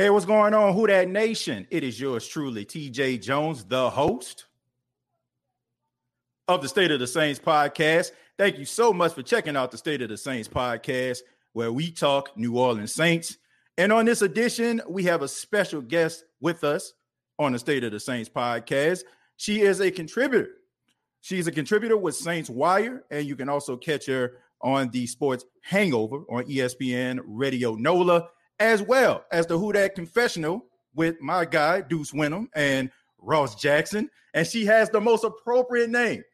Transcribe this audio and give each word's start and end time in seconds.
Hey, 0.00 0.10
what's 0.10 0.24
going 0.24 0.54
on? 0.54 0.74
Who 0.74 0.86
Dat 0.86 1.08
nation? 1.08 1.66
It 1.72 1.82
is 1.82 2.00
yours 2.00 2.24
truly, 2.24 2.64
TJ 2.64 3.20
Jones, 3.20 3.64
the 3.64 3.90
host 3.90 4.46
of 6.46 6.62
the 6.62 6.68
State 6.68 6.92
of 6.92 7.00
the 7.00 7.06
Saints 7.08 7.40
podcast. 7.40 8.12
Thank 8.38 8.58
you 8.58 8.64
so 8.64 8.92
much 8.92 9.14
for 9.14 9.24
checking 9.24 9.56
out 9.56 9.72
the 9.72 9.76
State 9.76 10.00
of 10.00 10.08
the 10.08 10.16
Saints 10.16 10.48
podcast, 10.48 11.18
where 11.52 11.72
we 11.72 11.90
talk 11.90 12.30
New 12.36 12.56
Orleans 12.56 12.94
Saints. 12.94 13.38
And 13.76 13.92
on 13.92 14.04
this 14.04 14.22
edition, 14.22 14.80
we 14.88 15.02
have 15.02 15.22
a 15.22 15.26
special 15.26 15.80
guest 15.80 16.22
with 16.40 16.62
us 16.62 16.92
on 17.40 17.50
the 17.50 17.58
State 17.58 17.82
of 17.82 17.90
the 17.90 17.98
Saints 17.98 18.30
podcast. 18.30 19.02
She 19.36 19.62
is 19.62 19.80
a 19.80 19.90
contributor. 19.90 20.50
She's 21.22 21.48
a 21.48 21.52
contributor 21.52 21.96
with 21.96 22.14
Saints 22.14 22.48
Wire, 22.48 23.02
and 23.10 23.26
you 23.26 23.34
can 23.34 23.48
also 23.48 23.76
catch 23.76 24.06
her 24.06 24.34
on 24.60 24.90
the 24.90 25.08
Sports 25.08 25.44
Hangover 25.62 26.18
on 26.30 26.44
ESPN 26.44 27.18
Radio 27.26 27.74
NOLA 27.74 28.28
as 28.60 28.82
well 28.82 29.24
as 29.30 29.46
the 29.46 29.58
Who 29.58 29.72
Dat 29.72 29.94
Confessional 29.94 30.64
with 30.94 31.20
my 31.20 31.44
guy 31.44 31.80
Deuce 31.80 32.12
Windham 32.12 32.48
and 32.54 32.90
Ross 33.18 33.54
Jackson. 33.54 34.10
And 34.34 34.46
she 34.46 34.66
has 34.66 34.90
the 34.90 35.00
most 35.00 35.24
appropriate 35.24 35.90
name 35.90 36.24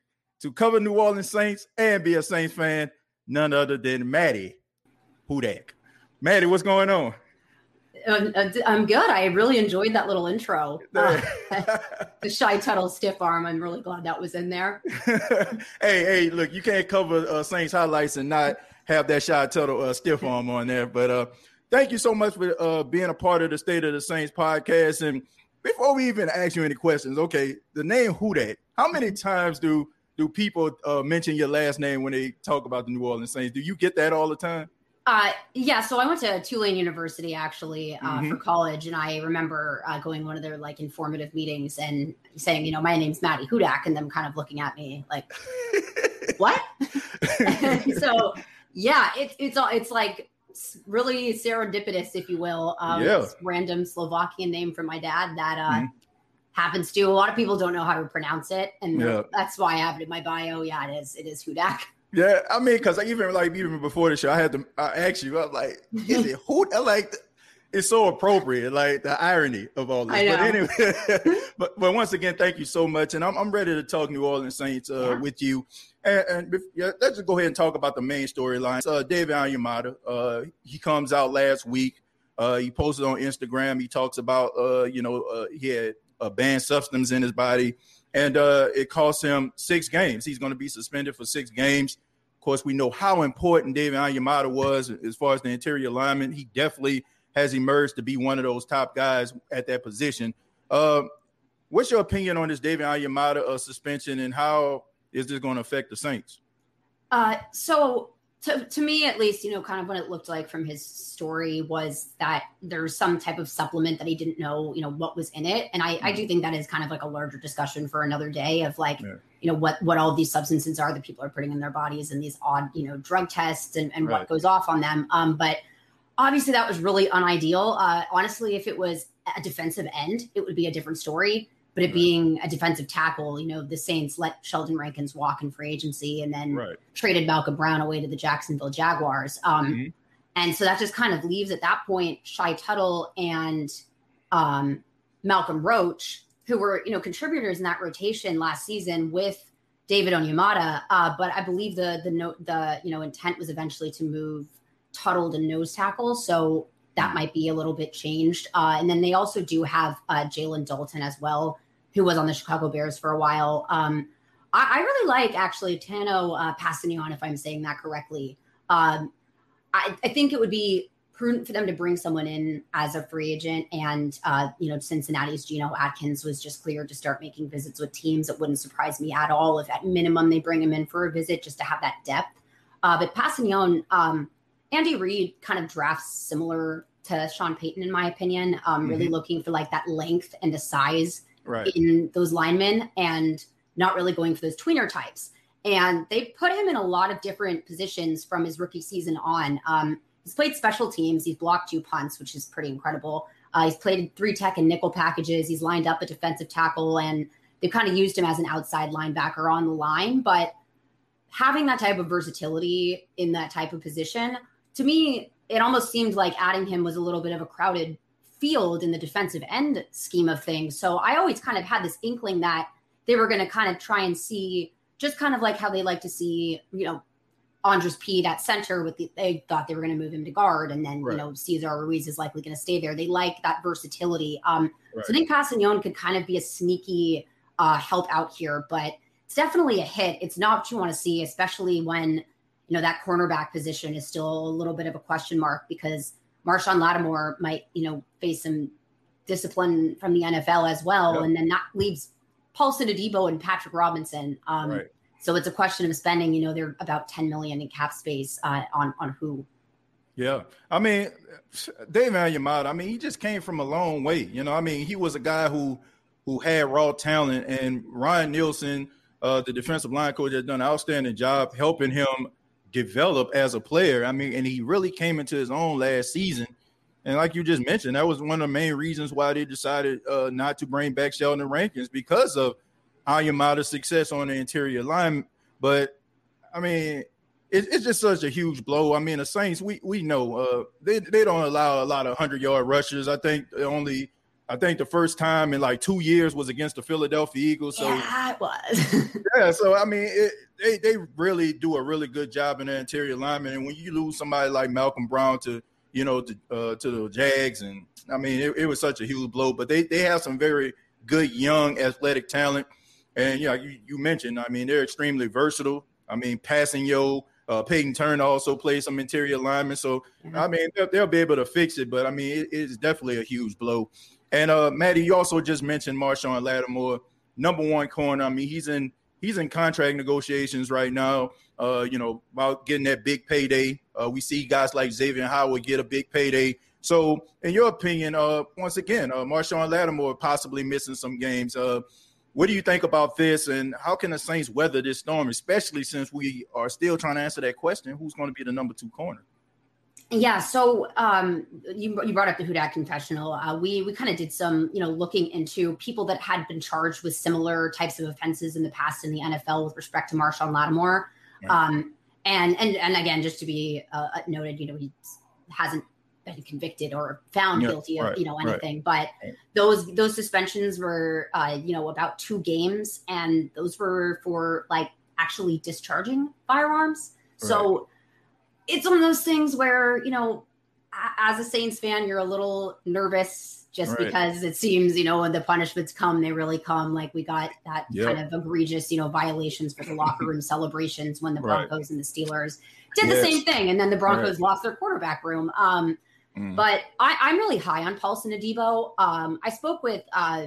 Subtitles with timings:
[0.40, 2.90] to cover New Orleans Saints and be a Saints fan,
[3.26, 4.56] none other than Maddy
[5.28, 5.70] Hudak.
[6.20, 7.14] Maddy, what's going on?
[8.06, 9.08] Uh, uh, I'm good.
[9.08, 10.80] I really enjoyed that little intro.
[10.94, 11.20] Uh,
[12.22, 13.46] the shy tuttle stiff arm.
[13.46, 14.82] I'm really glad that was in there.
[15.04, 19.80] hey, hey, look, you can't cover uh, Saints highlights and not have that shy tuttle
[19.82, 20.86] uh, stiff arm on there.
[20.86, 21.26] But uh,
[21.74, 24.32] thank you so much for uh, being a part of the State of the Saints
[24.32, 25.06] podcast.
[25.06, 25.22] And
[25.64, 28.58] before we even ask you any questions, okay, the name Who Dat?
[28.78, 32.86] How many times do do people uh, mention your last name when they talk about
[32.86, 33.52] the New Orleans Saints?
[33.52, 34.70] Do you get that all the time?
[35.06, 38.30] Uh, yeah, so I went to Tulane University actually uh, mm-hmm.
[38.30, 42.64] for college, and I remember uh, going one of their like informative meetings and saying,
[42.66, 45.24] you know, my name's Maddy Hudak, and them kind of looking at me like,
[46.38, 46.62] what?
[47.98, 48.32] so
[48.74, 50.30] yeah, it's it's all it's like
[50.86, 52.76] really serendipitous, if you will.
[52.80, 53.24] Um, yeah.
[53.42, 55.86] Random Slovakian name from my dad that uh, mm-hmm.
[56.52, 57.02] happens to.
[57.02, 59.22] A lot of people don't know how to pronounce it, and yeah.
[59.32, 60.62] that's why I have it in my bio.
[60.62, 61.16] Yeah, it is.
[61.16, 61.80] It is Hudak.
[62.12, 64.90] Yeah, I mean, because I even like even before the show, I had to I
[65.08, 65.38] ask you.
[65.38, 67.14] I was like, "Is it who?" Like
[67.74, 70.30] it's so appropriate, like the irony of all this.
[70.30, 73.82] But anyway, but but once again, thank you so much, and I'm I'm ready to
[73.82, 75.20] talk New Orleans Saints uh, yeah.
[75.20, 75.66] with you.
[76.04, 78.86] And, and yeah, let's just go ahead and talk about the main storyline.
[78.86, 82.02] Uh, David Onyemata, uh, he comes out last week.
[82.36, 83.80] Uh, he posted on Instagram.
[83.80, 87.74] He talks about, uh, you know, uh, he had a banned substance in his body,
[88.12, 90.24] and uh, it cost him six games.
[90.24, 91.98] He's going to be suspended for six games.
[92.36, 96.32] Of course, we know how important David Onyemata was as far as the interior lineman.
[96.32, 97.04] He definitely
[97.34, 100.34] has emerged to be one of those top guys at that position.
[100.70, 101.02] Uh,
[101.68, 104.84] what's your opinion on this David Onyemata uh, suspension, and how
[105.14, 106.40] is this going to affect the Saints?
[107.10, 108.10] Uh, so
[108.44, 110.84] to, to me at least you know kind of what it looked like from his
[110.84, 115.16] story was that there's some type of supplement that he didn't know you know what
[115.16, 116.04] was in it and i, mm-hmm.
[116.04, 116.28] I do mm-hmm.
[116.28, 119.14] think that is kind of like a larger discussion for another day of like yeah.
[119.40, 122.10] you know what what all these substances are that people are putting in their bodies
[122.10, 124.20] and these odd you know drug tests and, and right.
[124.20, 125.58] what goes off on them um but
[126.18, 129.06] obviously that was really unideal uh honestly if it was
[129.38, 131.94] a defensive end it would be a different story but it right.
[131.94, 136.22] being a defensive tackle, you know, the Saints let Sheldon Rankins walk in free agency
[136.22, 136.76] and then right.
[136.94, 139.40] traded Malcolm Brown away to the Jacksonville Jaguars.
[139.44, 139.88] Um, mm-hmm.
[140.36, 143.70] And so that just kind of leaves at that point Shy Tuttle and
[144.32, 144.82] um,
[145.22, 149.44] Malcolm Roach, who were, you know, contributors in that rotation last season with
[149.86, 150.82] David Onyemata.
[150.90, 154.46] Uh, but I believe the the note the you know intent was eventually to move
[154.92, 156.14] Tuttle to nose tackle.
[156.14, 157.14] So that mm.
[157.14, 158.48] might be a little bit changed.
[158.54, 161.58] Uh, and then they also do have uh, Jalen Dalton as well,
[161.94, 163.66] who was on the Chicago Bears for a while.
[163.68, 164.08] Um,
[164.52, 168.38] I, I, really like actually Tanoh uh, Kpassagnon, if I'm saying that correctly.
[168.68, 169.12] Um,
[169.72, 173.02] I, I, think it would be prudent for them to bring someone in as a
[173.04, 173.66] free agent.
[173.72, 177.92] And, uh, you know, Cincinnati's Geno Atkins was just cleared to start making visits with
[177.92, 178.28] teams.
[178.28, 181.12] It wouldn't surprise me at all if at minimum they bring him in for a
[181.12, 182.28] visit just to have that depth.
[182.82, 184.30] Uh, but Kpassagnon, um,
[184.72, 188.90] Andy Reid kind of drafts similar to Sean Payton, in my opinion, um, mm-hmm.
[188.90, 191.70] really looking for like that length and the size right.
[191.74, 193.44] in those linemen and
[193.76, 195.30] not really going for those tweener types.
[195.64, 199.60] And they put him in a lot of different positions from his rookie season on.
[199.66, 201.24] Um, he's played special teams.
[201.24, 203.28] He's blocked two punts, which is pretty incredible.
[203.54, 205.48] Uh, he's played three tech and nickel packages.
[205.48, 207.26] He's lined up a defensive tackle, and
[207.62, 210.20] they've kind of used him as an outside linebacker on the line.
[210.20, 210.54] But
[211.30, 214.36] having that type of versatility in that type of position,
[214.74, 217.96] to me, it almost seemed like adding him was a little bit of a crowded
[218.40, 220.78] field in the defensive end scheme of things.
[220.78, 222.68] So I always kind of had this inkling that
[223.06, 225.82] they were going to kind of try and see just kind of like how they
[225.82, 227.02] like to see, you know,
[227.64, 230.30] Andrus Peat at center with the, they thought they were going to move him to
[230.30, 231.12] guard and then, right.
[231.12, 232.94] you know, Cesar Ruiz is likely going to stay there.
[232.94, 234.40] They like that versatility.
[234.44, 235.04] Um, right.
[235.06, 237.26] So I think Kpassagnon could kind of be a sneaky
[237.58, 238.94] uh, help out here, but
[239.24, 240.18] it's definitely a hit.
[240.20, 242.16] It's not what you want to see, especially when,
[242.68, 246.12] you know, that cornerback position is still a little bit of a question mark because
[246.46, 248.70] Marshon Lattimore might, you know, face some
[249.26, 251.14] discipline from the NFL as well.
[251.14, 251.22] Yep.
[251.24, 252.10] And then that leaves
[252.52, 254.38] Paulson Adebo and Patrick Robinson.
[254.46, 254.86] Um, right.
[255.20, 258.38] So it's a question of spending, you know, they're about 10 million in cap space
[258.42, 259.46] uh, on, on who.
[260.16, 260.42] Yeah.
[260.70, 261.08] I mean,
[261.90, 264.18] Dave Onyemata, I mean, he just came from a long way.
[264.18, 265.80] You know, I mean, he was a guy who,
[266.26, 268.90] who had raw talent and Ryan Nielsen,
[269.22, 272.06] uh, the defensive line coach has done an outstanding job helping him
[272.74, 274.04] develop as a player.
[274.04, 276.48] I mean, and he really came into his own last season.
[277.06, 280.00] And like you just mentioned, that was one of the main reasons why they decided
[280.06, 282.56] uh, not to bring back Sheldon Rankins because of
[283.06, 285.24] Onyemata's success on the interior line.
[285.60, 286.00] But
[286.52, 287.04] I mean,
[287.50, 288.94] it, it's just such a huge blow.
[288.94, 292.18] I mean, the Saints, we we know uh, they they don't allow a lot of
[292.18, 293.06] hundred yard rushes.
[293.06, 294.10] I think only
[294.48, 297.78] I think the first time in like two years was against the Philadelphia Eagles.
[297.78, 299.16] So yeah, it was.
[299.36, 300.32] yeah, so I mean, it,
[300.62, 303.54] they they really do a really good job in the interior lineman.
[303.54, 307.08] And when you lose somebody like Malcolm Brown to you know to, uh, to the
[307.08, 309.54] Jags, and I mean, it, it, was such a huge blow.
[309.54, 310.74] But they they have some very
[311.06, 312.66] good young athletic talent,
[313.16, 315.86] and yeah, you, you mentioned, I mean, they're extremely versatile.
[316.08, 317.22] I mean, Kpassagnon.
[317.46, 320.34] Uh, Peyton Turner also plays some interior linemen, so mm-hmm.
[320.34, 321.90] I mean they'll, they'll, be able to fix it.
[321.90, 323.90] But I mean, it, it's definitely a huge blow.
[324.34, 326.98] And uh, Maddy, you also just mentioned Marshon Lattimore,
[327.36, 328.24] number one corner.
[328.24, 331.30] I mean, he's in he's in contract negotiations right now.
[331.56, 333.80] Uh, you know, about getting that big payday.
[333.94, 336.56] Uh, we see guys like Xavier Howard get a big payday.
[336.80, 341.54] So, in your opinion, uh, once again, uh, Marshon Lattimore possibly missing some games.
[341.54, 341.82] Uh,
[342.32, 345.84] what do you think about this, and how can the Saints weather this storm, especially
[345.84, 348.74] since we are still trying to answer that question: Who's going to be the number
[348.74, 349.22] two corner?
[350.20, 353.32] Yeah, so um, you, you brought up the Who Dat confessional.
[353.32, 356.60] Uh, we we kind of did some, you know, looking into people that had been
[356.60, 360.16] charged with similar types of offenses in the past in the NFL with respect to
[360.16, 361.10] Marshon Lattimore.
[361.42, 361.48] Yeah.
[361.48, 361.94] Um,
[362.24, 364.92] and and and again, just to be uh, uh noted, you know, he
[365.50, 365.84] hasn't
[366.24, 368.82] been convicted or found yeah, guilty of right, you know anything.
[368.86, 369.08] Right.
[369.20, 374.66] But those those suspensions were, uh, you know, about two games, and those were for
[374.70, 377.12] like actually discharging firearms.
[377.42, 377.48] Right.
[377.48, 377.88] So
[378.66, 380.44] it's one of those things where you know
[381.18, 384.06] as a saints fan you're a little nervous just right.
[384.06, 387.50] because it seems you know when the punishments come they really come like we got
[387.66, 388.14] that yep.
[388.14, 391.90] kind of egregious you know violations for the locker room celebrations when the broncos right.
[391.90, 392.58] and the steelers
[392.96, 393.18] did yes.
[393.18, 394.40] the same thing and then the broncos right.
[394.40, 395.98] lost their quarterback room um,
[396.36, 396.54] mm.
[396.54, 400.46] but I, am really high on paulson adebo um, i spoke with uh,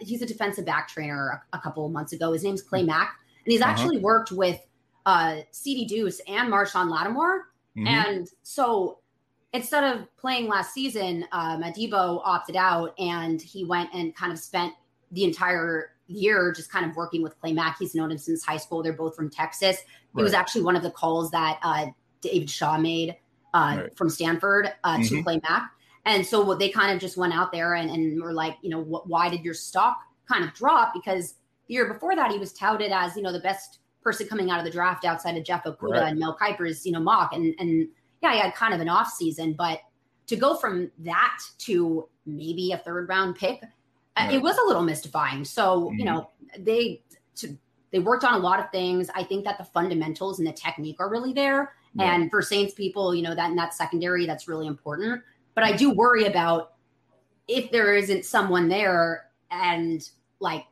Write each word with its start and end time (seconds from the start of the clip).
he's 0.00 0.22
a 0.22 0.26
defensive 0.26 0.64
back 0.64 0.88
trainer 0.88 1.42
a, 1.52 1.56
a 1.56 1.60
couple 1.60 1.84
of 1.84 1.92
months 1.92 2.12
ago 2.12 2.32
his 2.32 2.44
name's 2.44 2.62
clay 2.62 2.84
mack 2.84 3.16
and 3.44 3.52
he's 3.52 3.60
uh-huh. 3.60 3.70
actually 3.70 3.98
worked 3.98 4.30
with 4.30 4.60
uh, 5.06 5.40
CD 5.50 5.86
Deuce 5.86 6.20
and 6.28 6.52
Marshon 6.52 6.90
Lattimore 6.90 7.49
Mm-hmm. 7.76 7.86
And 7.86 8.28
so 8.42 8.98
instead 9.52 9.84
of 9.84 10.06
playing 10.16 10.48
last 10.48 10.74
season, 10.74 11.26
um, 11.32 11.62
Adebo 11.62 12.20
opted 12.24 12.56
out 12.56 12.94
and 12.98 13.40
he 13.40 13.64
went 13.64 13.90
and 13.92 14.14
kind 14.14 14.32
of 14.32 14.38
spent 14.38 14.74
the 15.12 15.24
entire 15.24 15.92
year 16.06 16.52
just 16.52 16.70
kind 16.70 16.88
of 16.88 16.96
working 16.96 17.22
with 17.22 17.38
Clay 17.40 17.52
Mack. 17.52 17.76
He's 17.78 17.94
known 17.94 18.10
him 18.10 18.18
since 18.18 18.44
high 18.44 18.56
school. 18.56 18.82
They're 18.82 18.92
both 18.92 19.16
from 19.16 19.30
Texas. 19.30 19.78
Right. 20.12 20.22
was 20.22 20.34
actually 20.34 20.62
one 20.62 20.74
of 20.74 20.82
the 20.82 20.90
calls 20.90 21.30
that 21.30 21.58
uh, 21.62 21.86
David 22.20 22.50
Shaw 22.50 22.78
made 22.78 23.16
uh, 23.54 23.76
right. 23.78 23.96
from 23.96 24.10
Stanford 24.10 24.72
uh, 24.82 24.96
mm-hmm. 24.96 25.16
to 25.16 25.22
Clay 25.22 25.40
Mack. 25.48 25.70
And 26.04 26.26
so 26.26 26.42
what 26.42 26.58
they 26.58 26.68
kind 26.68 26.92
of 26.92 27.00
just 27.00 27.16
went 27.16 27.32
out 27.32 27.52
there 27.52 27.74
and, 27.74 27.90
and 27.90 28.22
were 28.22 28.32
like, 28.32 28.56
you 28.62 28.70
know, 28.70 28.82
wh- 28.82 29.08
why 29.08 29.28
did 29.28 29.44
your 29.44 29.54
stock 29.54 29.98
kind 30.30 30.44
of 30.44 30.52
drop 30.54 30.92
because 30.94 31.34
the 31.68 31.74
year 31.74 31.92
before 31.92 32.16
that 32.16 32.30
he 32.30 32.38
was 32.38 32.52
touted 32.52 32.92
as 32.92 33.16
you 33.16 33.22
know 33.22 33.32
the 33.32 33.40
best 33.40 33.78
person 34.02 34.26
coming 34.26 34.50
out 34.50 34.58
of 34.58 34.64
the 34.64 34.70
draft 34.70 35.04
outside 35.04 35.36
of 35.36 35.44
Jeff 35.44 35.64
Okudah 35.64 35.92
right. 35.92 36.10
and 36.10 36.18
Mel 36.18 36.36
Kiper's 36.40 36.84
you 36.86 36.92
know 36.92 37.00
mock 37.00 37.32
and 37.32 37.54
and 37.58 37.88
yeah 38.22 38.32
he 38.32 38.38
had 38.38 38.54
kind 38.54 38.74
of 38.74 38.80
an 38.80 38.88
off 38.88 39.10
season 39.10 39.52
but 39.52 39.80
to 40.26 40.36
go 40.36 40.54
from 40.54 40.90
that 41.00 41.38
to 41.58 42.08
maybe 42.26 42.72
a 42.72 42.78
third 42.78 43.08
round 43.08 43.36
pick 43.36 43.62
uh, 43.62 43.66
right. 44.18 44.34
it 44.34 44.42
was 44.42 44.56
a 44.58 44.66
little 44.66 44.82
mystifying 44.82 45.44
so 45.44 45.84
mm-hmm. 45.84 45.98
you 45.98 46.04
know 46.04 46.30
they 46.58 47.02
to 47.34 47.56
they 47.90 47.98
worked 47.98 48.24
on 48.24 48.34
a 48.34 48.38
lot 48.38 48.60
of 48.60 48.70
things. 48.70 49.10
I 49.14 49.24
think 49.24 49.44
that 49.44 49.58
the 49.58 49.64
fundamentals 49.64 50.38
and 50.38 50.46
the 50.46 50.52
technique 50.52 50.96
are 51.00 51.10
really 51.10 51.32
there. 51.32 51.74
Yeah. 51.94 52.14
And 52.14 52.30
for 52.30 52.40
Saints 52.40 52.72
people, 52.72 53.14
you 53.14 53.22
know, 53.22 53.34
that 53.34 53.50
in 53.50 53.56
that 53.56 53.74
secondary, 53.74 54.26
that's 54.26 54.46
really 54.46 54.66
important. 54.66 55.22
But 55.54 55.64
I 55.64 55.72
do 55.72 55.90
worry 55.90 56.26
about 56.26 56.74
if 57.48 57.70
there 57.72 57.94
isn't 57.94 58.24
someone 58.24 58.68
there 58.68 59.26
and 59.50 60.08
like 60.38 60.64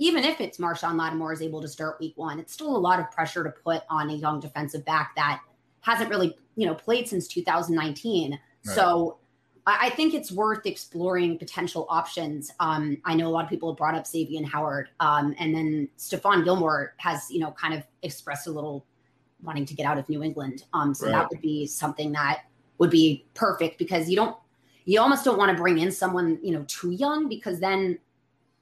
even 0.00 0.24
if 0.24 0.40
it's 0.40 0.56
Marshon 0.56 0.96
Lattimore 0.96 1.30
is 1.30 1.42
able 1.42 1.60
to 1.60 1.68
start 1.68 2.00
week 2.00 2.14
one, 2.16 2.40
it's 2.40 2.54
still 2.54 2.74
a 2.74 2.78
lot 2.78 2.98
of 2.98 3.10
pressure 3.10 3.44
to 3.44 3.50
put 3.50 3.82
on 3.90 4.08
a 4.08 4.14
young 4.14 4.40
defensive 4.40 4.82
back 4.86 5.14
that 5.14 5.42
hasn't 5.82 6.08
really, 6.08 6.34
you 6.56 6.66
know, 6.66 6.74
played 6.74 7.06
since 7.06 7.28
2019. 7.28 8.32
Right. 8.32 8.40
So 8.74 9.18
I 9.66 9.90
think 9.90 10.14
it's 10.14 10.32
worth 10.32 10.64
exploring 10.64 11.38
potential 11.38 11.86
options. 11.90 12.50
Um, 12.60 12.96
I 13.04 13.14
know 13.14 13.28
a 13.28 13.30
lot 13.30 13.44
of 13.44 13.50
people 13.50 13.70
have 13.70 13.76
brought 13.76 13.94
up 13.94 14.06
Xavier 14.06 14.42
Howard, 14.46 14.88
um, 15.00 15.34
and 15.38 15.54
then 15.54 15.86
Stephon 15.98 16.44
Gilmore 16.44 16.94
has, 16.96 17.30
you 17.30 17.38
know, 17.38 17.50
kind 17.50 17.74
of 17.74 17.82
expressed 18.02 18.46
a 18.46 18.50
little 18.50 18.86
wanting 19.42 19.66
to 19.66 19.74
get 19.74 19.84
out 19.84 19.98
of 19.98 20.08
New 20.08 20.22
England. 20.22 20.64
Um, 20.72 20.94
so 20.94 21.06
right. 21.06 21.12
that 21.12 21.30
would 21.30 21.42
be 21.42 21.66
something 21.66 22.10
that 22.12 22.44
would 22.78 22.90
be 22.90 23.26
perfect 23.34 23.78
because 23.78 24.08
you 24.08 24.16
don't, 24.16 24.34
you 24.86 24.98
almost 24.98 25.26
don't 25.26 25.36
want 25.36 25.54
to 25.54 25.62
bring 25.62 25.78
in 25.78 25.92
someone, 25.92 26.38
you 26.42 26.52
know, 26.52 26.64
too 26.66 26.90
young 26.90 27.28
because 27.28 27.60
then 27.60 27.98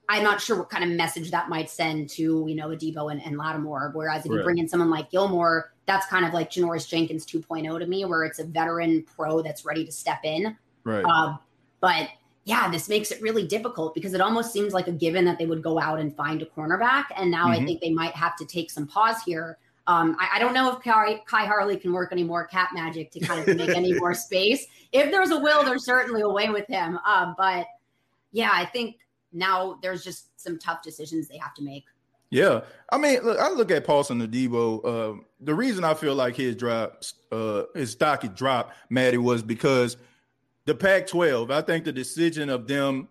I'm 0.08 0.22
not 0.22 0.40
sure 0.40 0.56
what 0.56 0.70
kind 0.70 0.84
of 0.84 0.90
message 0.90 1.30
that 1.30 1.48
might 1.50 1.68
send 1.68 2.08
to, 2.10 2.44
you 2.48 2.54
know, 2.54 2.68
Adebo 2.68 3.12
and, 3.12 3.22
and 3.24 3.36
Lattimore. 3.36 3.90
Whereas 3.92 4.24
if 4.24 4.30
right. 4.30 4.38
you 4.38 4.42
bring 4.42 4.58
in 4.58 4.68
someone 4.68 4.88
like 4.88 5.10
Gilmore, 5.10 5.72
that's 5.84 6.06
kind 6.06 6.24
of 6.24 6.32
like 6.32 6.50
Janoris 6.50 6.88
Jenkins 6.88 7.26
2.0 7.26 7.78
to 7.78 7.86
me, 7.86 8.04
where 8.06 8.24
it's 8.24 8.38
a 8.38 8.44
veteran 8.44 9.04
pro 9.16 9.42
that's 9.42 9.66
ready 9.66 9.84
to 9.84 9.92
step 9.92 10.20
in. 10.24 10.56
Right. 10.84 11.04
Uh, 11.04 11.36
but 11.80 12.08
yeah, 12.44 12.70
this 12.70 12.88
makes 12.88 13.10
it 13.10 13.20
really 13.20 13.46
difficult 13.46 13.94
because 13.94 14.14
it 14.14 14.22
almost 14.22 14.52
seems 14.54 14.72
like 14.72 14.88
a 14.88 14.92
given 14.92 15.26
that 15.26 15.38
they 15.38 15.44
would 15.44 15.62
go 15.62 15.78
out 15.78 16.00
and 16.00 16.16
find 16.16 16.40
a 16.40 16.46
cornerback. 16.46 17.04
And 17.14 17.30
now 17.30 17.48
mm-hmm. 17.48 17.62
I 17.62 17.66
think 17.66 17.82
they 17.82 17.92
might 17.92 18.14
have 18.14 18.36
to 18.36 18.46
take 18.46 18.70
some 18.70 18.86
pause 18.86 19.22
here. 19.26 19.58
Um, 19.86 20.16
I, 20.18 20.36
I, 20.36 20.38
don't 20.38 20.54
know 20.54 20.70
if 20.72 20.82
Kai, 20.82 21.22
Khai 21.26 21.46
Harley 21.46 21.76
can 21.76 21.92
work 21.92 22.10
any 22.12 22.22
more 22.22 22.46
cat 22.46 22.70
magic 22.74 23.10
to 23.12 23.20
kind 23.20 23.46
of 23.46 23.56
make 23.56 23.70
any 23.70 23.92
more 23.98 24.14
space. 24.14 24.66
If 24.92 25.10
there's 25.10 25.30
a 25.30 25.38
will, 25.38 25.64
there's 25.64 25.84
certainly 25.84 26.22
a 26.22 26.28
way 26.28 26.48
with 26.48 26.66
him. 26.66 26.98
Um, 27.06 27.34
but 27.38 27.66
yeah, 28.32 28.50
I 28.52 28.64
think 28.66 28.96
now 29.32 29.78
there's 29.82 30.04
just 30.04 30.40
some 30.40 30.58
tough 30.58 30.82
decisions 30.82 31.28
they 31.28 31.38
have 31.38 31.54
to 31.54 31.62
make. 31.62 31.84
Yeah, 32.30 32.60
I 32.90 32.98
mean, 32.98 33.22
look, 33.22 33.38
I 33.38 33.50
look 33.50 33.70
at 33.70 33.86
Paulson 33.86 34.20
Adebo. 34.20 34.84
Uh, 34.84 35.22
the 35.40 35.54
reason 35.54 35.82
I 35.82 35.94
feel 35.94 36.14
like 36.14 36.36
his 36.36 36.56
drop, 36.56 37.02
uh, 37.32 37.62
his 37.74 37.92
stock 37.92 38.22
had 38.22 38.34
dropped, 38.34 38.74
Maddy, 38.90 39.18
was 39.18 39.42
because– 39.42 39.96
the 40.68 40.74
Pac-12. 40.74 41.50
I 41.50 41.62
think 41.62 41.86
the 41.86 41.92
decision 41.92 42.50
of 42.50 42.68
them 42.68 43.08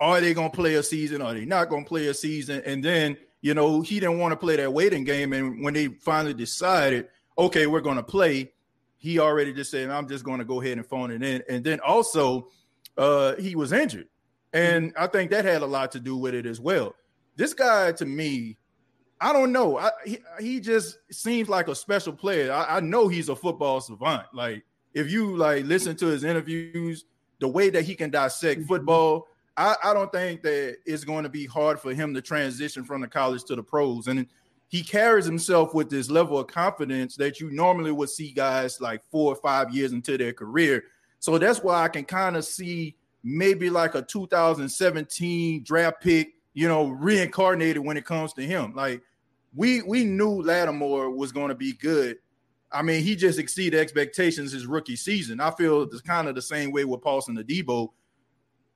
are 0.00 0.20
they 0.20 0.34
going 0.34 0.50
to 0.50 0.56
play 0.56 0.74
a 0.74 0.82
season? 0.82 1.22
Are 1.22 1.32
they 1.32 1.44
not 1.44 1.70
going 1.70 1.84
to 1.84 1.88
play 1.88 2.08
a 2.08 2.14
season? 2.14 2.62
And 2.66 2.84
then 2.84 3.16
you 3.40 3.54
know 3.54 3.80
he 3.80 4.00
didn't 4.00 4.18
want 4.18 4.32
to 4.32 4.36
play 4.36 4.56
that 4.56 4.72
waiting 4.72 5.04
game. 5.04 5.32
And 5.32 5.62
when 5.62 5.72
they 5.72 5.86
finally 5.86 6.34
decided, 6.34 7.06
okay, 7.38 7.68
we're 7.68 7.80
going 7.80 7.96
to 7.96 8.02
play, 8.02 8.52
he 8.98 9.20
already 9.20 9.54
just 9.54 9.70
said, 9.70 9.88
I'm 9.88 10.08
just 10.08 10.24
going 10.24 10.40
to 10.40 10.44
go 10.44 10.60
ahead 10.60 10.78
and 10.78 10.86
phone 10.86 11.12
it 11.12 11.22
in. 11.22 11.44
And 11.48 11.62
then 11.62 11.78
also, 11.78 12.48
uh, 12.98 13.36
he 13.36 13.54
was 13.54 13.72
injured, 13.72 14.08
and 14.56 14.92
I 14.96 15.06
think 15.06 15.30
that 15.30 15.44
had 15.44 15.62
a 15.62 15.66
lot 15.66 15.92
to 15.92 16.00
do 16.00 16.16
with 16.16 16.34
it 16.34 16.46
as 16.46 16.60
well. 16.60 16.94
This 17.36 17.52
guy, 17.52 17.92
to 17.92 18.06
me, 18.06 18.56
I 19.20 19.32
don't 19.32 19.52
know. 19.52 19.78
I, 19.78 19.90
he, 20.04 20.18
he 20.40 20.60
just 20.60 20.98
seems 21.10 21.48
like 21.48 21.68
a 21.68 21.74
special 21.74 22.12
player. 22.12 22.52
I, 22.52 22.76
I 22.76 22.80
know 22.80 23.08
he's 23.08 23.28
a 23.28 23.36
football 23.36 23.80
savant. 23.80 24.26
Like 24.32 24.64
if 24.94 25.10
you 25.10 25.36
like 25.36 25.64
listen 25.64 25.96
to 25.96 26.06
his 26.06 26.24
interviews, 26.24 27.04
the 27.38 27.48
way 27.48 27.68
that 27.68 27.82
he 27.82 27.94
can 27.94 28.10
dissect 28.10 28.60
mm-hmm. 28.60 28.68
football, 28.68 29.28
I, 29.58 29.76
I 29.84 29.94
don't 29.94 30.10
think 30.10 30.42
that 30.42 30.78
it's 30.86 31.04
going 31.04 31.24
to 31.24 31.28
be 31.28 31.46
hard 31.46 31.78
for 31.78 31.92
him 31.92 32.14
to 32.14 32.22
transition 32.22 32.84
from 32.84 33.02
the 33.02 33.08
college 33.08 33.44
to 33.44 33.56
the 33.56 33.62
pros. 33.62 34.06
And 34.06 34.26
he 34.68 34.82
carries 34.82 35.26
himself 35.26 35.74
with 35.74 35.90
this 35.90 36.10
level 36.10 36.38
of 36.38 36.46
confidence 36.46 37.16
that 37.16 37.40
you 37.40 37.50
normally 37.50 37.92
would 37.92 38.10
see 38.10 38.32
guys 38.32 38.80
like 38.80 39.02
four 39.10 39.32
or 39.32 39.36
five 39.36 39.74
years 39.74 39.92
into 39.92 40.16
their 40.16 40.32
career. 40.32 40.84
So 41.18 41.38
that's 41.38 41.62
why 41.62 41.82
I 41.82 41.88
can 41.88 42.04
kind 42.04 42.36
of 42.36 42.44
see 42.44 42.96
maybe 43.28 43.68
like 43.68 43.96
a 43.96 44.02
2017 44.02 45.64
draft 45.64 46.00
pick, 46.00 46.34
you 46.54 46.68
know, 46.68 46.88
reincarnated 46.88 47.84
when 47.84 47.96
it 47.96 48.04
comes 48.04 48.32
to 48.34 48.42
him. 48.42 48.72
Like 48.74 49.02
we 49.54 49.82
we 49.82 50.04
knew 50.04 50.42
Lattimore 50.42 51.10
was 51.10 51.32
going 51.32 51.48
to 51.48 51.54
be 51.54 51.72
good, 51.72 52.18
I 52.70 52.82
mean, 52.82 53.02
he 53.02 53.16
just 53.16 53.38
exceeded 53.38 53.80
expectations 53.80 54.52
his 54.52 54.66
rookie 54.66 54.96
season. 54.96 55.40
I 55.40 55.50
feel 55.50 55.82
it's 55.82 56.00
kind 56.00 56.28
of 56.28 56.34
the 56.34 56.42
same 56.42 56.72
way 56.72 56.84
with 56.84 57.02
Paulson 57.02 57.36
Adebo. 57.36 57.88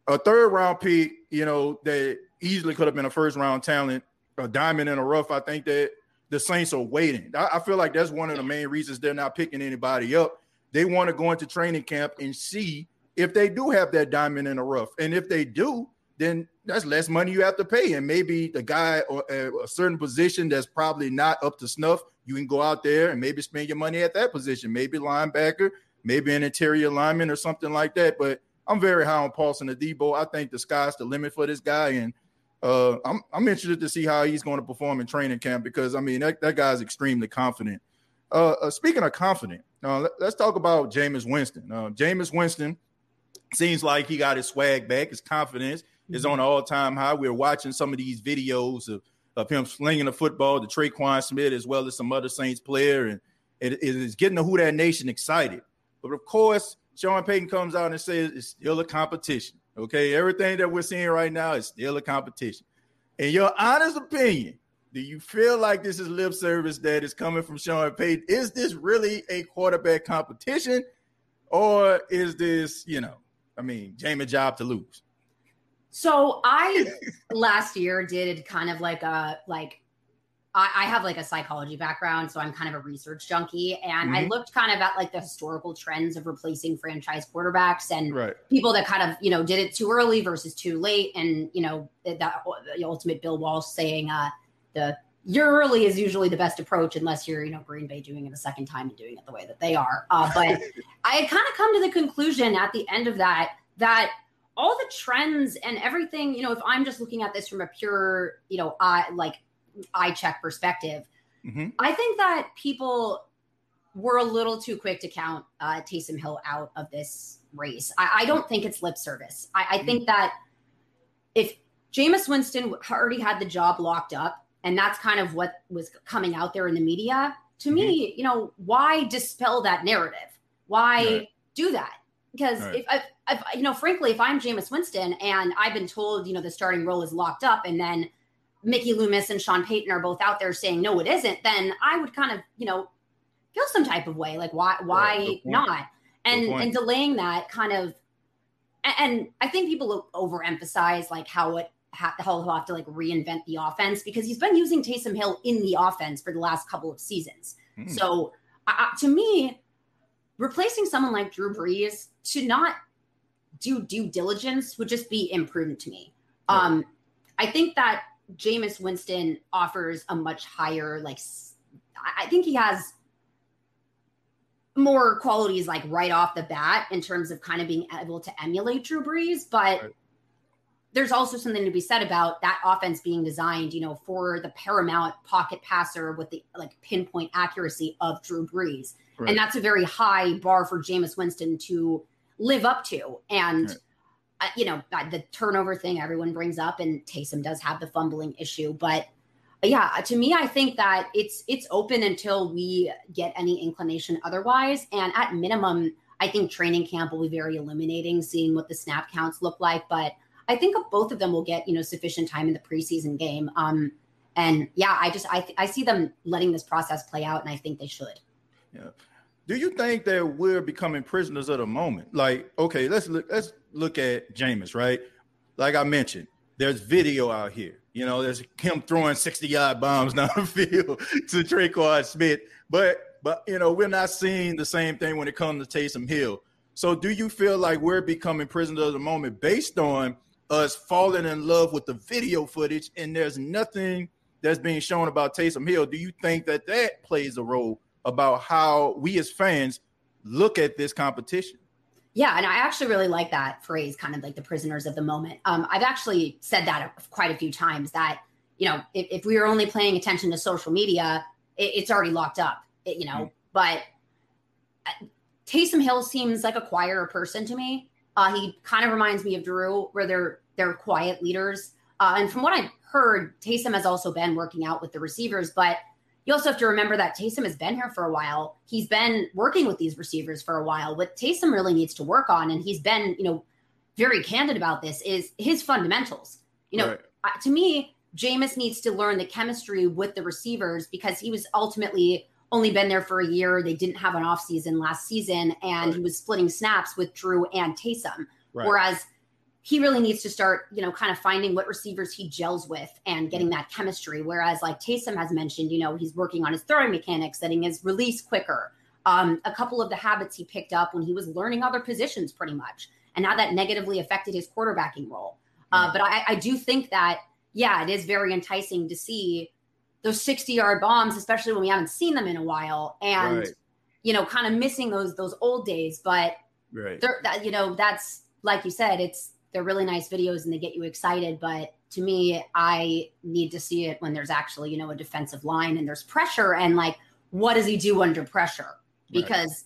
A 0.08 0.18
third 0.18 0.48
round 0.48 0.80
pick, 0.80 1.12
you 1.30 1.44
know, 1.44 1.80
that 1.84 2.18
easily 2.40 2.74
could 2.74 2.86
have 2.86 2.94
been 2.94 3.04
a 3.04 3.10
first 3.10 3.36
round 3.36 3.62
talent, 3.62 4.02
a 4.38 4.48
diamond 4.48 4.88
in 4.88 4.98
a 4.98 5.04
rough. 5.04 5.30
I 5.30 5.40
think 5.40 5.64
that 5.66 5.90
the 6.30 6.40
Saints 6.40 6.72
are 6.72 6.80
waiting. 6.80 7.30
I, 7.36 7.48
I 7.54 7.58
feel 7.60 7.76
like 7.76 7.92
that's 7.92 8.10
one 8.10 8.30
of 8.30 8.36
the 8.36 8.42
main 8.42 8.68
reasons 8.68 8.98
they're 8.98 9.14
not 9.14 9.34
picking 9.34 9.62
anybody 9.62 10.16
up. 10.16 10.40
They 10.72 10.84
want 10.84 11.08
to 11.08 11.14
go 11.14 11.30
into 11.32 11.46
training 11.46 11.82
camp 11.82 12.14
and 12.20 12.34
see 12.34 12.88
if 13.16 13.34
they 13.34 13.48
do 13.48 13.70
have 13.70 13.92
that 13.92 14.10
diamond 14.10 14.48
in 14.48 14.56
the 14.56 14.62
rough. 14.62 14.88
And 14.98 15.12
if 15.14 15.28
they 15.28 15.44
do, 15.44 15.88
then 16.18 16.48
that's 16.64 16.84
less 16.84 17.08
money 17.08 17.32
you 17.32 17.42
have 17.42 17.56
to 17.56 17.64
pay. 17.64 17.94
And 17.94 18.06
maybe 18.06 18.48
the 18.48 18.62
guy 18.62 19.00
or 19.08 19.24
a 19.30 19.66
certain 19.66 19.98
position 19.98 20.48
that's 20.48 20.66
probably 20.66 21.10
not 21.10 21.42
up 21.42 21.58
to 21.58 21.68
snuff 21.68 22.02
you 22.26 22.34
can 22.34 22.46
go 22.46 22.62
out 22.62 22.82
there 22.82 23.10
and 23.10 23.20
maybe 23.20 23.42
spend 23.42 23.68
your 23.68 23.76
money 23.76 24.02
at 24.02 24.14
that 24.14 24.32
position, 24.32 24.72
maybe 24.72 24.98
linebacker, 24.98 25.70
maybe 26.04 26.34
an 26.34 26.42
interior 26.42 26.90
lineman 26.90 27.30
or 27.30 27.36
something 27.36 27.72
like 27.72 27.94
that. 27.96 28.18
But 28.18 28.40
I'm 28.66 28.80
very 28.80 29.04
high 29.04 29.24
on 29.24 29.32
Paulson 29.32 29.68
Adebo. 29.68 30.14
I 30.14 30.24
think 30.24 30.50
the 30.50 30.58
sky's 30.58 30.96
the 30.96 31.04
limit 31.04 31.34
for 31.34 31.46
this 31.46 31.60
guy, 31.60 31.90
and 31.90 32.14
uh, 32.62 32.96
I'm 33.04 33.22
I'm 33.32 33.48
interested 33.48 33.80
to 33.80 33.88
see 33.88 34.04
how 34.04 34.24
he's 34.24 34.42
going 34.42 34.58
to 34.58 34.64
perform 34.64 35.00
in 35.00 35.06
training 35.06 35.40
camp 35.40 35.64
because 35.64 35.94
I 35.94 36.00
mean 36.00 36.20
that, 36.20 36.40
that 36.40 36.54
guy's 36.56 36.80
extremely 36.80 37.26
confident. 37.26 37.82
Uh, 38.30 38.52
uh, 38.62 38.70
speaking 38.70 39.02
of 39.02 39.12
confident, 39.12 39.62
uh, 39.82 40.00
let, 40.00 40.22
us 40.22 40.34
talk 40.36 40.54
about 40.54 40.92
Jameis 40.92 41.28
Winston. 41.28 41.70
Uh, 41.72 41.90
Jameis 41.90 42.32
Winston 42.32 42.76
seems 43.54 43.82
like 43.82 44.06
he 44.06 44.16
got 44.16 44.36
his 44.36 44.46
swag 44.46 44.88
back. 44.88 45.10
His 45.10 45.20
confidence 45.20 45.82
is 46.08 46.22
mm-hmm. 46.22 46.32
on 46.32 46.40
an 46.40 46.44
all 46.44 46.62
time 46.62 46.96
high. 46.96 47.14
We're 47.14 47.32
watching 47.32 47.72
some 47.72 47.92
of 47.92 47.98
these 47.98 48.20
videos 48.20 48.88
of 48.88 49.02
of 49.36 49.48
him 49.48 49.64
slinging 49.64 50.06
the 50.06 50.12
football 50.12 50.60
to 50.60 50.66
Tre'Quan 50.66 51.22
Smith 51.22 51.52
as 51.52 51.66
well 51.66 51.86
as 51.86 51.96
some 51.96 52.12
other 52.12 52.28
Saints 52.28 52.60
player, 52.60 53.06
and 53.06 53.20
it 53.60 53.82
is 53.82 54.14
getting 54.14 54.36
the 54.36 54.44
Who 54.44 54.56
Dat 54.56 54.74
Nation 54.74 55.08
excited. 55.08 55.62
But 56.02 56.12
of 56.12 56.24
course, 56.24 56.76
Sean 56.94 57.22
Payton 57.22 57.48
comes 57.48 57.74
out 57.74 57.90
and 57.90 58.00
says 58.00 58.32
it's 58.32 58.48
still 58.48 58.80
a 58.80 58.84
competition. 58.84 59.58
Okay, 59.76 60.14
everything 60.14 60.58
that 60.58 60.70
we're 60.70 60.82
seeing 60.82 61.08
right 61.08 61.32
now 61.32 61.52
is 61.52 61.66
still 61.66 61.96
a 61.96 62.02
competition. 62.02 62.66
In 63.18 63.30
your 63.30 63.52
honest 63.58 63.96
opinion, 63.96 64.58
do 64.92 65.00
you 65.00 65.20
feel 65.20 65.56
like 65.56 65.82
this 65.82 66.00
is 66.00 66.08
lip 66.08 66.34
service 66.34 66.78
that 66.78 67.04
is 67.04 67.14
coming 67.14 67.42
from 67.42 67.56
Sean 67.56 67.90
Payton? 67.92 68.24
Is 68.28 68.50
this 68.50 68.74
really 68.74 69.22
a 69.30 69.44
quarterback 69.44 70.04
competition, 70.04 70.84
or 71.46 72.02
is 72.10 72.34
this, 72.36 72.84
you 72.86 73.00
know, 73.00 73.16
I 73.60 73.62
mean, 73.62 73.92
Jamie 73.98 74.24
job 74.24 74.56
to 74.56 74.64
lose? 74.64 75.02
So 75.90 76.40
I 76.44 76.86
last 77.32 77.76
year 77.76 78.06
did 78.06 78.46
kind 78.46 78.70
of 78.70 78.80
like 78.80 79.02
a 79.02 79.38
like 79.46 79.82
I, 80.54 80.70
I, 80.74 80.84
have 80.86 81.04
like 81.04 81.18
a 81.18 81.22
psychology 81.22 81.76
background, 81.76 82.30
so 82.30 82.40
I'm 82.40 82.54
kind 82.54 82.74
of 82.74 82.80
a 82.80 82.82
research 82.82 83.28
junkie, 83.28 83.78
and 83.84 84.08
mm-hmm. 84.08 84.16
I 84.16 84.26
looked 84.28 84.54
kind 84.54 84.72
of 84.72 84.80
at 84.80 84.96
like 84.96 85.12
the 85.12 85.20
historical 85.20 85.74
trends 85.74 86.16
of 86.16 86.26
replacing 86.26 86.78
franchise 86.78 87.26
quarterbacks 87.32 87.92
and 87.92 88.14
right. 88.14 88.34
people 88.48 88.72
that 88.72 88.86
kind 88.86 89.02
of 89.02 89.18
you 89.20 89.30
know 89.30 89.44
did 89.44 89.58
it 89.58 89.74
too 89.74 89.90
early 89.90 90.22
versus 90.22 90.54
too 90.54 90.80
late, 90.80 91.12
and 91.14 91.50
you 91.52 91.60
know 91.60 91.86
that 92.06 92.18
the 92.18 92.84
ultimate 92.84 93.20
Bill 93.20 93.36
Walsh 93.36 93.66
saying 93.66 94.10
uh, 94.10 94.30
the 94.74 94.96
year 95.24 95.50
early 95.50 95.84
is 95.84 95.98
usually 95.98 96.28
the 96.28 96.36
best 96.36 96.60
approach 96.60 96.96
unless 96.96 97.28
you're 97.28 97.44
you 97.44 97.52
know 97.52 97.60
Green 97.66 97.86
Bay 97.86 98.00
doing 98.00 98.26
it 98.26 98.32
a 98.32 98.36
second 98.36 98.66
time 98.66 98.88
and 98.88 98.96
doing 98.96 99.18
it 99.18 99.26
the 99.26 99.32
way 99.32 99.46
that 99.46 99.60
they 99.60 99.74
are. 99.74 100.06
Uh, 100.10 100.30
but 100.34 100.60
I 101.04 101.16
had 101.16 101.30
kind 101.30 101.42
of 101.50 101.56
come 101.56 101.74
to 101.74 101.86
the 101.86 101.92
conclusion 101.92 102.54
at 102.54 102.72
the 102.72 102.86
end 102.88 103.06
of 103.06 103.18
that 103.18 103.52
that 103.76 104.10
all 104.56 104.76
the 104.76 104.92
trends 104.94 105.56
and 105.56 105.78
everything, 105.78 106.34
you 106.34 106.42
know, 106.42 106.52
if 106.52 106.58
I'm 106.66 106.84
just 106.84 107.00
looking 107.00 107.22
at 107.22 107.32
this 107.32 107.48
from 107.48 107.60
a 107.60 107.66
pure, 107.66 108.34
you 108.48 108.58
know, 108.58 108.76
eye 108.80 109.06
like 109.12 109.36
eye 109.94 110.12
check 110.12 110.42
perspective, 110.42 111.06
mm-hmm. 111.44 111.68
I 111.78 111.92
think 111.92 112.18
that 112.18 112.48
people 112.56 113.24
were 113.94 114.18
a 114.18 114.24
little 114.24 114.60
too 114.60 114.76
quick 114.76 115.00
to 115.00 115.08
count 115.08 115.44
uh, 115.60 115.80
Taysom 115.80 116.18
Hill 116.20 116.40
out 116.44 116.70
of 116.76 116.90
this 116.90 117.38
race. 117.54 117.92
I, 117.98 118.20
I 118.20 118.24
don't 118.24 118.48
think 118.48 118.64
it's 118.64 118.82
lip 118.82 118.96
service. 118.96 119.48
I, 119.54 119.60
I 119.60 119.76
mm-hmm. 119.76 119.86
think 119.86 120.06
that 120.06 120.34
if 121.34 121.54
Jameis 121.92 122.28
Winston 122.28 122.74
already 122.90 123.20
had 123.20 123.40
the 123.40 123.44
job 123.46 123.80
locked 123.80 124.12
up, 124.12 124.46
and 124.64 124.76
that's 124.76 124.98
kind 124.98 125.20
of 125.20 125.34
what 125.34 125.62
was 125.68 125.90
coming 126.04 126.34
out 126.34 126.52
there 126.52 126.68
in 126.68 126.74
the 126.74 126.80
media. 126.80 127.36
To 127.60 127.68
mm-hmm. 127.68 127.74
me, 127.74 128.14
you 128.16 128.24
know, 128.24 128.52
why 128.56 129.04
dispel 129.04 129.62
that 129.62 129.84
narrative? 129.84 130.18
Why 130.66 131.04
right. 131.04 131.28
do 131.54 131.72
that? 131.72 131.92
Because 132.32 132.60
right. 132.60 132.84
if 132.88 133.02
if, 133.28 133.42
you 133.54 133.62
know, 133.62 133.74
frankly, 133.74 134.10
if 134.10 134.20
I'm 134.20 134.40
Jameis 134.40 134.70
Winston 134.70 135.14
and 135.14 135.52
I've 135.58 135.74
been 135.74 135.86
told, 135.86 136.26
you 136.26 136.32
know, 136.32 136.40
the 136.40 136.50
starting 136.50 136.84
role 136.84 137.02
is 137.02 137.12
locked 137.12 137.44
up, 137.44 137.62
and 137.64 137.78
then 137.78 138.08
Mickey 138.62 138.92
Loomis 138.92 139.30
and 139.30 139.40
Sean 139.40 139.64
Payton 139.64 139.90
are 139.90 140.00
both 140.00 140.20
out 140.20 140.38
there 140.38 140.52
saying 140.52 140.80
no, 140.80 141.00
it 141.00 141.06
isn't, 141.06 141.42
then 141.42 141.72
I 141.82 141.98
would 141.98 142.14
kind 142.14 142.32
of, 142.32 142.40
you 142.58 142.66
know, 142.66 142.90
feel 143.54 143.64
some 143.68 143.84
type 143.84 144.06
of 144.06 144.16
way, 144.16 144.36
like 144.36 144.52
why, 144.52 144.76
why 144.84 145.16
right, 145.16 145.40
not? 145.44 145.86
And 146.24 146.48
and 146.48 146.72
delaying 146.72 147.16
that 147.16 147.48
kind 147.50 147.72
of, 147.72 147.94
and 148.84 149.28
I 149.40 149.48
think 149.48 149.68
people 149.68 150.08
overemphasize 150.14 151.10
like 151.10 151.26
how 151.26 151.56
it 151.56 151.70
how 151.92 152.12
he'll 152.22 152.48
have 152.50 152.64
to 152.66 152.72
like 152.72 152.86
reinvent 152.86 153.44
the 153.46 153.56
offense 153.60 154.02
because 154.02 154.24
he's 154.24 154.38
been 154.38 154.56
using 154.56 154.82
Taysom 154.82 155.16
Hill 155.16 155.40
in 155.44 155.60
the 155.60 155.76
offense 155.78 156.22
for 156.22 156.32
the 156.32 156.38
last 156.38 156.68
couple 156.68 156.90
of 156.90 157.00
seasons. 157.00 157.56
Hmm. 157.76 157.88
So 157.88 158.32
uh, 158.66 158.86
to 159.00 159.08
me, 159.08 159.60
replacing 160.38 160.86
someone 160.86 161.12
like 161.12 161.32
Drew 161.32 161.54
Brees 161.54 162.08
to 162.24 162.46
not 162.46 162.76
do 163.58 163.82
due 163.82 164.06
diligence 164.06 164.78
would 164.78 164.88
just 164.88 165.10
be 165.10 165.32
imprudent 165.32 165.78
to 165.80 165.90
me. 165.90 166.14
Um, 166.48 166.84
I 167.38 167.46
think 167.46 167.74
that 167.76 168.02
Jameis 168.36 168.80
Winston 168.80 169.38
offers 169.52 170.04
a 170.08 170.16
much 170.16 170.46
higher, 170.46 171.00
like, 171.00 171.18
I 172.16 172.26
think 172.26 172.44
he 172.44 172.54
has 172.54 172.92
more 174.76 175.18
qualities 175.20 175.66
like 175.68 175.82
right 175.88 176.10
off 176.10 176.34
the 176.34 176.42
bat 176.44 176.86
in 176.90 177.00
terms 177.00 177.30
of 177.30 177.40
kind 177.40 177.60
of 177.60 177.68
being 177.68 177.86
able 178.00 178.20
to 178.20 178.42
emulate 178.42 178.84
Drew 178.84 179.02
Brees, 179.02 179.48
but 179.50 179.82
right. 179.82 179.94
There's 180.92 181.12
also 181.12 181.36
something 181.36 181.64
to 181.64 181.70
be 181.70 181.80
said 181.80 182.02
about 182.02 182.40
that 182.42 182.60
offense 182.64 183.00
being 183.00 183.22
designed, 183.22 183.72
you 183.72 183.80
know, 183.80 183.94
for 183.94 184.40
the 184.40 184.48
paramount 184.50 185.14
pocket 185.24 185.62
passer 185.62 186.12
with 186.12 186.30
the 186.30 186.42
like 186.56 186.72
pinpoint 186.82 187.30
accuracy 187.34 187.96
of 188.00 188.22
Drew 188.22 188.46
Brees. 188.46 188.94
Right. 189.18 189.30
And 189.30 189.38
that's 189.38 189.56
a 189.56 189.60
very 189.60 189.84
high 189.84 190.34
bar 190.38 190.66
for 190.66 190.82
Jameis 190.82 191.16
Winston 191.16 191.58
to 191.58 192.04
live 192.38 192.64
up 192.64 192.84
to. 192.84 193.20
And 193.30 193.68
right. 193.68 193.78
uh, 194.40 194.48
you 194.56 194.64
know, 194.64 194.82
uh, 194.92 195.08
the 195.10 195.22
turnover 195.30 195.76
thing 195.76 196.00
everyone 196.00 196.32
brings 196.32 196.58
up 196.58 196.80
and 196.80 197.04
Taysom 197.06 197.42
does 197.42 197.60
have 197.60 197.78
the 197.78 197.86
fumbling 197.86 198.34
issue, 198.38 198.72
but 198.72 199.06
uh, 199.62 199.66
yeah, 199.66 199.90
uh, 199.94 200.02
to 200.02 200.16
me, 200.16 200.32
I 200.32 200.46
think 200.46 200.76
that 200.76 201.08
it's 201.14 201.44
it's 201.46 201.66
open 201.70 202.02
until 202.02 202.52
we 202.52 202.92
get 203.12 203.32
any 203.36 203.62
inclination 203.62 204.18
otherwise. 204.24 204.86
And 204.92 205.12
at 205.14 205.34
minimum, 205.34 205.92
I 206.18 206.28
think 206.28 206.50
training 206.50 206.86
camp 206.86 207.12
will 207.12 207.22
be 207.22 207.36
very 207.36 207.56
illuminating, 207.56 208.22
seeing 208.22 208.54
what 208.54 208.68
the 208.68 208.74
snap 208.74 209.10
counts 209.12 209.42
look 209.42 209.60
like. 209.60 209.88
But 209.88 210.12
I 210.50 210.56
think 210.56 210.76
both 210.90 211.12
of 211.12 211.18
them 211.18 211.32
will 211.32 211.44
get 211.44 211.66
you 211.68 211.74
know 211.74 211.82
sufficient 211.82 212.28
time 212.28 212.48
in 212.48 212.54
the 212.54 212.60
preseason 212.60 213.16
game. 213.18 213.50
Um, 213.56 213.92
and 214.36 214.68
yeah, 214.74 214.96
I 215.00 215.10
just 215.10 215.26
I 215.30 215.46
I 215.56 215.66
see 215.66 215.82
them 215.84 216.12
letting 216.24 216.50
this 216.52 216.64
process 216.64 217.08
play 217.08 217.24
out, 217.24 217.42
and 217.42 217.50
I 217.50 217.56
think 217.56 217.78
they 217.78 217.86
should. 217.86 218.20
Yeah. 218.74 218.90
Do 219.46 219.56
you 219.56 219.70
think 219.70 220.04
that 220.04 220.24
we're 220.24 220.60
becoming 220.60 221.02
prisoners 221.02 221.48
of 221.48 221.58
the 221.58 221.66
moment? 221.66 222.14
Like, 222.14 222.50
okay, 222.58 222.88
let's 222.88 223.08
look 223.08 223.26
let's 223.30 223.52
look 223.72 223.98
at 223.98 224.34
Jameis, 224.34 224.74
right? 224.74 225.00
Like 225.56 225.76
I 225.76 225.84
mentioned, 225.84 226.26
there's 226.56 226.80
video 226.80 227.30
out 227.30 227.52
here. 227.52 227.78
You 227.92 228.06
know, 228.06 228.22
there's 228.22 228.42
him 228.60 228.82
throwing 228.82 229.14
60 229.14 229.46
yard 229.46 229.80
bombs 229.80 230.14
down 230.14 230.30
the 230.36 230.46
field 230.46 230.98
to 231.28 231.44
Tre'Quan 231.44 232.04
Smith. 232.04 232.40
But 232.68 232.98
but 233.22 233.44
you 233.46 233.58
know, 233.58 233.72
we're 233.72 233.88
not 233.88 234.10
seeing 234.10 234.56
the 234.56 234.66
same 234.66 234.98
thing 234.98 235.16
when 235.16 235.28
it 235.28 235.36
comes 235.36 235.66
to 235.66 235.78
Taysom 235.78 236.08
Hill. 236.08 236.42
So 236.74 236.94
do 236.94 237.10
you 237.10 237.28
feel 237.28 237.58
like 237.58 237.80
we're 237.80 238.00
becoming 238.00 238.46
prisoners 238.46 238.86
of 238.86 238.92
the 238.94 238.98
moment 238.98 239.40
based 239.40 239.78
on 239.78 240.16
us 240.50 240.74
falling 240.74 241.24
in 241.24 241.46
love 241.46 241.72
with 241.72 241.86
the 241.86 241.94
video 241.94 242.44
footage 242.44 242.90
and 242.96 243.14
there's 243.14 243.38
nothing 243.38 244.08
that's 244.42 244.58
being 244.58 244.80
shown 244.80 245.08
about 245.08 245.36
Taysom 245.36 245.68
Hill? 245.68 245.86
Do 245.86 245.96
you 245.96 246.12
think 246.22 246.46
that 246.46 246.66
that 246.66 247.02
plays 247.02 247.38
a 247.38 247.42
role 247.42 247.80
about 248.04 248.42
how 248.42 248.94
we 248.98 249.18
as 249.18 249.30
fans 249.30 249.80
look 250.24 250.58
at 250.58 250.76
this 250.76 250.92
competition? 250.92 251.58
Yeah, 252.12 252.36
and 252.36 252.44
I 252.44 252.56
actually 252.56 252.88
really 252.88 253.06
like 253.06 253.30
that 253.30 253.64
phrase, 253.64 253.96
kind 253.96 254.16
of 254.16 254.22
like 254.22 254.34
the 254.34 254.42
prisoners 254.42 254.84
of 254.86 254.96
the 254.96 255.02
moment. 255.02 255.38
Um, 255.44 255.66
I've 255.70 255.82
actually 255.82 256.38
said 256.40 256.66
that 256.66 256.92
quite 257.10 257.30
a 257.30 257.36
few 257.36 257.52
times 257.52 257.92
that, 257.92 258.22
you 258.58 258.68
know, 258.68 258.82
if, 258.94 259.06
if 259.10 259.24
we 259.24 259.36
are 259.36 259.46
only 259.46 259.66
paying 259.66 259.96
attention 259.96 260.30
to 260.32 260.38
social 260.38 260.72
media, 260.72 261.24
it, 261.56 261.72
it's 261.76 261.90
already 261.90 262.10
locked 262.10 262.40
up, 262.40 262.64
it, 262.84 262.96
you 262.96 263.06
know. 263.06 263.12
Mm. 263.12 263.30
But 263.52 263.82
uh, 264.86 265.06
Taysom 265.46 265.80
Hill 265.80 266.02
seems 266.02 266.42
like 266.42 266.56
a 266.56 266.60
quieter 266.60 267.06
person 267.06 267.46
to 267.46 267.54
me. 267.54 267.89
Uh, 268.20 268.34
he 268.34 268.58
kind 268.64 268.84
of 268.84 268.92
reminds 268.92 269.24
me 269.24 269.34
of 269.34 269.42
Drew, 269.42 269.88
where 269.92 270.06
they're 270.06 270.40
they're 270.56 270.74
quiet 270.74 271.22
leaders. 271.22 271.72
Uh, 272.00 272.16
and 272.18 272.30
from 272.30 272.42
what 272.42 272.52
I've 272.52 272.70
heard, 272.82 273.40
Taysom 273.40 273.72
has 273.72 273.86
also 273.86 274.12
been 274.12 274.34
working 274.34 274.66
out 274.66 274.82
with 274.82 274.92
the 274.92 275.00
receivers, 275.00 275.52
but 275.52 275.78
you 276.26 276.34
also 276.34 276.50
have 276.50 276.58
to 276.58 276.66
remember 276.66 276.98
that 276.98 277.16
Taysom 277.16 277.44
has 277.44 277.56
been 277.56 277.74
here 277.74 277.90
for 277.94 278.04
a 278.04 278.12
while. 278.12 278.58
He's 278.66 278.86
been 278.88 279.30
working 279.34 279.66
with 279.66 279.78
these 279.78 279.96
receivers 279.96 280.42
for 280.42 280.58
a 280.58 280.64
while. 280.64 280.96
What 280.96 281.16
Taysom 281.16 281.50
really 281.50 281.72
needs 281.72 281.94
to 281.94 282.02
work 282.02 282.28
on, 282.28 282.50
and 282.50 282.62
he's 282.62 282.78
been, 282.78 283.16
you 283.16 283.24
know, 283.24 283.42
very 283.96 284.22
candid 284.22 284.58
about 284.58 284.82
this, 284.82 285.00
is 285.00 285.32
his 285.38 285.62
fundamentals. 285.62 286.40
You 286.70 286.78
know, 286.80 286.88
right. 287.24 287.40
to 287.42 287.50
me, 287.50 287.96
Jameis 288.14 288.54
needs 288.54 288.82
to 288.82 288.92
learn 288.92 289.16
the 289.16 289.24
chemistry 289.24 289.86
with 289.86 290.14
the 290.14 290.22
receivers 290.22 290.88
because 290.88 291.18
he 291.18 291.30
was 291.30 291.46
ultimately 291.54 292.28
only 292.52 292.70
been 292.70 292.88
there 292.88 293.02
for 293.02 293.20
a 293.20 293.26
year. 293.26 293.62
They 293.62 293.74
didn't 293.74 293.96
have 293.96 294.14
an 294.14 294.22
offseason 294.22 294.80
last 294.80 295.06
season, 295.06 295.54
and 295.62 295.86
right. 295.86 295.94
he 295.94 296.00
was 296.00 296.16
splitting 296.16 296.48
snaps 296.48 296.96
with 296.96 297.14
Drew 297.14 297.46
and 297.50 297.76
Taysom. 297.78 298.26
Right. 298.52 298.66
Whereas 298.66 299.04
he 299.62 299.78
really 299.78 300.00
needs 300.00 300.22
to 300.22 300.30
start, 300.30 300.62
you 300.72 300.82
know, 300.82 300.90
kind 300.90 301.12
of 301.12 301.18
finding 301.18 301.54
what 301.54 301.66
receivers 301.66 302.12
he 302.12 302.28
gels 302.28 302.68
with 302.68 302.90
and 303.06 303.30
getting 303.30 303.50
that 303.50 303.70
chemistry. 303.70 304.22
Whereas, 304.22 304.62
like 304.62 304.80
Taysom 304.80 305.16
has 305.16 305.30
mentioned, 305.30 305.70
you 305.70 305.78
know, 305.78 305.96
he's 305.96 306.16
working 306.16 306.44
on 306.44 306.52
his 306.52 306.62
throwing 306.62 306.90
mechanics, 306.90 307.38
getting 307.38 307.62
his 307.62 307.84
release 307.84 308.22
quicker. 308.22 308.72
Um, 309.06 309.40
a 309.44 309.52
couple 309.52 309.80
of 309.80 309.88
the 309.88 309.96
habits 309.96 310.36
he 310.36 310.44
picked 310.44 310.72
up 310.72 310.92
when 310.92 311.02
he 311.02 311.12
was 311.12 311.28
learning 311.28 311.62
other 311.62 311.80
positions, 311.80 312.32
pretty 312.32 312.54
much, 312.54 312.88
and 313.16 313.24
how 313.24 313.36
that 313.36 313.54
negatively 313.54 313.98
affected 313.98 314.34
his 314.34 314.48
quarterbacking 314.48 315.10
role. 315.10 315.38
Uh, 315.72 315.92
but 315.92 316.02
I, 316.02 316.24
I 316.28 316.34
do 316.34 316.56
think 316.56 316.90
that, 316.90 317.20
yeah, 317.52 317.82
it 317.82 317.90
is 317.90 318.04
very 318.04 318.32
enticing 318.32 318.88
to 318.88 318.96
see 318.96 319.50
those 320.02 320.20
60 320.22 320.52
yard 320.52 320.80
bombs, 320.80 321.16
especially 321.16 321.52
when 321.52 321.62
we 321.62 321.68
haven't 321.68 321.90
seen 321.90 322.14
them 322.14 322.26
in 322.26 322.36
a 322.36 322.42
while, 322.42 322.96
and 323.02 323.38
right. 323.38 323.48
you 324.02 324.12
know, 324.12 324.24
kind 324.24 324.46
of 324.46 324.58
missing 324.58 324.90
those 324.90 325.14
those 325.16 325.34
old 325.40 325.66
days. 325.66 326.00
But 326.02 326.34
right. 326.72 327.00
that, 327.22 327.44
you 327.44 327.50
know, 327.50 327.74
that's 327.74 328.22
like 328.42 328.64
you 328.64 328.70
said, 328.70 329.00
it's 329.00 329.32
they're 329.52 329.64
really 329.64 329.84
nice 329.84 330.08
videos 330.08 330.44
and 330.44 330.52
they 330.52 330.58
get 330.58 330.74
you 330.74 330.84
excited. 330.84 331.40
But 331.40 331.74
to 331.90 332.02
me, 332.02 332.44
I 332.54 333.10
need 333.22 333.50
to 333.50 333.60
see 333.60 333.86
it 333.86 334.00
when 334.00 334.12
there's 334.12 334.30
actually, 334.30 334.70
you 334.70 334.78
know, 334.78 334.90
a 334.90 334.94
defensive 334.94 335.44
line 335.44 335.76
and 335.76 335.86
there's 335.86 336.04
pressure 336.04 336.54
and 336.54 336.76
like, 336.76 336.96
what 337.30 337.54
does 337.54 337.66
he 337.66 337.76
do 337.76 338.02
under 338.02 338.24
pressure? 338.24 338.76
Because 339.10 339.64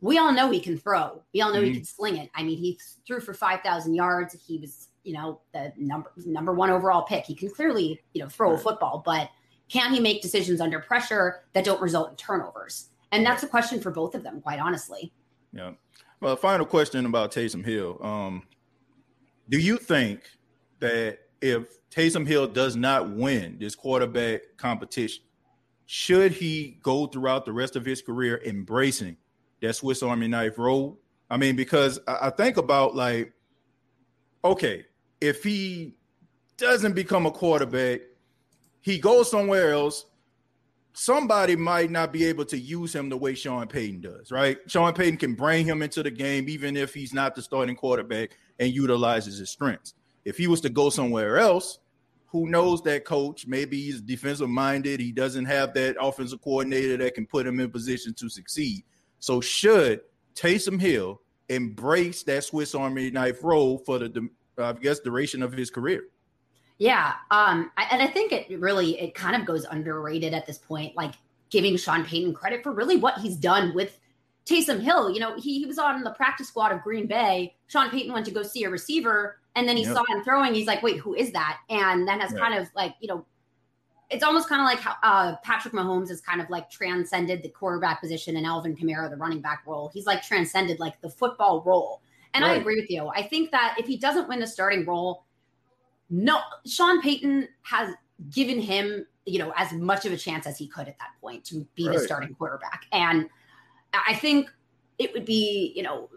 right. 0.00 0.08
we 0.08 0.18
all 0.18 0.32
know 0.32 0.50
he 0.50 0.60
can 0.60 0.78
throw. 0.78 1.20
We 1.34 1.40
all 1.40 1.52
know 1.52 1.60
mm-hmm. 1.60 1.66
he 1.66 1.74
can 1.74 1.84
sling 1.84 2.16
it. 2.16 2.30
I 2.34 2.44
mean, 2.44 2.58
he 2.58 2.78
threw 3.06 3.20
for 3.20 3.34
5,000 3.34 3.94
yards. 3.94 4.36
He 4.46 4.58
was, 4.58 4.88
you 5.02 5.14
know, 5.14 5.40
the 5.52 5.72
number 5.76 6.12
number 6.24 6.52
one 6.52 6.70
overall 6.70 7.02
pick. 7.02 7.24
He 7.24 7.34
can 7.34 7.50
clearly, 7.50 8.00
you 8.12 8.22
know, 8.22 8.28
throw 8.28 8.50
right. 8.50 8.58
a 8.58 8.62
football, 8.62 9.02
but 9.04 9.30
can 9.68 9.92
he 9.92 10.00
make 10.00 10.22
decisions 10.22 10.60
under 10.60 10.80
pressure 10.80 11.42
that 11.52 11.64
don't 11.64 11.80
result 11.80 12.10
in 12.10 12.16
turnovers? 12.16 12.88
And 13.12 13.24
that's 13.24 13.42
a 13.42 13.48
question 13.48 13.80
for 13.80 13.90
both 13.90 14.14
of 14.14 14.22
them, 14.22 14.40
quite 14.40 14.60
honestly. 14.60 15.12
Yeah. 15.52 15.72
Well, 16.20 16.36
final 16.36 16.66
question 16.66 17.06
about 17.06 17.32
Taysom 17.32 17.64
Hill. 17.64 17.98
Um, 18.02 18.42
do 19.48 19.58
you 19.58 19.78
think 19.78 20.22
that 20.80 21.18
if 21.40 21.88
Taysom 21.90 22.26
Hill 22.26 22.46
does 22.48 22.76
not 22.76 23.10
win 23.10 23.56
this 23.58 23.74
quarterback 23.74 24.42
competition, 24.56 25.24
should 25.86 26.32
he 26.32 26.78
go 26.82 27.06
throughout 27.06 27.44
the 27.44 27.52
rest 27.52 27.76
of 27.76 27.84
his 27.84 28.02
career 28.02 28.42
embracing 28.44 29.16
that 29.62 29.74
Swiss 29.74 30.02
Army 30.02 30.28
knife 30.28 30.58
role? 30.58 30.98
I 31.30 31.36
mean, 31.36 31.56
because 31.56 31.98
I 32.06 32.30
think 32.30 32.56
about 32.56 32.94
like, 32.94 33.32
okay, 34.44 34.84
if 35.20 35.42
he 35.42 35.94
doesn't 36.56 36.94
become 36.94 37.26
a 37.26 37.30
quarterback, 37.30 38.00
he 38.88 38.98
goes 38.98 39.30
somewhere 39.30 39.72
else. 39.72 40.06
Somebody 40.94 41.54
might 41.54 41.90
not 41.90 42.12
be 42.12 42.24
able 42.24 42.44
to 42.46 42.58
use 42.58 42.94
him 42.94 43.08
the 43.08 43.16
way 43.16 43.34
Sean 43.34 43.68
Payton 43.68 44.00
does, 44.00 44.32
right? 44.32 44.58
Sean 44.66 44.94
Payton 44.94 45.18
can 45.18 45.34
bring 45.34 45.66
him 45.66 45.82
into 45.82 46.02
the 46.02 46.10
game 46.10 46.48
even 46.48 46.76
if 46.76 46.94
he's 46.94 47.12
not 47.12 47.34
the 47.34 47.42
starting 47.42 47.76
quarterback 47.76 48.30
and 48.58 48.72
utilizes 48.72 49.38
his 49.38 49.50
strengths. 49.50 49.94
If 50.24 50.38
he 50.38 50.46
was 50.46 50.60
to 50.62 50.70
go 50.70 50.90
somewhere 50.90 51.38
else, 51.38 51.78
who 52.28 52.48
knows 52.48 52.82
that 52.82 53.04
coach? 53.04 53.46
Maybe 53.46 53.80
he's 53.80 54.00
defensive 54.00 54.48
minded. 54.48 55.00
He 55.00 55.12
doesn't 55.12 55.44
have 55.44 55.72
that 55.74 55.96
offensive 56.00 56.40
coordinator 56.42 56.96
that 56.96 57.14
can 57.14 57.26
put 57.26 57.46
him 57.46 57.60
in 57.60 57.70
position 57.70 58.14
to 58.14 58.28
succeed. 58.28 58.84
So, 59.20 59.40
should 59.40 60.00
Taysom 60.34 60.80
Hill 60.80 61.20
embrace 61.48 62.22
that 62.24 62.44
Swiss 62.44 62.74
Army 62.74 63.10
knife 63.10 63.44
role 63.44 63.78
for 63.78 63.98
the, 63.98 64.28
I 64.58 64.72
guess, 64.72 65.00
duration 65.00 65.42
of 65.42 65.52
his 65.52 65.70
career? 65.70 66.04
Yeah, 66.78 67.14
um, 67.30 67.72
I, 67.76 67.88
and 67.90 68.00
I 68.00 68.06
think 68.06 68.32
it 68.32 68.48
really 68.60 69.00
it 69.00 69.14
kind 69.14 69.34
of 69.34 69.44
goes 69.44 69.64
underrated 69.64 70.32
at 70.32 70.46
this 70.46 70.58
point, 70.58 70.96
like 70.96 71.14
giving 71.50 71.76
Sean 71.76 72.04
Payton 72.04 72.34
credit 72.34 72.62
for 72.62 72.72
really 72.72 72.96
what 72.96 73.18
he's 73.18 73.36
done 73.36 73.74
with 73.74 73.98
Taysom 74.48 74.80
Hill, 74.80 75.10
you 75.10 75.20
know, 75.20 75.36
he, 75.36 75.58
he 75.58 75.66
was 75.66 75.78
on 75.78 76.02
the 76.02 76.10
practice 76.12 76.48
squad 76.48 76.72
of 76.72 76.82
Green 76.82 77.06
Bay. 77.06 77.54
Sean 77.66 77.90
Payton 77.90 78.12
went 78.12 78.24
to 78.26 78.32
go 78.32 78.42
see 78.42 78.64
a 78.64 78.70
receiver, 78.70 79.38
and 79.54 79.68
then 79.68 79.76
he 79.76 79.82
yep. 79.82 79.94
saw 79.94 80.04
him 80.08 80.24
throwing. 80.24 80.54
He's 80.54 80.66
like, 80.66 80.82
wait, 80.82 80.98
who 80.98 81.14
is 81.14 81.32
that? 81.32 81.58
And 81.68 82.08
then 82.08 82.20
has 82.20 82.32
right. 82.32 82.40
kind 82.40 82.54
of 82.54 82.68
like, 82.74 82.94
you 83.00 83.08
know, 83.08 83.26
it's 84.08 84.24
almost 84.24 84.48
kind 84.48 84.62
of 84.62 84.64
like 84.64 84.80
how 84.80 84.94
uh, 85.02 85.36
Patrick 85.44 85.74
Mahomes 85.74 86.08
has 86.08 86.22
kind 86.22 86.40
of 86.40 86.48
like 86.48 86.70
transcended 86.70 87.42
the 87.42 87.50
quarterback 87.50 88.00
position 88.00 88.38
and 88.38 88.46
Alvin 88.46 88.74
Kamara, 88.74 89.10
the 89.10 89.16
running 89.16 89.42
back 89.42 89.64
role. 89.66 89.90
He's 89.92 90.06
like 90.06 90.22
transcended 90.22 90.80
like 90.80 90.98
the 91.02 91.10
football 91.10 91.62
role. 91.66 92.00
And 92.32 92.42
right. 92.42 92.52
I 92.52 92.54
agree 92.54 92.80
with 92.80 92.88
you. 92.88 93.08
I 93.08 93.22
think 93.22 93.50
that 93.50 93.76
if 93.78 93.86
he 93.86 93.98
doesn't 93.98 94.28
win 94.28 94.40
the 94.40 94.46
starting 94.46 94.86
role, 94.86 95.24
no, 96.10 96.40
Sean 96.66 97.00
Payton 97.00 97.48
has 97.62 97.94
given 98.30 98.60
him, 98.60 99.06
you 99.26 99.38
know, 99.38 99.52
as 99.56 99.72
much 99.72 100.04
of 100.04 100.12
a 100.12 100.16
chance 100.16 100.46
as 100.46 100.58
he 100.58 100.66
could 100.66 100.88
at 100.88 100.98
that 100.98 101.10
point 101.20 101.44
to 101.46 101.66
be 101.74 101.86
right. 101.86 101.98
the 101.98 102.04
starting 102.04 102.34
quarterback. 102.34 102.86
And 102.92 103.28
I 103.92 104.14
think 104.14 104.50
it 104.98 105.12
would 105.12 105.24
be, 105.24 105.72
you 105.76 105.82
know, 105.82 106.08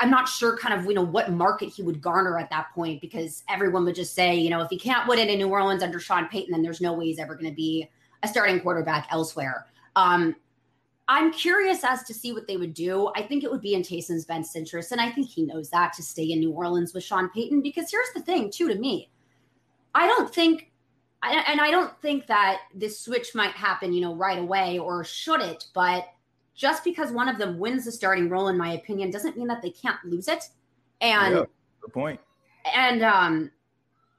I'm 0.00 0.10
not 0.10 0.28
sure 0.28 0.56
kind 0.58 0.78
of, 0.78 0.86
you 0.86 0.94
know, 0.94 1.02
what 1.02 1.30
market 1.30 1.70
he 1.70 1.82
would 1.82 2.02
garner 2.02 2.38
at 2.38 2.50
that 2.50 2.72
point 2.74 3.00
because 3.00 3.42
everyone 3.48 3.84
would 3.86 3.94
just 3.94 4.14
say, 4.14 4.34
you 4.34 4.50
know, 4.50 4.60
if 4.60 4.68
he 4.68 4.78
can't 4.78 5.08
win 5.08 5.18
it 5.18 5.30
in 5.30 5.38
New 5.38 5.48
Orleans 5.48 5.82
under 5.82 5.98
Sean 5.98 6.28
Payton, 6.28 6.52
then 6.52 6.62
there's 6.62 6.80
no 6.80 6.92
way 6.92 7.06
he's 7.06 7.18
ever 7.18 7.34
going 7.34 7.48
to 7.48 7.56
be 7.56 7.88
a 8.22 8.28
starting 8.28 8.60
quarterback 8.60 9.06
elsewhere. 9.10 9.66
Um, 9.94 10.36
I'm 11.08 11.32
curious 11.32 11.84
as 11.84 12.02
to 12.04 12.14
see 12.14 12.32
what 12.32 12.48
they 12.48 12.56
would 12.56 12.74
do. 12.74 13.12
I 13.14 13.22
think 13.22 13.44
it 13.44 13.50
would 13.50 13.60
be 13.60 13.74
in 13.74 13.82
Taysom's 13.82 14.24
best 14.24 14.56
interest, 14.56 14.90
and 14.92 15.00
I 15.00 15.10
think 15.10 15.28
he 15.28 15.44
knows 15.44 15.70
that 15.70 15.92
to 15.94 16.02
stay 16.02 16.32
in 16.32 16.40
New 16.40 16.50
Orleans 16.50 16.92
with 16.92 17.04
Sean 17.04 17.28
Payton. 17.30 17.62
Because 17.62 17.90
here's 17.90 18.12
the 18.14 18.20
thing, 18.20 18.50
too, 18.50 18.68
to 18.68 18.74
me, 18.74 19.10
I 19.94 20.06
don't 20.06 20.34
think, 20.34 20.72
and 21.22 21.60
I 21.60 21.70
don't 21.70 21.96
think 22.02 22.26
that 22.26 22.62
this 22.74 22.98
switch 23.00 23.34
might 23.34 23.52
happen, 23.52 23.92
you 23.92 24.00
know, 24.00 24.14
right 24.14 24.38
away, 24.38 24.78
or 24.78 25.04
should 25.04 25.40
it? 25.40 25.66
But 25.74 26.06
just 26.56 26.82
because 26.82 27.12
one 27.12 27.28
of 27.28 27.38
them 27.38 27.58
wins 27.58 27.84
the 27.84 27.92
starting 27.92 28.28
role, 28.28 28.48
in 28.48 28.58
my 28.58 28.72
opinion, 28.72 29.10
doesn't 29.10 29.36
mean 29.36 29.46
that 29.46 29.62
they 29.62 29.70
can't 29.70 30.02
lose 30.04 30.26
it. 30.26 30.42
And 31.00 31.34
yeah, 31.34 31.44
good 31.82 31.92
point. 31.92 32.20
And 32.74 33.02
um, 33.02 33.50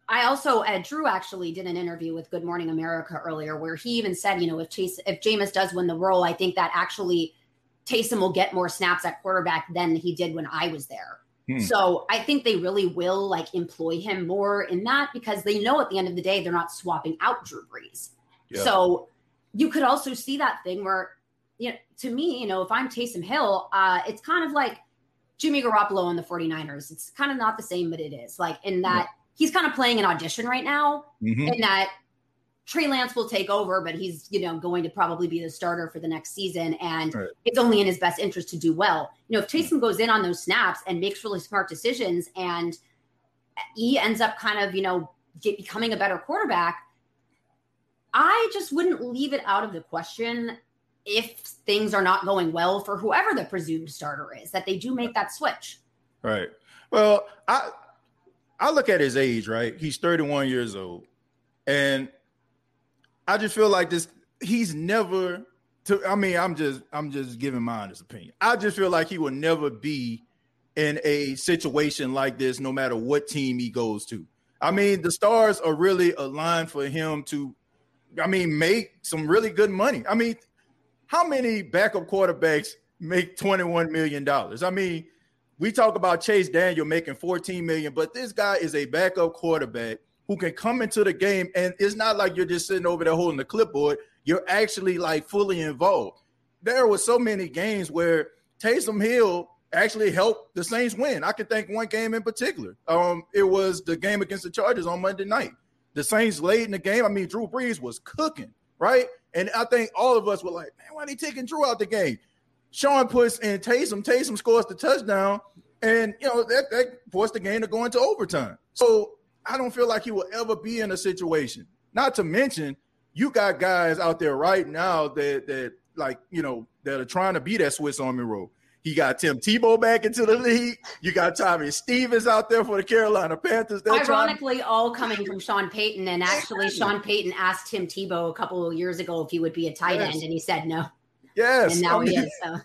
I 0.10 0.26
also, 0.26 0.62
uh, 0.62 0.82
Drew 0.84 1.06
actually 1.06 1.52
did 1.52 1.66
an 1.66 1.76
interview 1.76 2.14
with 2.14 2.30
Good 2.30 2.44
Morning 2.44 2.70
America 2.70 3.20
earlier 3.24 3.58
where 3.58 3.76
he 3.76 3.92
even 3.92 4.16
said, 4.16 4.42
you 4.42 4.48
know, 4.48 4.60
if 4.60 4.70
Chase, 4.70 5.00
if 5.06 5.20
Jameis 5.20 5.52
does 5.52 5.74
win 5.74 5.88
the 5.88 5.98
role, 5.98 6.24
I 6.24 6.32
think 6.32 6.56
that 6.56 6.72
actually 6.74 7.34
Taysom 7.86 8.20
will 8.20 8.32
get 8.32 8.54
more 8.54 8.70
snaps 8.70 9.04
at 9.04 9.22
quarterback 9.22 9.68
than 9.74 9.96
he 9.96 10.16
did 10.16 10.34
when 10.34 10.48
I 10.50 10.70
was 10.70 10.88
there. 10.88 11.20
Hmm. 11.50 11.60
So 11.60 12.06
I 12.10 12.20
think 12.20 12.46
they 12.46 12.56
really 12.56 12.88
will 12.88 13.28
like 13.28 13.54
employ 13.54 14.00
him 14.00 14.28
more 14.28 14.64
in 14.64 14.84
that 14.86 15.10
because 15.14 15.44
they 15.44 15.60
know 15.60 15.82
at 15.82 15.90
the 15.90 15.98
end 15.98 16.08
of 16.08 16.16
the 16.16 16.22
day 16.22 16.42
they're 16.42 16.54
not 16.54 16.72
swapping 16.72 17.18
out 17.20 17.44
Drew 17.46 17.64
Brees. 17.66 18.10
Yeah. 18.50 18.64
So 18.64 19.10
you 19.54 19.70
could 19.70 19.84
also 19.84 20.14
see 20.14 20.38
that 20.38 20.60
thing 20.64 20.86
where, 20.86 21.12
you 21.58 21.72
know, 21.72 21.76
to 22.00 22.14
me, 22.14 22.40
you 22.40 22.48
know, 22.48 22.62
if 22.62 22.72
I'm 22.72 22.88
Taysom 22.88 23.24
Hill, 23.24 23.70
uh, 23.74 24.02
it's 24.08 24.22
kind 24.22 24.46
of 24.46 24.52
like 24.52 24.78
Jimmy 25.38 25.62
Garoppolo 25.62 26.10
and 26.10 26.18
the 26.18 26.24
49ers. 26.24 26.92
It's 26.92 27.10
kind 27.10 27.32
of 27.32 27.38
not 27.38 27.58
the 27.58 27.64
same, 27.64 27.90
but 27.90 28.00
it 28.00 28.14
is 28.14 28.40
like 28.40 28.58
in 28.64 28.82
that 28.84 29.08
he's 29.38 29.52
kind 29.52 29.66
of 29.66 29.74
playing 29.74 30.00
an 30.00 30.06
audition 30.06 30.46
right 30.46 30.64
now 30.64 31.06
mm-hmm. 31.22 31.48
in 31.48 31.62
that 31.62 31.92
Trey 32.66 32.88
Lance 32.88 33.16
will 33.16 33.30
take 33.30 33.50
over, 33.50 33.80
but 33.80 33.96
he's, 33.96 34.28
you 34.30 34.42
know, 34.42 34.58
going 34.60 34.84
to 34.84 34.90
probably 34.90 35.28
be 35.28 35.42
the 35.42 35.50
starter 35.50 35.90
for 35.90 36.00
the 36.00 36.08
next 36.08 36.36
season. 36.36 36.74
And 36.76 37.16
right. 37.16 37.30
it's 37.46 37.58
only 37.58 37.80
in 37.80 37.88
his 37.88 37.98
best 37.98 38.20
interest 38.20 38.50
to 38.50 38.58
do 38.58 38.74
well. 38.74 39.10
You 39.30 39.38
know, 39.38 39.44
if 39.44 39.50
Taysom 39.50 39.80
goes 39.80 40.00
in 40.00 40.10
on 40.10 40.22
those 40.22 40.44
snaps 40.44 40.82
and 40.86 41.00
makes 41.00 41.24
really 41.24 41.40
smart 41.40 41.70
decisions 41.70 42.30
and 42.36 42.78
he 43.76 43.98
ends 43.98 44.20
up 44.20 44.38
kind 44.38 44.60
of, 44.60 44.76
you 44.76 44.82
know, 44.82 45.10
get, 45.42 45.56
becoming 45.56 45.94
a 45.94 45.98
better 45.98 46.18
quarterback, 46.18 46.80
I 48.14 48.50
just 48.52 48.74
wouldn't 48.74 49.02
leave 49.02 49.32
it 49.32 49.42
out 49.46 49.64
of 49.64 49.72
the 49.72 49.82
question 49.82 50.58
if 51.06 51.38
things 51.38 51.94
are 51.94 52.02
not 52.02 52.26
going 52.26 52.52
well 52.52 52.82
for 52.82 52.98
whoever 52.98 53.34
the 53.34 53.46
presumed 53.46 53.90
starter 53.90 54.36
is, 54.44 54.52
that 54.52 54.66
they 54.66 54.78
do 54.78 54.94
make 54.94 55.14
that 55.14 55.32
switch. 55.32 55.80
Right. 56.22 56.50
Well, 56.92 57.28
I 57.48 57.70
I 58.60 58.72
look 58.72 58.90
at 58.90 59.00
his 59.00 59.18
age, 59.18 59.48
right? 59.48 59.76
He's 59.78 59.98
31 59.98 60.50
years 60.50 60.76
old. 60.76 61.06
And 61.66 62.10
I 63.28 63.38
just 63.38 63.54
feel 63.54 63.70
like 63.70 63.90
this, 63.90 64.08
he's 64.42 64.74
never 64.74 65.46
to 65.88 66.06
I 66.06 66.16
mean, 66.16 66.38
I'm 66.38 66.56
just 66.56 66.82
I'm 66.92 67.12
just 67.12 67.40
giving 67.40 67.62
my 67.62 67.80
honest 67.80 68.02
opinion. 68.02 68.34
I 68.42 68.56
just 68.58 68.78
feel 68.78 68.90
like 68.90 69.08
he 69.08 69.18
will 69.18 69.32
never 69.32 69.70
be 69.70 70.24
in 70.76 71.00
a 71.04 71.36
situation 71.36 72.14
like 72.14 72.38
this, 72.38 72.60
no 72.60 72.72
matter 72.72 72.96
what 72.96 73.28
team 73.28 73.58
he 73.58 73.70
goes 73.70 74.06
to. 74.08 74.26
I 74.62 74.72
mean, 74.72 75.02
the 75.02 75.12
stars 75.12 75.60
are 75.60 75.74
really 75.74 76.14
aligned 76.14 76.70
for 76.70 76.86
him 76.88 77.24
to, 77.24 77.56
I 78.22 78.28
mean, 78.28 78.58
make 78.58 78.98
some 79.02 79.28
really 79.28 79.50
good 79.50 79.70
money. 79.70 80.04
I 80.08 80.14
mean, 80.14 80.36
how 81.08 81.26
many 81.26 81.62
backup 81.62 82.08
quarterbacks 82.08 82.70
make 83.00 83.38
$21 83.38 83.90
million? 83.90 84.28
I 84.30 84.70
mean, 84.70 85.06
we 85.60 85.72
talk 85.72 85.96
about 85.96 86.22
Chase 86.22 86.50
Daniel 86.50 86.86
making 86.86 87.16
14 87.16 87.66
million, 87.66 87.94
but 87.94 88.14
this 88.14 88.32
guy 88.32 88.56
is 88.56 88.76
a 88.76 88.86
backup 88.86 89.34
quarterback 89.34 89.98
who 90.28 90.38
can 90.38 90.52
come 90.52 90.82
into 90.82 91.04
the 91.04 91.14
game 91.14 91.50
and 91.56 91.74
it's 91.80 91.96
not 91.96 92.18
like 92.18 92.36
you're 92.36 92.46
just 92.46 92.68
sitting 92.68 92.86
over 92.86 93.04
there 93.04 93.16
holding 93.16 93.38
the 93.38 93.46
clipboard. 93.46 93.98
You're 94.24 94.44
actually 94.48 94.98
like 94.98 95.28
fully 95.28 95.62
involved. 95.62 96.22
There 96.62 96.86
were 96.88 96.98
so 96.98 97.18
many 97.18 97.48
games 97.48 97.90
where 97.90 98.30
Taysom 98.60 99.02
Hill 99.02 99.50
actually 99.74 100.12
helped 100.12 100.54
the 100.56 100.64
Saints 100.64 100.96
win. 100.96 101.24
I 101.24 101.32
can 101.32 101.46
think 101.46 101.70
one 101.70 101.88
game 101.88 102.14
in 102.14 102.24
particular. 102.24 102.76
Um, 102.88 103.24
it 103.34 103.44
was 103.44 103.82
the 103.84 103.96
game 103.96 104.22
against 104.22 104.44
the 104.44 104.50
Chargers 104.50 104.86
on 104.86 105.02
Monday 105.02 105.26
night. 105.26 105.52
The 105.94 106.04
Saints 106.04 106.40
late 106.40 106.64
in 106.64 106.72
the 106.72 106.80
game. 106.80 107.06
I 107.06 107.10
mean, 107.10 107.28
Drew 107.28 107.48
Brees 107.48 107.82
was 107.82 108.00
cooking, 108.00 108.54
right? 108.80 109.08
And 109.34 109.50
I 109.56 109.66
think 109.66 109.92
all 109.96 110.18
of 110.18 110.28
us 110.28 110.44
were 110.44 110.52
like, 110.52 110.70
man, 110.78 110.90
why 110.94 111.04
are 111.04 111.06
they 111.06 111.16
taking 111.16 111.46
Drew 111.46 111.66
out 111.66 111.80
the 111.80 111.86
game? 111.86 112.20
Sean 112.78 113.08
puts 113.08 113.40
in 113.40 113.60
Taysom. 113.60 114.04
Taysom 114.04 114.38
scores 114.38 114.68
the 114.68 114.76
touchdown, 114.76 115.40
and 115.82 116.14
you 116.22 116.28
know 116.28 116.44
that, 116.44 116.70
that 116.70 117.00
forced 117.12 117.34
the 117.34 117.40
game 117.40 117.62
to 117.62 117.68
go 117.68 117.86
into 117.86 117.98
overtime. 118.00 118.56
So 118.76 119.14
I 119.48 119.58
don't 119.58 119.74
feel 119.74 119.88
like 119.88 120.04
he 120.04 120.12
will 120.12 120.28
ever 120.32 120.56
be 120.56 120.82
in 120.82 120.92
a 120.92 120.98
situation. 120.98 121.66
Not 121.94 122.14
to 122.16 122.24
mention, 122.24 122.78
you 123.14 123.32
got 123.32 123.60
guys 123.60 123.98
out 123.98 124.20
there 124.20 124.38
right 124.38 124.68
now 124.68 125.08
that 125.08 125.48
that 125.48 125.74
like 125.96 126.20
you 126.30 126.44
know 126.44 126.68
that 126.84 127.00
are 127.00 127.06
trying 127.06 127.34
to 127.34 127.40
be 127.42 127.58
that 127.58 127.74
Swiss 127.74 128.00
Army 128.00 128.24
role. 128.24 128.52
He 128.84 128.94
got 128.94 129.18
Tim 129.18 129.40
Tebow 129.40 129.82
back 129.82 130.06
into 130.06 130.28
the 130.28 130.36
league. 130.36 130.78
You 131.02 131.12
got 131.12 131.36
Tommy 131.36 131.72
Stevens 131.72 132.28
out 132.28 132.48
there 132.48 132.64
for 132.64 132.78
the 132.78 132.84
Carolina 132.84 133.36
Panthers. 133.38 133.82
They're 133.82 133.96
Ironically, 133.96 134.60
to- 134.60 134.68
all 134.68 134.92
coming 134.92 135.26
from 135.26 135.40
Sean 135.40 135.72
Payton. 135.72 136.08
And 136.08 136.22
actually, 136.22 136.70
Sean 136.70 137.02
Payton 137.02 137.34
asked 137.36 137.72
Tim 137.72 137.88
Tebow 137.88 138.30
a 138.30 138.34
couple 138.34 138.68
of 138.68 138.76
years 138.76 139.00
ago 139.00 139.24
if 139.24 139.32
he 139.32 139.40
would 139.40 139.54
be 139.54 139.68
a 139.68 139.74
tight 139.74 139.96
yes. 139.96 140.14
end, 140.14 140.24
and 140.24 140.32
he 140.32 140.40
said 140.40 140.68
no. 140.68 140.86
Yes. 141.38 141.74
And 141.74 141.84
now 141.84 142.02
I 142.02 142.04
mean, 142.04 142.14
he 142.14 142.18
is. 142.18 142.32
So. 142.44 142.58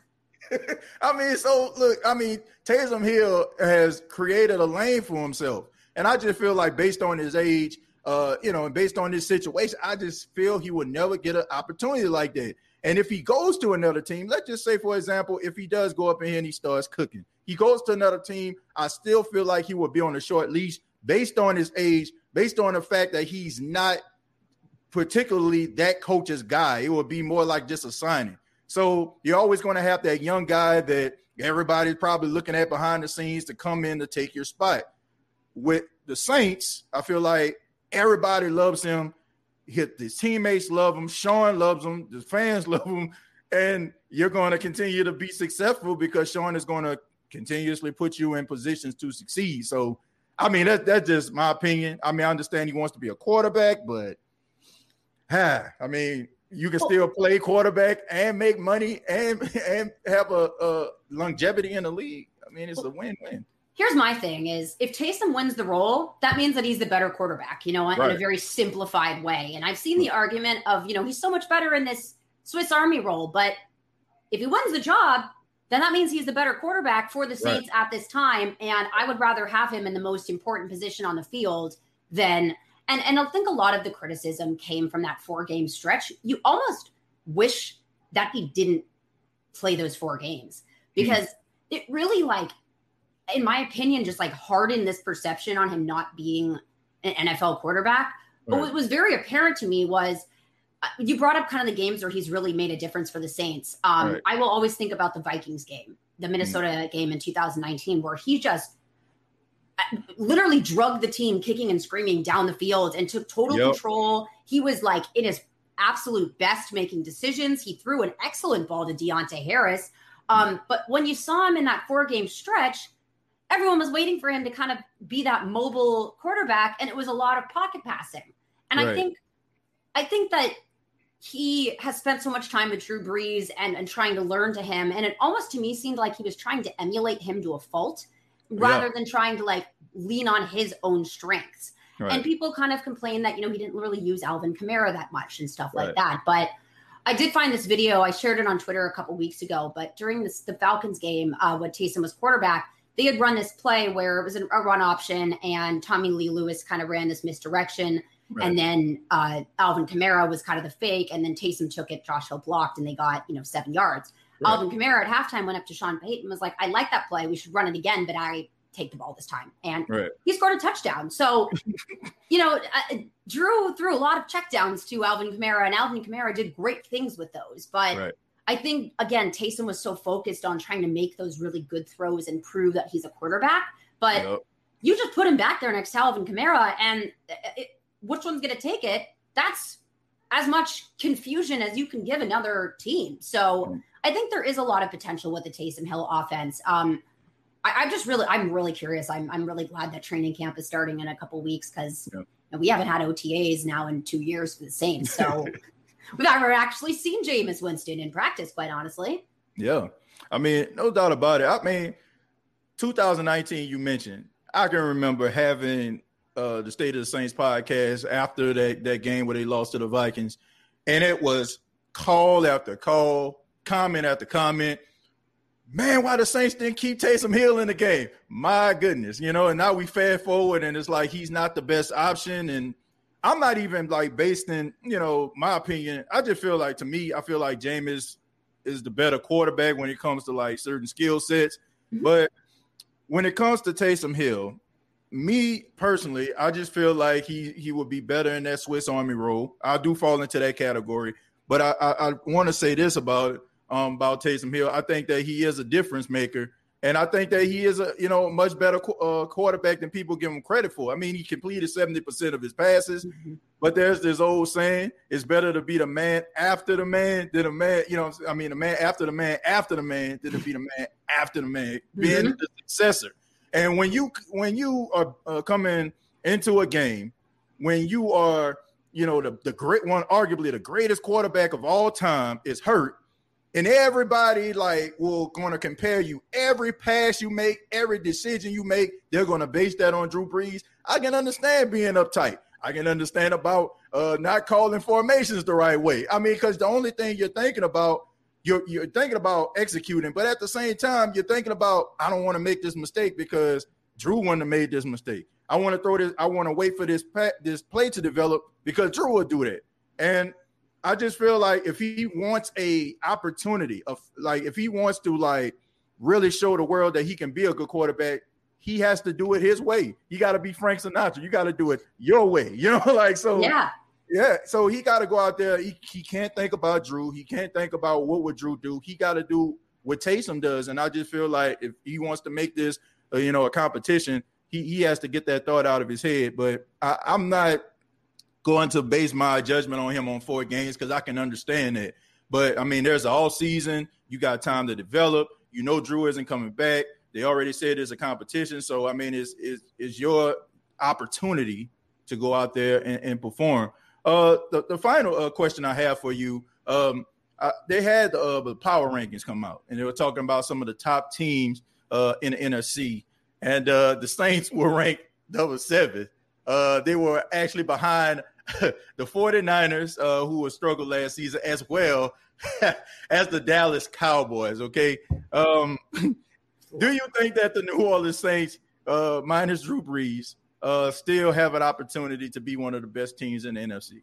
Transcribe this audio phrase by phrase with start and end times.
[1.03, 5.67] I mean, so look, I mean, Taysom Hill has created a lane for himself.
[5.95, 9.11] And I just feel like based on his age, uh, you know, and based on
[9.11, 12.57] this situation, I just feel he will never get an opportunity like that.
[12.83, 15.93] And if he goes to another team, let's just say, for example, if he does
[15.93, 19.23] go up in here and he starts cooking, he goes to another team, I still
[19.23, 22.75] feel like he will be on a short leash based on his age, based on
[22.75, 23.99] the fact that he's not
[24.91, 26.81] particularly that coach's guy.
[26.81, 28.39] It would be more like just a signing.
[28.73, 33.03] So you're always going to have that young guy that everybody's probably looking at behind
[33.03, 34.85] the scenes to come in to take your spot.
[35.55, 37.59] With the Saints, I feel like
[37.93, 39.13] everybody loves him.
[39.67, 41.07] His teammates love him.
[41.07, 42.09] Sean loves him.
[42.11, 43.11] The fans love him.
[43.53, 46.99] And you're going to continue to be successful because Sean is going to
[47.31, 49.67] continuously put you in positions to succeed.
[49.67, 49.99] So,
[50.39, 51.99] I mean, that, that's just my opinion.
[52.03, 54.17] I mean, I understand he wants to be a quarterback, but
[55.31, 56.87] I mean, you can oh.
[56.87, 62.29] still play quarterback and make money and and have a, a longevity in the league.
[62.47, 63.45] I mean, it's a win-win.
[63.75, 67.11] Here's my thing: is if Taysom wins the role, that means that he's the better
[67.11, 67.65] quarterback.
[67.65, 68.11] You know, in, right.
[68.11, 69.53] in a very simplified way.
[69.55, 72.71] And I've seen the argument of you know he's so much better in this Swiss
[72.71, 73.55] Army role, but
[74.31, 75.27] if he wins the job,
[75.69, 77.83] then that means he's the better quarterback for the Saints right.
[77.83, 78.57] at this time.
[78.61, 81.77] And I would rather have him in the most important position on the field
[82.11, 82.55] than
[82.89, 86.13] and and I think a lot of the criticism came from that four game stretch.
[86.23, 86.91] You almost
[87.27, 87.79] wish
[88.13, 88.85] that he didn't
[89.55, 90.63] play those four games
[90.95, 91.77] because mm-hmm.
[91.77, 92.51] it really like
[93.35, 96.59] in my opinion just like hardened this perception on him not being
[97.05, 98.07] an NFL quarterback.
[98.47, 98.49] Right.
[98.49, 100.27] But what was very apparent to me was
[100.83, 103.21] uh, you brought up kind of the games where he's really made a difference for
[103.21, 103.79] the Saints.
[103.85, 104.23] Um, right.
[104.27, 106.97] I will always think about the Vikings game the Minnesota mm-hmm.
[106.97, 108.77] game in 2019 where he just
[110.17, 113.73] literally drugged the team kicking and screaming down the field and took total yep.
[113.73, 114.27] control.
[114.45, 115.41] He was like in his
[115.79, 117.63] absolute best making decisions.
[117.63, 119.91] He threw an excellent ball to Deonte Harris.
[120.29, 122.91] Um, but when you saw him in that four game stretch,
[123.51, 127.09] everyone was waiting for him to kind of be that mobile quarterback, and it was
[127.09, 128.33] a lot of pocket passing.
[128.71, 128.89] And right.
[128.89, 129.17] I think,
[129.95, 130.55] I think that
[131.21, 134.63] he has spent so much time with Drew Brees and, and trying to learn to
[134.63, 137.55] him, and it almost to me seemed like he was trying to emulate him to
[137.55, 138.07] a fault
[138.53, 138.93] rather yeah.
[138.95, 141.73] than trying to like lean on his own strengths.
[141.99, 142.13] Right.
[142.13, 145.13] And people kind of complain that you know he didn't really use Alvin Kamara that
[145.13, 145.87] much and stuff right.
[145.87, 146.51] like that, but.
[147.05, 148.01] I did find this video.
[148.01, 151.35] I shared it on Twitter a couple weeks ago, but during this, the Falcons game,
[151.41, 154.83] uh, when Taysom was quarterback, they had run this play where it was a run
[154.83, 158.03] option and Tommy Lee Lewis kind of ran this misdirection.
[158.31, 158.47] Right.
[158.47, 161.09] And then uh, Alvin Kamara was kind of the fake.
[161.13, 164.13] And then Taysom took it, Josh Hill blocked, and they got, you know, seven yards.
[164.43, 164.51] Right.
[164.51, 167.27] Alvin Kamara at halftime went up to Sean Payton was like, I like that play.
[167.27, 169.53] We should run it again, but I take the ball this time.
[169.65, 170.11] And right.
[170.25, 171.11] he scored a touchdown.
[171.11, 171.51] So,
[172.29, 172.97] you know, uh,
[173.29, 177.19] Drew threw a lot of checkdowns to Alvin Kamara, and Alvin Kamara did great things
[177.19, 177.67] with those.
[177.67, 178.15] But right.
[178.49, 182.29] I think again, Taysom was so focused on trying to make those really good throws
[182.29, 183.65] and prove that he's a quarterback.
[184.01, 184.41] But yep.
[184.81, 187.13] you just put him back there next to Alvin Kamara, and
[187.57, 189.07] it, which one's going to take it?
[189.35, 189.79] That's
[190.33, 193.19] as much confusion as you can give another team.
[193.21, 193.83] So mm.
[194.05, 196.61] I think there is a lot of potential with the Taysom Hill offense.
[196.67, 197.03] Um,
[197.65, 199.09] I, am just really, I'm really curious.
[199.09, 202.27] I'm, I'm really glad that training camp is starting in a couple weeks because you
[202.51, 205.13] know, we haven't had OTAs now in two years for the Saints.
[205.13, 205.47] So
[206.17, 209.25] We've never actually seen Jameis Winston in practice, quite honestly.
[209.57, 209.89] Yeah.
[210.31, 211.45] I mean, no doubt about it.
[211.45, 211.95] I mean,
[212.79, 216.03] 2019, you mentioned, I can remember having
[216.37, 219.79] uh, the State of the Saints podcast after that, that game where they lost to
[219.79, 220.39] the Vikings,
[220.87, 221.61] and it was
[221.93, 224.81] call after call, comment after comment.
[225.75, 228.09] Man, why the Saints didn't keep Taysom Hill in the game?
[228.29, 229.49] My goodness, you know.
[229.49, 232.75] And now we fast forward, and it's like he's not the best option, and
[233.25, 236.05] I'm not even like based in, you know, my opinion.
[236.11, 238.17] I just feel like to me, I feel like Jameis
[238.65, 241.59] is the better quarterback when it comes to like certain skill sets.
[241.93, 242.05] Mm-hmm.
[242.05, 242.33] But
[243.07, 244.61] when it comes to Taysom Hill,
[245.11, 249.15] me personally, I just feel like he he would be better in that Swiss Army
[249.15, 249.57] role.
[249.63, 251.15] I do fall into that category,
[251.49, 253.43] but I I, I want to say this about
[253.73, 254.71] um about Taysom Hill.
[254.73, 256.53] I think that he is a difference maker
[256.85, 260.17] and I think that he is a you know much better uh, quarterback than people
[260.17, 260.93] give him credit for.
[260.93, 263.35] I mean, he completed seventy percent of his passes, mm-hmm.
[263.61, 267.47] but there's this old saying: it's better to be the man after the man than
[267.47, 267.85] a man.
[267.89, 270.53] You know, I mean, the man after the man after the man than to be
[270.53, 272.31] the man after the man, being mm-hmm.
[272.31, 273.15] the successor.
[273.53, 275.93] And when you when you are uh, coming
[276.25, 277.13] into a game,
[277.59, 278.59] when you are
[278.91, 282.97] you know the the great one, arguably the greatest quarterback of all time, is hurt
[283.55, 286.23] and everybody like will going to compare you.
[286.33, 290.29] Every pass you make every decision you make they're going to base that on drew
[290.29, 290.63] brees.
[290.85, 292.39] I can understand being uptight.
[292.63, 296.07] I can understand about uh, not calling formations the right way.
[296.11, 298.07] I mean because the only thing you're thinking about
[298.45, 302.25] you're, you're thinking about executing but at the same time you're thinking about i don't
[302.25, 305.27] want to make this mistake because drew wouldn't have made this mistake.
[305.49, 307.05] I want to throw this i want to wait for this
[307.43, 309.61] this play to develop because drew will do that.
[309.99, 310.33] And
[310.85, 315.17] I just feel like if he wants a opportunity of like if he wants to
[315.17, 315.55] like
[316.01, 318.23] really show the world that he can be a good quarterback,
[318.59, 319.95] he has to do it his way.
[320.09, 321.23] You got to be Frank Sinatra.
[321.23, 322.51] You got to do it your way.
[322.55, 323.41] You know, like so.
[323.41, 323.71] Yeah.
[324.11, 324.39] Yeah.
[324.45, 325.59] So he got to go out there.
[325.59, 327.11] He, he can't think about Drew.
[327.11, 328.81] He can't think about what would Drew do.
[328.85, 330.69] He got to do what Taysom does.
[330.69, 332.79] And I just feel like if he wants to make this,
[333.15, 336.03] uh, you know, a competition, he he has to get that thought out of his
[336.03, 336.37] head.
[336.37, 337.61] But I, I'm not
[338.43, 341.95] going to base my judgment on him on four games because I can understand it.
[342.31, 343.89] But I mean, there's all season.
[344.09, 345.29] You got time to develop.
[345.51, 346.87] You know, Drew isn't coming back.
[347.13, 348.61] They already said there's a competition.
[348.63, 350.37] So I mean, it's it's, it's your
[350.81, 351.71] opportunity
[352.07, 353.71] to go out there and, and perform.
[354.05, 356.45] Uh, the, the final uh, question I have for you.
[356.67, 357.07] Um,
[357.39, 360.61] I, they had uh, the power rankings come out, and they were talking about some
[360.63, 363.05] of the top teams uh, in the NFC,
[363.41, 366.09] and uh, the Saints were ranked number seven.
[366.47, 368.23] Uh, they were actually behind
[368.61, 372.13] the 49ers, uh, who were struggled last season, as well
[373.11, 374.61] as the Dallas Cowboys.
[374.61, 374.99] Okay.
[375.33, 381.33] Um, do you think that the New Orleans Saints, uh, minus Drew Brees, uh, still
[381.33, 384.03] have an opportunity to be one of the best teams in the NFC?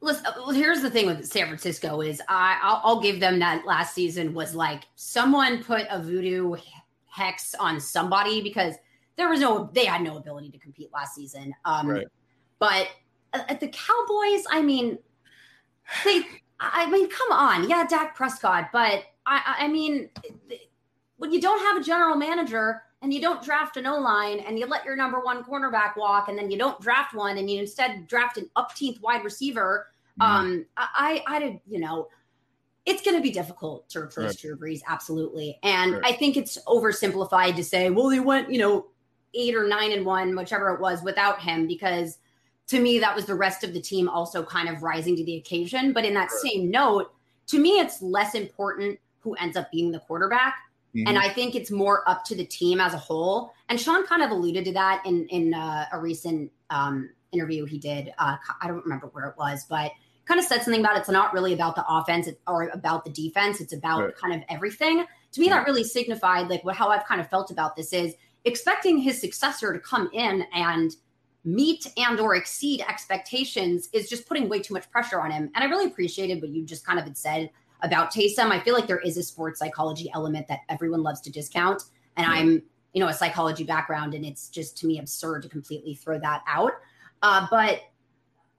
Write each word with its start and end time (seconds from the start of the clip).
Listen, 0.00 0.26
well, 0.36 0.50
here's 0.50 0.80
the 0.80 0.90
thing 0.90 1.06
with 1.06 1.26
San 1.26 1.46
Francisco 1.46 2.02
is 2.02 2.22
I 2.28 2.58
I'll, 2.62 2.80
I'll, 2.84 3.00
give 3.00 3.18
them 3.18 3.40
that 3.40 3.66
last 3.66 3.94
season 3.94 4.32
was 4.32 4.54
like 4.54 4.84
someone 4.94 5.64
put 5.64 5.86
a 5.90 6.00
voodoo 6.00 6.54
hex 7.06 7.52
on 7.56 7.80
somebody 7.80 8.40
because 8.40 8.76
there 9.16 9.28
was 9.28 9.40
no 9.40 9.68
they 9.72 9.86
had 9.86 10.02
no 10.02 10.16
ability 10.16 10.50
to 10.50 10.58
compete 10.58 10.90
last 10.92 11.16
season. 11.16 11.52
Um, 11.64 11.88
right. 11.88 12.06
But 12.60 12.88
at 13.32 13.60
the 13.60 13.68
Cowboys, 13.68 14.44
I 14.50 14.62
mean, 14.62 14.98
they, 16.04 16.22
I 16.60 16.90
mean, 16.90 17.08
come 17.08 17.32
on, 17.32 17.68
yeah, 17.68 17.86
Dak 17.86 18.14
Prescott, 18.14 18.70
but 18.72 19.04
I, 19.26 19.56
I 19.60 19.68
mean, 19.68 20.08
when 21.16 21.32
you 21.32 21.40
don't 21.40 21.60
have 21.60 21.76
a 21.76 21.84
general 21.84 22.16
manager 22.16 22.82
and 23.02 23.12
you 23.12 23.20
don't 23.20 23.42
draft 23.44 23.76
an 23.76 23.86
O 23.86 23.98
line 23.98 24.40
and 24.40 24.58
you 24.58 24.66
let 24.66 24.84
your 24.84 24.96
number 24.96 25.20
one 25.20 25.44
cornerback 25.44 25.96
walk 25.96 26.28
and 26.28 26.38
then 26.38 26.50
you 26.50 26.58
don't 26.58 26.80
draft 26.80 27.14
one 27.14 27.38
and 27.38 27.50
you 27.50 27.60
instead 27.60 28.06
draft 28.06 28.38
an 28.38 28.48
upteenth 28.56 29.00
wide 29.00 29.24
receiver, 29.24 29.88
mm-hmm. 30.20 30.30
um, 30.30 30.66
I, 30.76 31.22
I, 31.26 31.36
I, 31.36 31.60
you 31.66 31.78
know, 31.78 32.08
it's 32.86 33.02
going 33.02 33.16
to 33.16 33.22
be 33.22 33.30
difficult 33.30 33.88
to 33.90 34.00
replace 34.00 34.28
right. 34.28 34.38
Drew 34.38 34.56
Brees, 34.56 34.80
absolutely. 34.88 35.58
And 35.62 35.94
right. 35.94 36.02
I 36.06 36.12
think 36.12 36.36
it's 36.36 36.58
oversimplified 36.66 37.54
to 37.56 37.64
say, 37.64 37.90
well, 37.90 38.08
they 38.08 38.20
went, 38.20 38.50
you 38.50 38.58
know, 38.58 38.86
eight 39.34 39.54
or 39.54 39.68
nine 39.68 39.92
and 39.92 40.06
one, 40.06 40.34
whichever 40.34 40.70
it 40.74 40.80
was, 40.80 41.02
without 41.02 41.40
him, 41.40 41.66
because 41.66 42.18
to 42.68 42.80
me, 42.80 42.98
that 42.98 43.16
was 43.16 43.24
the 43.24 43.34
rest 43.34 43.64
of 43.64 43.72
the 43.72 43.80
team 43.80 44.08
also 44.08 44.42
kind 44.42 44.68
of 44.68 44.82
rising 44.82 45.16
to 45.16 45.24
the 45.24 45.36
occasion. 45.36 45.92
But 45.92 46.04
in 46.04 46.14
that 46.14 46.30
same 46.30 46.70
note, 46.70 47.12
to 47.48 47.58
me, 47.58 47.80
it's 47.80 48.00
less 48.02 48.34
important 48.34 48.98
who 49.20 49.34
ends 49.34 49.56
up 49.56 49.70
being 49.70 49.90
the 49.90 50.00
quarterback. 50.00 50.54
Mm-hmm. 50.94 51.08
And 51.08 51.18
I 51.18 51.28
think 51.28 51.54
it's 51.54 51.70
more 51.70 52.08
up 52.08 52.24
to 52.24 52.34
the 52.34 52.44
team 52.44 52.80
as 52.80 52.94
a 52.94 52.98
whole. 52.98 53.52
And 53.68 53.80
Sean 53.80 54.06
kind 54.06 54.22
of 54.22 54.30
alluded 54.30 54.64
to 54.66 54.72
that 54.72 55.04
in 55.04 55.26
in 55.28 55.54
uh, 55.54 55.86
a 55.92 55.98
recent 55.98 56.50
um, 56.70 57.10
interview 57.32 57.64
he 57.64 57.78
did. 57.78 58.12
Uh, 58.18 58.36
I 58.60 58.68
don't 58.68 58.82
remember 58.84 59.08
where 59.08 59.26
it 59.26 59.36
was, 59.36 59.64
but 59.68 59.92
kind 60.24 60.38
of 60.38 60.46
said 60.46 60.62
something 60.62 60.80
about 60.80 60.96
it's 60.98 61.08
not 61.08 61.32
really 61.32 61.54
about 61.54 61.74
the 61.74 61.84
offense 61.88 62.28
or 62.46 62.68
about 62.68 63.04
the 63.04 63.10
defense. 63.10 63.60
It's 63.60 63.72
about 63.72 64.00
right. 64.04 64.16
kind 64.16 64.34
of 64.34 64.42
everything. 64.50 65.04
To 65.32 65.40
me, 65.40 65.48
that 65.48 65.66
really 65.66 65.84
signified 65.84 66.48
like 66.48 66.64
what 66.64 66.76
how 66.76 66.88
I've 66.88 67.06
kind 67.06 67.20
of 67.20 67.28
felt 67.28 67.50
about 67.50 67.76
this 67.76 67.92
is 67.92 68.14
expecting 68.44 68.98
his 68.98 69.20
successor 69.20 69.72
to 69.72 69.78
come 69.78 70.08
in 70.12 70.44
and 70.52 70.94
meet 71.44 71.90
and 71.96 72.20
or 72.20 72.34
exceed 72.34 72.82
expectations 72.88 73.88
is 73.92 74.08
just 74.08 74.26
putting 74.26 74.48
way 74.48 74.60
too 74.60 74.74
much 74.74 74.90
pressure 74.90 75.20
on 75.20 75.30
him. 75.30 75.50
And 75.54 75.64
I 75.64 75.66
really 75.66 75.86
appreciated 75.86 76.40
what 76.40 76.50
you 76.50 76.64
just 76.64 76.84
kind 76.84 76.98
of 76.98 77.04
had 77.04 77.16
said 77.16 77.50
about 77.82 78.12
Taysom. 78.12 78.50
I 78.50 78.60
feel 78.60 78.74
like 78.74 78.86
there 78.86 78.98
is 78.98 79.16
a 79.16 79.22
sports 79.22 79.60
psychology 79.60 80.10
element 80.14 80.48
that 80.48 80.60
everyone 80.68 81.02
loves 81.02 81.20
to 81.22 81.30
discount. 81.30 81.84
And 82.16 82.26
I'm, 82.26 82.62
you 82.92 83.00
know, 83.00 83.08
a 83.08 83.14
psychology 83.14 83.62
background, 83.62 84.14
and 84.14 84.24
it's 84.24 84.48
just 84.48 84.76
to 84.78 84.86
me 84.86 84.98
absurd 84.98 85.42
to 85.42 85.48
completely 85.48 85.94
throw 85.94 86.18
that 86.18 86.42
out. 86.48 86.72
Uh, 87.22 87.46
but 87.50 87.82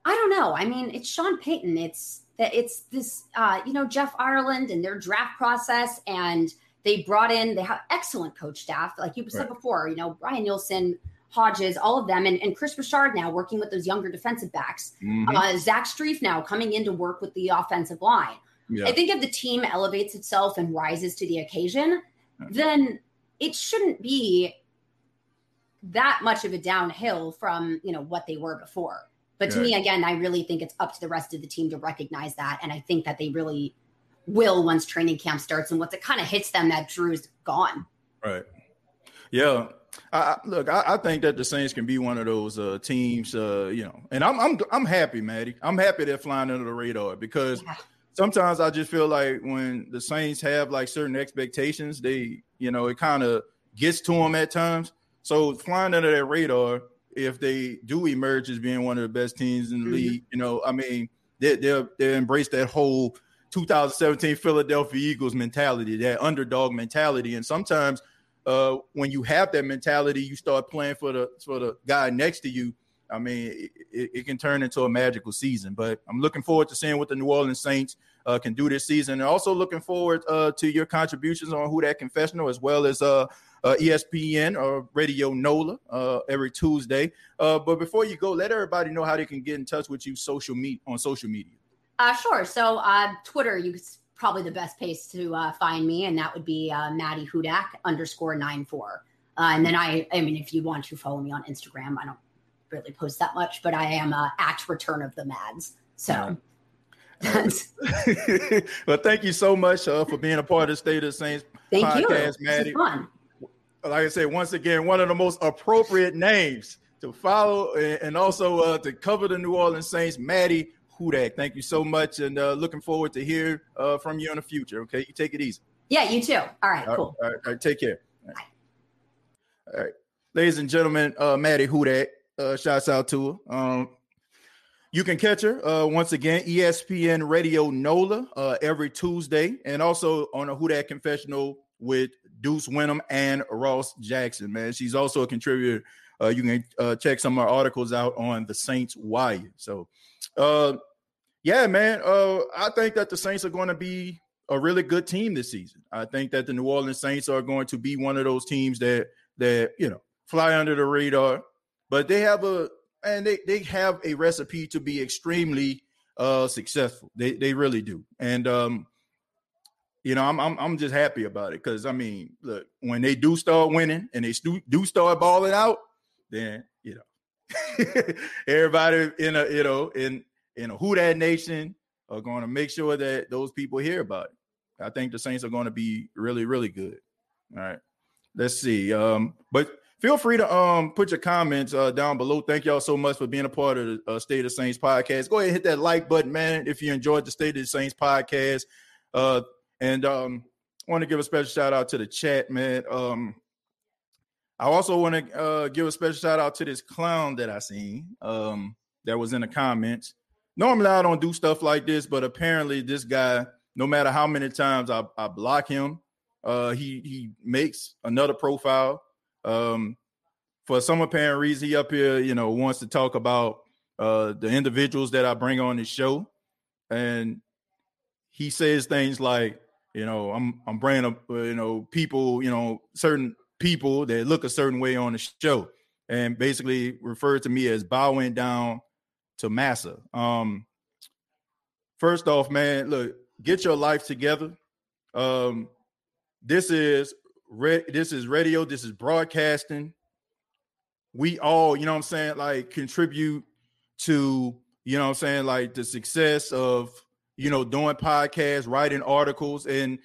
I 0.04 0.14
don't 0.14 0.30
know. 0.30 0.54
I 0.54 0.64
mean, 0.64 0.90
it's 0.94 1.08
Sean 1.08 1.38
Payton. 1.38 1.76
It's 1.76 2.22
that 2.38 2.54
it's 2.54 2.80
this, 2.90 3.24
uh, 3.36 3.60
you 3.66 3.74
know, 3.74 3.86
Jeff 3.86 4.14
Ireland 4.18 4.70
and 4.70 4.82
their 4.82 4.98
draft 4.98 5.36
process, 5.36 6.00
and 6.06 6.54
they 6.84 7.02
brought 7.02 7.30
in. 7.30 7.54
They 7.54 7.62
have 7.62 7.80
excellent 7.90 8.34
coach 8.34 8.62
staff, 8.62 8.94
like 8.98 9.16
you 9.16 9.28
said 9.28 9.40
right. 9.40 9.48
before. 9.50 9.88
You 9.88 9.96
know, 9.96 10.16
Brian 10.18 10.44
Nielsen, 10.44 10.98
Hodges, 11.30 11.76
all 11.76 11.98
of 11.98 12.06
them, 12.06 12.26
and, 12.26 12.42
and 12.42 12.56
Kris 12.56 12.76
Richard 12.76 13.14
now 13.14 13.30
working 13.30 13.58
with 13.60 13.70
those 13.70 13.86
younger 13.86 14.10
defensive 14.10 14.52
backs. 14.52 14.92
Mm-hmm. 15.02 15.34
Uh, 15.34 15.56
Zach 15.56 15.86
Strief 15.86 16.20
now 16.22 16.40
coming 16.40 16.72
in 16.72 16.84
to 16.84 16.92
work 16.92 17.20
with 17.20 17.32
the 17.34 17.48
offensive 17.48 18.02
line. 18.02 18.36
Yeah. 18.68 18.86
I 18.86 18.92
think 18.92 19.10
if 19.10 19.20
the 19.20 19.30
team 19.30 19.64
elevates 19.64 20.14
itself 20.14 20.58
and 20.58 20.74
rises 20.74 21.14
to 21.16 21.26
the 21.26 21.38
occasion, 21.38 22.02
then 22.50 23.00
it 23.38 23.54
shouldn't 23.54 24.02
be 24.02 24.54
that 25.82 26.20
much 26.22 26.44
of 26.44 26.52
a 26.52 26.58
downhill 26.58 27.32
from 27.32 27.80
you 27.82 27.92
know 27.92 28.02
what 28.02 28.26
they 28.26 28.36
were 28.36 28.56
before. 28.58 29.10
But 29.40 29.50
to 29.52 29.60
me, 29.60 29.74
again, 29.74 30.04
I 30.04 30.12
really 30.12 30.42
think 30.42 30.60
it's 30.60 30.74
up 30.80 30.92
to 30.92 31.00
the 31.00 31.08
rest 31.08 31.32
of 31.32 31.40
the 31.40 31.46
team 31.46 31.70
to 31.70 31.78
recognize 31.78 32.34
that. 32.34 32.60
And 32.62 32.70
I 32.70 32.80
think 32.80 33.06
that 33.06 33.16
they 33.16 33.30
really 33.30 33.74
will 34.26 34.62
once 34.62 34.84
training 34.84 35.16
camp 35.16 35.40
starts. 35.40 35.70
And 35.70 35.80
once 35.80 35.94
it 35.94 36.02
kind 36.02 36.20
of 36.20 36.26
hits 36.26 36.50
them 36.50 36.68
that 36.68 36.90
Drew's 36.90 37.26
gone. 37.44 37.86
Right. 38.22 38.44
Yeah. 39.30 39.68
I, 40.12 40.38
look, 40.44 40.68
I, 40.68 40.82
I, 40.86 40.96
think 40.96 41.22
that 41.22 41.36
the 41.36 41.44
Saints 41.44 41.72
can 41.72 41.86
be 41.86 41.98
one 41.98 42.18
of 42.18 42.26
those 42.26 42.58
uh, 42.58 42.78
teams, 42.82 43.32
uh, 43.34 43.70
you 43.72 43.84
know, 43.84 44.00
and 44.10 44.24
I'm 44.24 44.40
I'm 44.40 44.58
I'm 44.72 44.84
happy, 44.84 45.20
Maddy. 45.20 45.54
I'm 45.62 45.78
happy 45.78 46.04
they're 46.04 46.18
flying 46.18 46.50
under 46.50 46.64
the 46.64 46.72
radar 46.72 47.14
because 47.14 47.62
sometimes 48.14 48.58
I 48.58 48.70
just 48.70 48.90
feel 48.90 49.06
like 49.06 49.40
when 49.42 49.86
the 49.90 50.00
Saints 50.00 50.40
have 50.40 50.70
like 50.70 50.88
certain 50.88 51.14
expectations, 51.14 52.00
they, 52.00 52.42
you 52.58 52.72
know, 52.72 52.88
it 52.88 52.98
kind 52.98 53.22
of 53.22 53.44
gets 53.76 54.00
to 54.02 54.12
them 54.12 54.34
at 54.34 54.50
times. 54.50 54.92
So 55.22 55.54
flying 55.54 55.94
under 55.94 56.10
that 56.10 56.24
radar, 56.24 56.82
if 57.16 57.38
they 57.40 57.78
do 57.84 58.06
emerge 58.06 58.50
as 58.50 58.58
being 58.58 58.84
one 58.84 58.98
of 58.98 59.02
the 59.02 59.08
best 59.08 59.36
teams 59.36 59.72
in 59.72 59.80
the 59.80 59.84
mm-hmm. 59.86 59.94
league. 59.94 60.24
You 60.32 60.38
know, 60.38 60.62
I 60.64 60.72
mean, 60.72 61.08
they 61.38 61.56
they 61.56 61.84
they 61.98 62.16
embrace 62.16 62.48
that 62.48 62.68
whole 62.68 63.16
2017 63.50 64.36
Philadelphia 64.36 65.00
Eagles 65.00 65.34
mentality, 65.34 65.96
that 65.98 66.22
underdog 66.22 66.72
mentality, 66.72 67.34
and 67.34 67.44
sometimes 67.44 68.02
uh, 68.46 68.78
when 68.92 69.10
you 69.10 69.22
have 69.22 69.52
that 69.52 69.64
mentality, 69.64 70.22
you 70.22 70.36
start 70.36 70.68
playing 70.68 70.94
for 70.96 71.12
the 71.12 71.30
for 71.44 71.58
the 71.58 71.76
guy 71.86 72.10
next 72.10 72.40
to 72.40 72.48
you. 72.48 72.74
I 73.12 73.18
mean, 73.18 73.68
it, 73.92 74.10
it, 74.14 74.26
can 74.26 74.38
turn 74.38 74.62
into 74.62 74.84
a 74.84 74.88
magical 74.88 75.32
season. 75.32 75.74
But 75.74 76.00
I'm 76.08 76.20
looking 76.20 76.42
forward 76.42 76.68
to 76.68 76.76
seeing 76.76 76.96
what 76.96 77.08
the 77.08 77.16
New 77.16 77.26
Orleans 77.26 77.60
Saints 77.60 77.96
uh, 78.24 78.38
can 78.38 78.54
do 78.54 78.68
this 78.68 78.86
season, 78.86 79.14
and 79.14 79.22
also 79.22 79.52
looking 79.52 79.80
forward 79.80 80.22
uh, 80.28 80.52
to 80.52 80.70
your 80.70 80.86
contributions 80.86 81.52
on 81.52 81.68
Who 81.68 81.80
Dat 81.80 81.98
Confessional, 81.98 82.48
as 82.48 82.60
well 82.60 82.86
as 82.86 83.02
uh, 83.02 83.26
uh, 83.64 83.74
ESPN 83.80 84.60
or 84.60 84.88
Radio 84.94 85.32
NOLA 85.32 85.78
uh, 85.90 86.20
every 86.28 86.50
Tuesday. 86.50 87.12
Uh, 87.38 87.58
but 87.58 87.78
before 87.78 88.04
you 88.04 88.16
go, 88.16 88.32
let 88.32 88.52
everybody 88.52 88.90
know 88.90 89.04
how 89.04 89.16
they 89.16 89.26
can 89.26 89.42
get 89.42 89.56
in 89.56 89.64
touch 89.64 89.88
with 89.88 90.06
you 90.06 90.14
social 90.14 90.54
media 90.54 90.80
on 90.86 90.98
social 90.98 91.28
media. 91.28 91.52
Sure. 92.22 92.46
So 92.46 92.78
uh, 92.78 93.12
Twitter, 93.24 93.58
you 93.58 93.76
probably 94.20 94.42
the 94.42 94.50
best 94.50 94.78
place 94.78 95.06
to 95.06 95.34
uh, 95.34 95.50
find 95.52 95.86
me, 95.86 96.04
and 96.04 96.16
that 96.18 96.32
would 96.34 96.44
be 96.44 96.70
uh, 96.70 96.92
Maddy 96.92 97.26
Hudak 97.26 97.64
underscore 97.86 98.36
nine 98.36 98.66
four. 98.66 99.02
Uh, 99.38 99.52
and 99.54 99.64
then 99.64 99.74
I, 99.74 100.06
I 100.12 100.20
mean, 100.20 100.36
if 100.36 100.52
you 100.52 100.62
want 100.62 100.84
to 100.84 100.96
follow 100.96 101.20
me 101.22 101.32
on 101.32 101.42
Instagram, 101.44 101.96
I 102.00 102.04
don't 102.04 102.18
really 102.70 102.92
post 102.92 103.18
that 103.18 103.34
much, 103.34 103.62
but 103.62 103.72
I 103.72 103.84
am 103.84 104.12
uh, 104.12 104.28
at 104.38 104.68
Return 104.68 105.02
of 105.02 105.14
the 105.14 105.24
Mads. 105.24 105.72
So. 105.96 106.36
well, 108.86 108.96
thank 108.98 109.24
you 109.24 109.32
so 109.32 109.54
much 109.56 109.88
uh, 109.88 110.04
for 110.04 110.16
being 110.16 110.38
a 110.38 110.42
part 110.42 110.64
of 110.64 110.68
the 110.70 110.76
State 110.76 111.04
of 111.04 111.14
Saints 111.14 111.44
thank 111.70 111.86
podcast, 111.86 112.36
you. 112.40 112.46
Maddy. 112.46 112.74
Like 113.82 113.92
I 113.92 114.08
said, 114.08 114.26
once 114.26 114.52
again, 114.52 114.86
one 114.86 115.00
of 115.00 115.08
the 115.08 115.14
most 115.14 115.38
appropriate 115.42 116.14
names 116.14 116.78
to 117.00 117.12
follow 117.12 117.74
and 117.74 118.16
also 118.16 118.60
uh, 118.60 118.78
to 118.78 118.92
cover 118.92 119.28
the 119.28 119.38
New 119.38 119.54
Orleans 119.54 119.86
Saints, 119.86 120.18
Maddy 120.18 120.70
Hudak. 121.00 121.34
Thank 121.36 121.56
you 121.56 121.62
so 121.62 121.82
much, 121.82 122.20
and 122.20 122.38
uh, 122.38 122.52
looking 122.52 122.80
forward 122.80 123.12
to 123.14 123.24
hear 123.24 123.62
uh, 123.76 123.98
from 123.98 124.18
you 124.18 124.30
in 124.30 124.36
the 124.36 124.42
future. 124.42 124.82
Okay, 124.82 125.00
you 125.00 125.14
take 125.14 125.34
it 125.34 125.40
easy. 125.40 125.60
Yeah, 125.88 126.10
you 126.10 126.22
too. 126.22 126.40
All 126.62 126.70
right, 126.70 126.86
cool. 126.86 127.16
All 127.22 127.28
right, 127.28 127.36
all 127.46 127.52
right 127.52 127.60
take 127.60 127.80
care. 127.80 128.00
All 128.26 128.34
right. 128.34 128.44
all 129.74 129.84
right. 129.84 129.92
ladies 130.34 130.58
and 130.58 130.68
gentlemen, 130.68 131.14
uh, 131.18 131.36
Maddy 131.36 131.66
Hudak. 131.66 132.06
Uh, 132.38 132.56
shouts 132.56 132.88
out 132.88 133.06
to 133.06 133.38
her. 133.48 133.54
Um, 133.54 133.90
you 134.92 135.04
can 135.04 135.18
catch 135.18 135.42
her 135.42 135.64
uh, 135.66 135.86
once 135.86 136.12
again, 136.12 136.42
ESPN 136.44 137.28
Radio 137.28 137.70
NOLA 137.70 138.26
uh, 138.34 138.56
every 138.62 138.88
Tuesday, 138.88 139.56
and 139.64 139.82
also 139.82 140.26
on 140.32 140.48
a 140.48 140.54
Who 140.54 140.68
Dat 140.68 140.88
Confessional 140.88 141.58
with 141.78 142.10
Deuce 142.40 142.66
Windham 142.66 143.02
and 143.10 143.44
Ross 143.50 143.94
Jackson, 144.00 144.52
man. 144.52 144.72
She's 144.72 144.94
also 144.94 145.22
a 145.22 145.26
contributor. 145.26 145.84
Uh, 146.20 146.28
you 146.28 146.42
can 146.42 146.64
uh, 146.78 146.96
check 146.96 147.20
some 147.20 147.38
of 147.38 147.44
our 147.44 147.48
articles 147.48 147.92
out 147.92 148.14
on 148.16 148.46
the 148.46 148.54
Saints 148.54 148.96
Wire. 148.96 149.52
So, 149.56 149.86
uh, 150.36 150.74
yeah, 151.42 151.66
man, 151.66 152.00
uh, 152.04 152.40
I 152.56 152.70
think 152.74 152.94
that 152.94 153.10
the 153.10 153.16
Saints 153.16 153.44
are 153.44 153.50
going 153.50 153.68
to 153.68 153.74
be 153.74 154.20
a 154.48 154.58
really 154.58 154.82
good 154.82 155.06
team 155.06 155.34
this 155.34 155.52
season. 155.52 155.82
I 155.92 156.04
think 156.04 156.32
that 156.32 156.46
the 156.46 156.52
New 156.52 156.66
Orleans 156.66 157.00
Saints 157.00 157.28
are 157.28 157.40
going 157.40 157.66
to 157.68 157.78
be 157.78 157.96
one 157.96 158.16
of 158.16 158.24
those 158.24 158.44
teams 158.44 158.78
that 158.80 159.08
that 159.38 159.72
you 159.78 159.88
know 159.88 160.02
fly 160.26 160.58
under 160.58 160.74
the 160.74 160.84
radar, 160.84 161.42
but 161.88 162.08
they 162.08 162.20
have 162.20 162.44
a 162.44 162.68
and 163.04 163.26
they 163.26 163.38
they 163.46 163.60
have 163.60 164.00
a 164.04 164.14
recipe 164.14 164.66
to 164.68 164.80
be 164.80 165.00
extremely 165.00 165.82
uh 166.16 166.48
successful. 166.48 167.10
They 167.16 167.32
they 167.32 167.54
really 167.54 167.80
do. 167.80 168.04
And 168.18 168.46
um 168.46 168.86
you 170.02 170.14
know, 170.14 170.24
I'm 170.24 170.40
I'm 170.40 170.58
I'm 170.58 170.78
just 170.78 170.94
happy 170.94 171.24
about 171.24 171.52
it 171.52 171.62
because 171.62 171.86
I 171.86 171.92
mean, 171.92 172.32
look, 172.42 172.66
when 172.80 173.02
they 173.02 173.14
do 173.14 173.36
start 173.36 173.70
winning 173.70 174.08
and 174.14 174.24
they 174.24 174.32
do, 174.32 174.60
do 174.68 174.84
start 174.84 175.20
balling 175.20 175.52
out, 175.52 175.78
then 176.30 176.64
you 176.82 176.96
know, 176.96 177.84
everybody 178.48 179.12
in 179.18 179.36
a 179.36 179.46
you 179.48 179.62
know 179.62 179.88
in 179.90 180.24
in 180.56 180.70
a 180.70 180.76
Who 180.76 180.94
Dat 180.94 181.16
Nation 181.16 181.74
are 182.08 182.20
going 182.20 182.42
to 182.42 182.48
make 182.48 182.70
sure 182.70 182.96
that 182.96 183.30
those 183.30 183.52
people 183.52 183.78
hear 183.78 184.00
about 184.00 184.26
it. 184.26 184.32
I 184.82 184.90
think 184.90 185.12
the 185.12 185.18
Saints 185.18 185.44
are 185.44 185.48
going 185.50 185.66
to 185.66 185.70
be 185.70 186.08
really 186.16 186.44
really 186.44 186.68
good. 186.68 186.98
All 187.56 187.62
right, 187.62 187.78
let's 188.34 188.60
see. 188.60 188.92
Um, 188.92 189.34
but 189.52 189.78
feel 190.00 190.16
free 190.16 190.36
to 190.36 190.54
um 190.54 190.92
put 190.92 191.10
your 191.10 191.20
comments 191.20 191.74
uh 191.74 191.90
down 191.90 192.16
below. 192.16 192.40
Thank 192.40 192.64
y'all 192.64 192.80
so 192.80 192.96
much 192.96 193.18
for 193.18 193.26
being 193.26 193.44
a 193.44 193.50
part 193.50 193.78
of 193.78 193.86
the 193.86 194.00
uh, 194.06 194.18
State 194.18 194.44
of 194.44 194.52
Saints 194.52 194.78
podcast. 194.78 195.28
Go 195.28 195.38
ahead 195.38 195.48
and 195.48 195.56
hit 195.56 195.64
that 195.64 195.78
like 195.78 196.08
button, 196.08 196.32
man. 196.32 196.66
If 196.66 196.80
you 196.82 196.92
enjoyed 196.92 197.24
the 197.24 197.30
State 197.30 197.56
of 197.56 197.62
the 197.62 197.66
Saints 197.66 197.94
podcast. 197.94 198.62
Uh, 199.12 199.42
and 199.80 200.04
um, 200.04 200.44
want 200.86 201.02
to 201.02 201.06
give 201.06 201.18
a 201.18 201.22
special 201.22 201.46
shout 201.46 201.72
out 201.72 201.88
to 201.88 201.98
the 201.98 202.06
chat, 202.06 202.50
man. 202.50 202.84
Um, 202.90 203.34
I 204.58 204.64
also 204.64 204.98
want 204.98 205.14
to 205.14 205.34
uh, 205.34 205.68
give 205.68 205.86
a 205.86 205.92
special 205.92 206.14
shout 206.14 206.38
out 206.38 206.54
to 206.56 206.64
this 206.64 206.82
clown 206.82 207.36
that 207.36 207.48
I 207.48 207.60
seen 207.60 208.08
um, 208.20 208.76
that 209.04 209.18
was 209.18 209.32
in 209.32 209.40
the 209.40 209.48
comments. 209.48 210.14
Normally, 210.60 210.88
I 210.88 211.00
don't 211.00 211.22
do 211.22 211.32
stuff 211.32 211.62
like 211.62 211.86
this, 211.86 212.04
but 212.04 212.22
apparently, 212.22 212.82
this 212.82 213.02
guy, 213.02 213.46
no 213.74 213.86
matter 213.86 214.10
how 214.10 214.26
many 214.26 214.50
times 214.50 214.90
I, 214.90 215.04
I 215.16 215.26
block 215.26 215.66
him, 215.66 216.00
uh, 216.44 216.72
he 216.72 217.00
he 217.02 217.30
makes 217.42 217.94
another 218.04 218.34
profile. 218.34 219.02
Um, 219.42 219.96
for 220.66 220.82
some 220.82 221.00
apparent 221.00 221.40
reason, 221.40 221.66
he 221.66 221.76
up 221.76 221.90
here, 221.90 222.18
you 222.18 222.34
know, 222.34 222.50
wants 222.50 222.78
to 222.80 222.86
talk 222.86 223.14
about 223.14 223.60
uh, 223.98 224.34
the 224.34 224.48
individuals 224.48 225.10
that 225.12 225.24
I 225.24 225.32
bring 225.32 225.60
on 225.60 225.78
the 225.78 225.84
show, 225.86 226.28
and 226.90 227.40
he 228.30 228.50
says 228.50 228.84
things 228.84 229.18
like, 229.18 229.58
you 229.94 230.04
know, 230.04 230.30
I'm 230.30 230.60
I'm 230.66 230.78
bringing 230.78 231.06
up 231.06 231.22
uh, 231.30 231.36
you 231.36 231.54
know 231.54 231.88
people, 231.90 232.42
you 232.42 232.50
know, 232.50 232.82
certain 232.94 233.34
people 233.60 234.04
that 234.04 234.26
look 234.26 234.44
a 234.44 234.50
certain 234.50 234.78
way 234.78 234.94
on 234.94 235.14
the 235.14 235.18
show, 235.40 235.70
and 236.10 236.36
basically 236.36 236.98
refer 237.00 237.38
to 237.38 237.48
me 237.48 237.66
as 237.68 237.82
bowing 237.82 238.34
down 238.34 238.82
to 239.40 239.50
massa. 239.50 239.98
Um, 240.14 240.66
first 241.98 242.28
off, 242.28 242.50
man, 242.50 242.88
look, 242.88 243.14
get 243.42 243.64
your 243.64 243.76
life 243.76 244.06
together. 244.06 244.56
Um, 245.14 245.68
this 246.42 246.70
is 246.70 247.14
re- 247.50 247.84
this 247.88 248.12
is 248.12 248.26
radio, 248.26 248.64
this 248.64 248.84
is 248.84 248.92
broadcasting. 248.92 249.92
We 251.12 251.38
all, 251.38 251.76
you 251.76 251.86
know 251.86 251.92
what 251.92 251.96
I'm 251.96 252.02
saying, 252.02 252.36
like 252.36 252.70
contribute 252.70 253.44
to, 254.02 254.56
you 254.84 254.98
know 254.98 255.04
what 255.04 255.08
I'm 255.08 255.14
saying, 255.14 255.44
like 255.44 255.74
the 255.74 255.84
success 255.84 256.52
of, 256.52 256.90
you 257.36 257.50
know, 257.50 257.64
doing 257.64 257.96
podcasts, 257.96 258.68
writing 258.68 259.02
articles. 259.02 259.66
And 259.66 259.98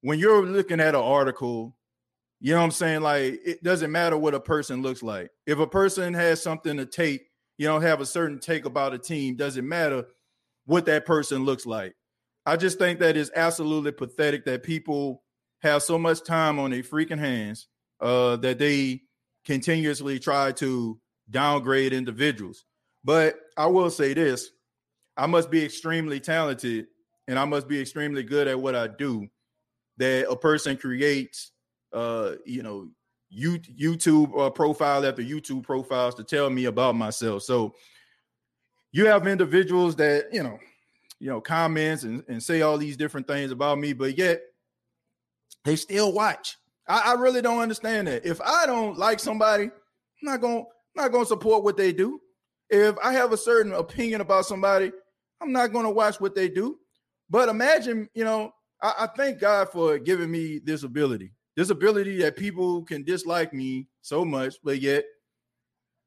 when 0.00 0.18
you're 0.18 0.44
looking 0.44 0.80
at 0.80 0.94
an 0.94 1.00
article, 1.00 1.76
you 2.40 2.52
know 2.52 2.58
what 2.58 2.64
I'm 2.64 2.70
saying? 2.72 3.02
Like 3.02 3.40
it 3.44 3.62
doesn't 3.62 3.92
matter 3.92 4.18
what 4.18 4.34
a 4.34 4.40
person 4.40 4.82
looks 4.82 5.02
like. 5.02 5.30
If 5.46 5.58
a 5.60 5.66
person 5.66 6.12
has 6.14 6.42
something 6.42 6.76
to 6.78 6.86
take, 6.86 7.22
you 7.58 7.66
don't 7.66 7.82
have 7.82 8.00
a 8.00 8.06
certain 8.06 8.38
take 8.38 8.64
about 8.64 8.94
a 8.94 8.98
team, 8.98 9.36
doesn't 9.36 9.68
matter 9.68 10.04
what 10.66 10.86
that 10.86 11.06
person 11.06 11.44
looks 11.44 11.66
like. 11.66 11.94
I 12.44 12.56
just 12.56 12.78
think 12.78 13.00
that 13.00 13.16
is 13.16 13.30
absolutely 13.34 13.92
pathetic 13.92 14.44
that 14.46 14.62
people 14.62 15.22
have 15.60 15.82
so 15.82 15.98
much 15.98 16.24
time 16.24 16.58
on 16.58 16.70
their 16.70 16.82
freaking 16.82 17.18
hands 17.18 17.68
uh, 18.00 18.36
that 18.36 18.58
they 18.58 19.02
continuously 19.44 20.18
try 20.18 20.52
to 20.52 20.98
downgrade 21.30 21.92
individuals. 21.92 22.64
But 23.04 23.36
I 23.56 23.66
will 23.66 23.90
say 23.90 24.14
this 24.14 24.50
I 25.16 25.26
must 25.26 25.50
be 25.50 25.64
extremely 25.64 26.20
talented 26.20 26.86
and 27.28 27.38
I 27.38 27.44
must 27.44 27.68
be 27.68 27.80
extremely 27.80 28.22
good 28.22 28.48
at 28.48 28.60
what 28.60 28.74
I 28.74 28.88
do 28.88 29.28
that 29.98 30.28
a 30.28 30.36
person 30.36 30.76
creates, 30.76 31.52
uh, 31.92 32.32
you 32.44 32.62
know, 32.62 32.88
YouTube 33.36 34.38
uh, 34.38 34.50
profile 34.50 35.06
after 35.06 35.22
YouTube 35.22 35.62
profiles 35.62 36.14
to 36.16 36.24
tell 36.24 36.50
me 36.50 36.66
about 36.66 36.94
myself. 36.94 37.42
So 37.42 37.74
you 38.92 39.06
have 39.06 39.26
individuals 39.26 39.96
that, 39.96 40.26
you 40.32 40.42
know, 40.42 40.58
you 41.18 41.28
know, 41.28 41.40
comments 41.40 42.02
and, 42.02 42.22
and 42.28 42.42
say 42.42 42.62
all 42.62 42.76
these 42.76 42.96
different 42.96 43.26
things 43.26 43.50
about 43.50 43.78
me, 43.78 43.92
but 43.92 44.18
yet 44.18 44.42
they 45.64 45.76
still 45.76 46.12
watch. 46.12 46.58
I, 46.88 47.12
I 47.12 47.12
really 47.14 47.40
don't 47.40 47.60
understand 47.60 48.08
that. 48.08 48.26
If 48.26 48.40
I 48.40 48.66
don't 48.66 48.98
like 48.98 49.20
somebody, 49.20 49.64
I'm 49.64 49.70
not 50.22 50.40
gonna 50.40 50.64
not 50.94 51.12
gonna 51.12 51.26
support 51.26 51.64
what 51.64 51.76
they 51.76 51.92
do. 51.92 52.20
If 52.70 52.96
I 53.02 53.12
have 53.12 53.32
a 53.32 53.36
certain 53.36 53.72
opinion 53.72 54.20
about 54.20 54.46
somebody, 54.46 54.92
I'm 55.40 55.52
not 55.52 55.72
gonna 55.72 55.90
watch 55.90 56.20
what 56.20 56.34
they 56.34 56.48
do. 56.48 56.78
But 57.30 57.48
imagine, 57.48 58.08
you 58.14 58.24
know, 58.24 58.52
I, 58.82 58.94
I 59.00 59.06
thank 59.06 59.40
God 59.40 59.70
for 59.70 59.98
giving 59.98 60.30
me 60.30 60.58
this 60.58 60.82
ability. 60.82 61.32
This 61.56 61.70
ability 61.70 62.18
that 62.18 62.36
people 62.36 62.82
can 62.82 63.02
dislike 63.02 63.52
me 63.52 63.88
so 64.00 64.24
much, 64.24 64.56
but 64.64 64.80
yet 64.80 65.04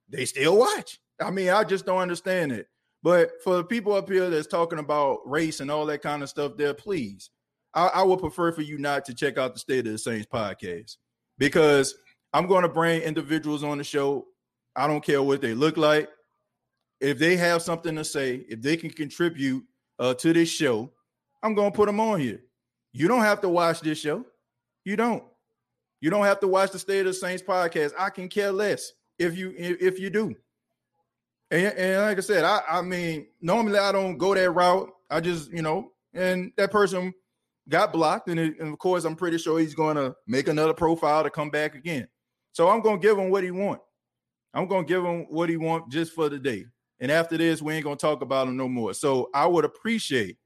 they 0.10 0.26
still 0.26 0.58
watch. 0.58 1.00
I 1.22 1.32
mean, 1.32 1.50
I 1.50 1.64
just 1.64 1.86
don't 1.86 2.00
understand 2.00 2.52
it. 2.52 2.68
But 3.04 3.32
for 3.44 3.58
the 3.58 3.64
people 3.64 3.94
up 3.94 4.10
here 4.10 4.30
that's 4.30 4.48
talking 4.48 4.80
about 4.80 5.20
race 5.30 5.60
and 5.60 5.70
all 5.70 5.86
that 5.86 6.02
kind 6.02 6.24
of 6.24 6.30
stuff, 6.30 6.54
there, 6.58 6.74
please, 6.74 7.30
I, 7.76 7.88
I 7.88 8.04
would 8.04 8.20
prefer 8.20 8.52
for 8.52 8.64
you 8.64 8.80
not 8.80 9.06
to 9.06 9.14
check 9.14 9.38
out 9.38 9.54
the 9.54 9.60
State 9.60 9.86
of 9.86 9.92
the 9.92 9.98
Saints 10.00 10.26
podcast 10.26 10.98
because 11.38 11.96
I'm 12.34 12.48
going 12.48 12.64
to 12.64 12.70
bring 12.70 13.02
individuals 13.02 13.64
on 13.64 13.78
the 13.78 13.84
show. 13.84 14.26
I 14.76 14.88
don't 14.88 15.04
care 15.04 15.22
what 15.22 15.42
they 15.42 15.54
look 15.54 15.78
like. 15.78 16.10
If 17.00 17.20
they 17.20 17.38
have 17.38 17.62
something 17.62 17.96
to 17.96 18.04
say, 18.04 18.46
if 18.50 18.62
they 18.62 18.76
can 18.76 18.90
contribute 18.90 19.64
uh, 20.00 20.16
to 20.16 20.34
this 20.34 20.50
show, 20.50 20.92
I'm 21.44 21.54
going 21.54 21.72
to 21.72 21.76
put 21.76 21.86
them 21.86 22.00
on 22.00 22.20
here. 22.20 22.42
You 22.92 23.08
don't 23.08 23.22
have 23.22 23.42
to 23.42 23.50
watch 23.50 23.82
this 23.82 24.00
show. 24.00 24.26
You 24.84 24.96
don't. 24.96 25.24
You 26.06 26.12
don't 26.12 26.26
have 26.26 26.40
to 26.42 26.48
watch 26.48 26.70
the 26.70 26.78
State 26.78 27.00
of 27.00 27.06
the 27.08 27.14
Saints 27.16 27.42
podcast. 27.42 27.94
I 27.98 28.12
can 28.12 28.30
care 28.30 28.52
less 28.52 28.94
if 29.18 29.36
you 29.36 29.56
if 29.58 29.98
you 29.98 30.12
do. 30.12 30.36
And, 31.50 31.74
and 31.74 32.02
like 32.04 32.20
I 32.20 32.22
said, 32.22 32.44
I, 32.44 32.62
I 32.70 32.84
mean, 32.84 33.26
normally 33.42 33.80
I 33.80 33.92
don't 33.92 34.20
go 34.20 34.36
that 34.36 34.52
route. 34.52 34.92
I 35.10 35.20
just, 35.20 35.52
you 35.52 35.64
know, 35.64 35.94
and 36.14 36.52
that 36.58 36.70
person 36.70 37.12
got 37.70 37.92
blocked. 37.92 38.30
And, 38.30 38.40
it, 38.40 38.60
and 38.60 38.72
of 38.72 38.78
course, 38.78 39.04
I'm 39.04 39.16
pretty 39.16 39.40
sure 39.40 39.58
he's 39.58 39.74
going 39.74 39.96
to 39.96 40.16
make 40.28 40.48
another 40.48 40.76
profile 40.76 41.24
to 41.24 41.32
come 41.32 41.50
back 41.50 41.74
again. 41.74 42.08
So 42.52 42.70
I'm 42.70 42.82
going 42.82 43.02
to 43.02 43.08
give 43.08 43.18
him 43.18 43.32
what 43.32 43.44
he 43.44 43.50
want. 43.50 43.82
I'm 44.54 44.68
going 44.68 44.86
to 44.86 44.88
give 44.88 45.04
him 45.04 45.26
what 45.32 45.50
he 45.50 45.58
want 45.58 45.92
just 45.92 46.14
for 46.14 46.30
the 46.30 46.38
day. 46.38 46.66
And 47.00 47.12
after 47.12 47.36
this, 47.36 47.64
we 47.64 47.74
ain't 47.74 47.84
going 47.84 47.98
to 47.98 48.06
talk 48.06 48.22
about 48.22 48.48
him 48.48 48.58
no 48.58 48.70
more. 48.70 48.94
So 48.94 49.32
I 49.34 49.48
would 49.48 49.66
appreciate, 49.66 50.38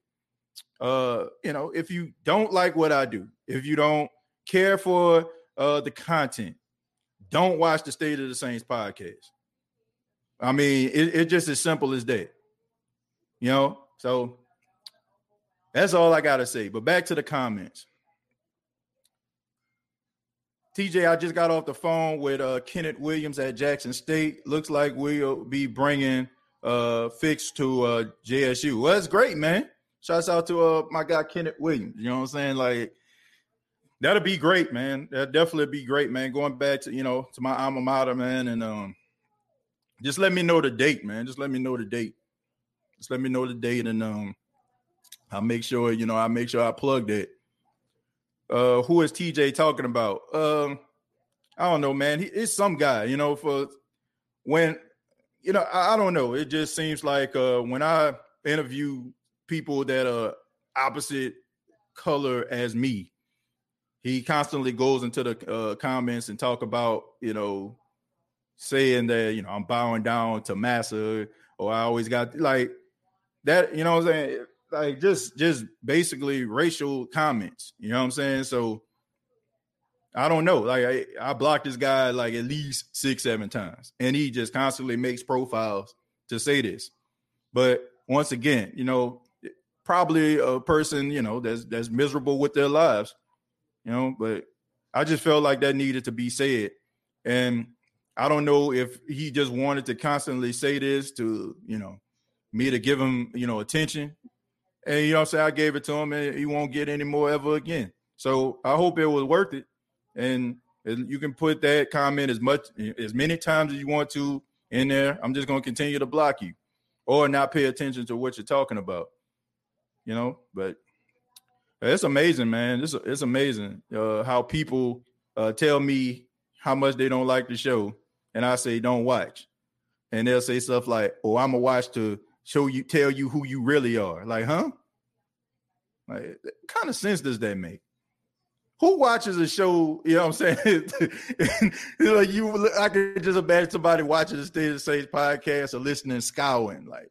uh, 0.80 1.26
you 1.44 1.52
know, 1.52 1.70
if 1.72 1.92
you 1.92 2.14
don't 2.24 2.54
like 2.54 2.78
what 2.78 2.94
I 2.94 3.06
do, 3.06 3.28
if 3.46 3.66
you 3.66 3.76
don't 3.76 4.10
care 4.48 4.78
for 4.78 5.30
uh 5.60 5.82
the 5.82 5.92
content, 5.92 6.56
don't 7.30 7.60
watch 7.60 7.84
the 7.84 7.92
State 7.92 8.20
of 8.20 8.28
the 8.28 8.36
Saints 8.36 8.64
podcast. 8.64 9.30
I 10.40 10.52
mean, 10.52 10.90
it, 10.90 11.16
it's 11.16 11.30
just 11.30 11.48
as 11.50 11.60
simple 11.60 11.94
as 11.94 12.06
that. 12.06 12.34
You 13.40 13.50
know, 13.50 13.80
so 13.98 14.40
that's 15.74 15.94
all 15.94 16.14
I 16.14 16.22
gotta 16.22 16.46
say. 16.46 16.70
But 16.70 16.86
back 16.86 17.06
to 17.08 17.16
the 17.16 17.24
comments. 17.24 17.86
TJ, 20.78 21.10
I 21.10 21.16
just 21.16 21.36
got 21.36 21.52
off 21.52 21.66
the 21.66 21.74
phone 21.74 22.20
with 22.20 22.40
uh, 22.40 22.62
Kenneth 22.62 23.00
Williams 23.00 23.38
at 23.38 23.56
Jackson 23.56 23.92
State. 23.92 24.48
Looks 24.48 24.70
like 24.70 24.94
we'll 24.96 25.44
be 25.44 25.68
bringing 25.68 26.30
uh, 26.64 27.10
Fix 27.10 27.52
to 27.52 27.84
uh, 27.84 28.04
JSU. 28.26 28.80
Well, 28.80 28.94
that's 28.94 29.08
great, 29.08 29.36
man. 29.36 29.70
Shouts 30.02 30.30
out 30.30 30.48
to 30.48 30.62
uh, 30.62 30.84
my 30.90 31.04
guy 31.04 31.24
Kenneth 31.24 31.56
Williams. 31.60 31.96
You 31.98 32.06
know 32.06 32.16
what 32.16 32.22
I'm 32.22 32.28
saying? 32.28 32.56
Like 32.56 32.94
that'll 34.02 34.22
be 34.22 34.38
great, 34.38 34.74
man. 34.74 35.08
That'll 35.12 35.32
definitely 35.32 35.68
be 35.68 35.86
great, 35.86 36.12
man. 36.12 36.32
Going 36.32 36.58
back 36.58 36.82
to 36.82 36.94
you 36.94 37.04
know 37.04 37.28
to 37.34 37.42
my 37.42 37.56
alma 37.56 37.82
mater, 37.82 38.16
man, 38.16 38.48
and 38.48 38.64
um, 38.64 38.96
just 40.02 40.18
let 40.18 40.34
me 40.34 40.42
know 40.42 40.62
the 40.62 40.72
date, 40.72 41.06
man. 41.06 41.26
Just 41.26 41.40
let 41.40 41.50
me 41.50 41.60
know 41.60 41.78
the 41.78 41.86
date. 41.86 42.16
Just 42.98 43.12
let 43.12 43.22
me 43.22 43.30
know 43.30 43.46
the 43.46 43.54
date, 43.54 43.88
and 43.88 44.04
um, 44.04 44.36
I'll 45.32 45.42
make 45.42 45.64
sure 45.64 45.92
you 45.92 46.06
know 46.06 46.16
I 46.16 46.28
make 46.28 46.50
sure 46.50 46.64
I 46.64 46.72
plug 46.72 47.08
that. 47.08 47.30
Uh, 48.50 48.82
who 48.82 49.02
is 49.02 49.12
TJ 49.12 49.54
talking 49.54 49.86
about? 49.86 50.22
Um, 50.34 50.80
I 51.58 51.70
don't 51.70 51.82
know, 51.82 51.94
man. 51.94 52.20
He, 52.20 52.26
it's 52.26 52.54
some 52.54 52.76
guy, 52.76 53.04
you 53.04 53.18
know. 53.18 53.36
For 53.36 53.68
when 54.44 54.78
you 55.42 55.54
know, 55.54 55.66
I, 55.72 55.94
I 55.94 55.98
don't 55.98 56.14
know. 56.14 56.34
It 56.34 56.46
just 56.46 56.76
seems 56.76 57.04
like 57.04 57.36
uh, 57.36 57.60
when 57.60 57.82
I 57.82 58.14
interview 58.46 59.12
people 59.48 59.84
that 59.86 60.08
are 60.08 60.34
opposite 60.76 61.36
color 61.96 62.46
as 62.50 62.76
me, 62.76 63.12
he 64.02 64.22
constantly 64.22 64.72
goes 64.72 65.04
into 65.04 65.24
the 65.24 65.52
uh, 65.52 65.76
comments 65.76 66.30
and 66.30 66.40
talk 66.40 66.62
about 66.62 67.04
you 67.22 67.34
know 67.34 67.78
saying 68.58 69.08
that 69.08 69.34
you 69.34 69.42
know 69.42 69.50
I'm 69.50 69.64
bowing 69.64 70.04
down 70.04 70.44
to 70.44 70.56
massa 70.56 71.28
or 71.58 71.74
I 71.74 71.82
always 71.82 72.08
got 72.08 72.40
like 72.40 72.72
that, 73.44 73.76
you 73.76 73.84
know 73.84 73.96
what 73.96 74.02
I'm 74.02 74.08
saying? 74.08 74.46
Like 74.72 75.02
just 75.02 75.38
just 75.38 75.66
basically 75.84 76.46
racial 76.46 77.06
comments, 77.08 77.74
you 77.80 77.90
know 77.90 77.98
what 77.98 78.06
I'm 78.06 78.12
saying? 78.12 78.44
So 78.44 78.84
I 80.16 80.28
don't 80.28 80.46
know. 80.46 80.60
Like 80.60 80.86
I, 80.86 81.06
I 81.20 81.34
blocked 81.34 81.66
this 81.66 81.78
guy 81.78 82.12
like 82.12 82.34
at 82.34 82.46
least 82.46 82.96
six, 82.96 83.24
seven 83.24 83.50
times, 83.50 83.94
and 84.00 84.16
he 84.16 84.32
just 84.32 84.54
constantly 84.54 84.96
makes 84.96 85.24
profiles 85.24 85.94
to 86.30 86.40
say 86.40 86.62
this. 86.62 86.92
But 87.54 87.84
once 88.08 88.32
again, 88.32 88.72
you 88.76 88.84
know, 88.84 89.22
probably 89.84 90.40
a 90.40 90.60
person, 90.60 91.12
you 91.12 91.22
know, 91.22 91.40
that's 91.40 91.66
that's 91.66 91.90
miserable 91.90 92.38
with 92.40 92.54
their 92.54 92.68
lives, 92.68 93.16
you 93.86 93.92
know. 93.92 94.16
But 94.18 94.46
I 94.94 95.04
just 95.04 95.24
felt 95.24 95.44
like 95.44 95.62
that 95.62 95.76
needed 95.76 96.06
to 96.06 96.12
be 96.12 96.30
said, 96.30 96.72
and 97.26 97.68
I 98.20 98.28
don't 98.28 98.44
know 98.44 98.74
if 98.74 99.00
he 99.08 99.32
just 99.32 99.52
wanted 99.52 99.86
to 99.86 99.96
constantly 99.96 100.52
say 100.52 100.78
this 100.78 101.12
to, 101.14 101.56
you 101.66 101.78
know, 101.78 102.00
me 102.52 102.70
to 102.70 102.78
give 102.78 103.00
him, 103.00 103.32
you 103.34 103.48
know, 103.48 103.62
attention. 103.62 104.18
And 104.86 105.06
you 105.06 105.14
know 105.14 105.22
I'm? 105.22 105.40
I 105.40 105.52
gave 105.52 105.76
it 105.76 105.84
to 105.86 105.94
him 105.94 106.14
and 106.14 106.38
he 106.38 106.46
won't 106.46 106.72
get 106.72 106.90
any 106.90 107.04
more 107.04 107.32
ever 107.32 107.56
again. 107.56 107.94
So 108.18 108.60
I 108.66 108.76
hope 108.76 109.00
it 109.00 109.06
was 109.06 109.24
worth 109.24 109.54
it. 109.54 109.66
And 110.16 110.58
you 110.84 111.20
can 111.20 111.34
put 111.34 111.62
that 111.62 111.92
comment 111.92 112.30
as 112.30 112.42
much 112.42 112.68
as 112.98 113.14
many 113.14 113.38
times 113.38 113.72
as 113.72 113.80
you 113.80 113.88
want 113.88 114.10
to 114.12 114.44
in 114.72 114.90
there. 114.90 115.18
I'm 115.24 115.34
just 115.34 115.48
gonna 115.48 115.62
continue 115.62 116.00
to 116.00 116.06
block 116.06 116.42
you 116.42 116.54
or 117.06 117.30
not 117.30 117.52
pay 117.52 117.66
attention 117.66 118.06
to 118.08 118.18
what 118.18 118.38
you're 118.38 118.46
talking 118.46 118.78
about. 118.78 119.10
You 120.06 120.16
know, 120.16 120.40
but 120.54 120.78
it's 121.82 122.04
amazing, 122.04 122.50
man. 122.50 122.82
It's 122.82 122.94
it's 122.94 123.22
amazing 123.22 123.82
uh, 123.96 124.24
how 124.24 124.42
people 124.42 125.04
uh, 125.38 125.54
tell 125.54 125.80
me 125.80 126.26
how 126.60 126.76
much 126.76 126.96
they 126.96 127.10
don't 127.10 127.28
like 127.28 127.48
the 127.48 127.56
show 127.56 127.96
and 128.34 128.46
I 128.46 128.56
say 128.56 128.80
don't 128.80 129.06
watch, 129.06 129.48
and 130.12 130.28
they'll 130.28 130.42
say 130.42 130.60
stuff 130.60 130.88
like, 130.88 131.16
"Oh, 131.24 131.38
I'm 131.38 131.52
gonna 131.52 131.60
watch 131.60 131.92
to 131.92 132.20
show 132.44 132.68
you, 132.68 132.84
tell 132.84 133.10
you 133.10 133.30
who 133.30 133.46
you 133.46 133.64
really 133.64 133.98
are." 133.98 134.26
Like, 134.26 134.46
huh? 134.46 134.72
Like, 136.08 136.38
kind 136.68 136.90
of 136.90 136.96
sense 136.96 137.22
does 137.22 137.40
that 137.40 137.58
make? 137.58 137.82
Who 138.80 138.98
watches 138.98 139.38
a 139.38 139.48
show? 139.48 140.02
You 140.06 140.16
know 140.16 140.28
what 140.28 140.42
I'm 140.42 140.58
saying? 140.64 141.74
know, 142.00 142.22
you 142.22 142.70
I 142.80 142.90
could 142.90 143.24
just 143.24 143.38
imagine 143.38 143.72
somebody 143.72 144.04
watching 144.04 144.38
the 144.38 144.46
State 144.46 144.72
of 144.72 144.82
Saints 144.82 145.10
podcast 145.12 145.74
or 145.74 145.80
listening 145.80 146.22
scowling, 146.22 146.86
like, 146.86 147.10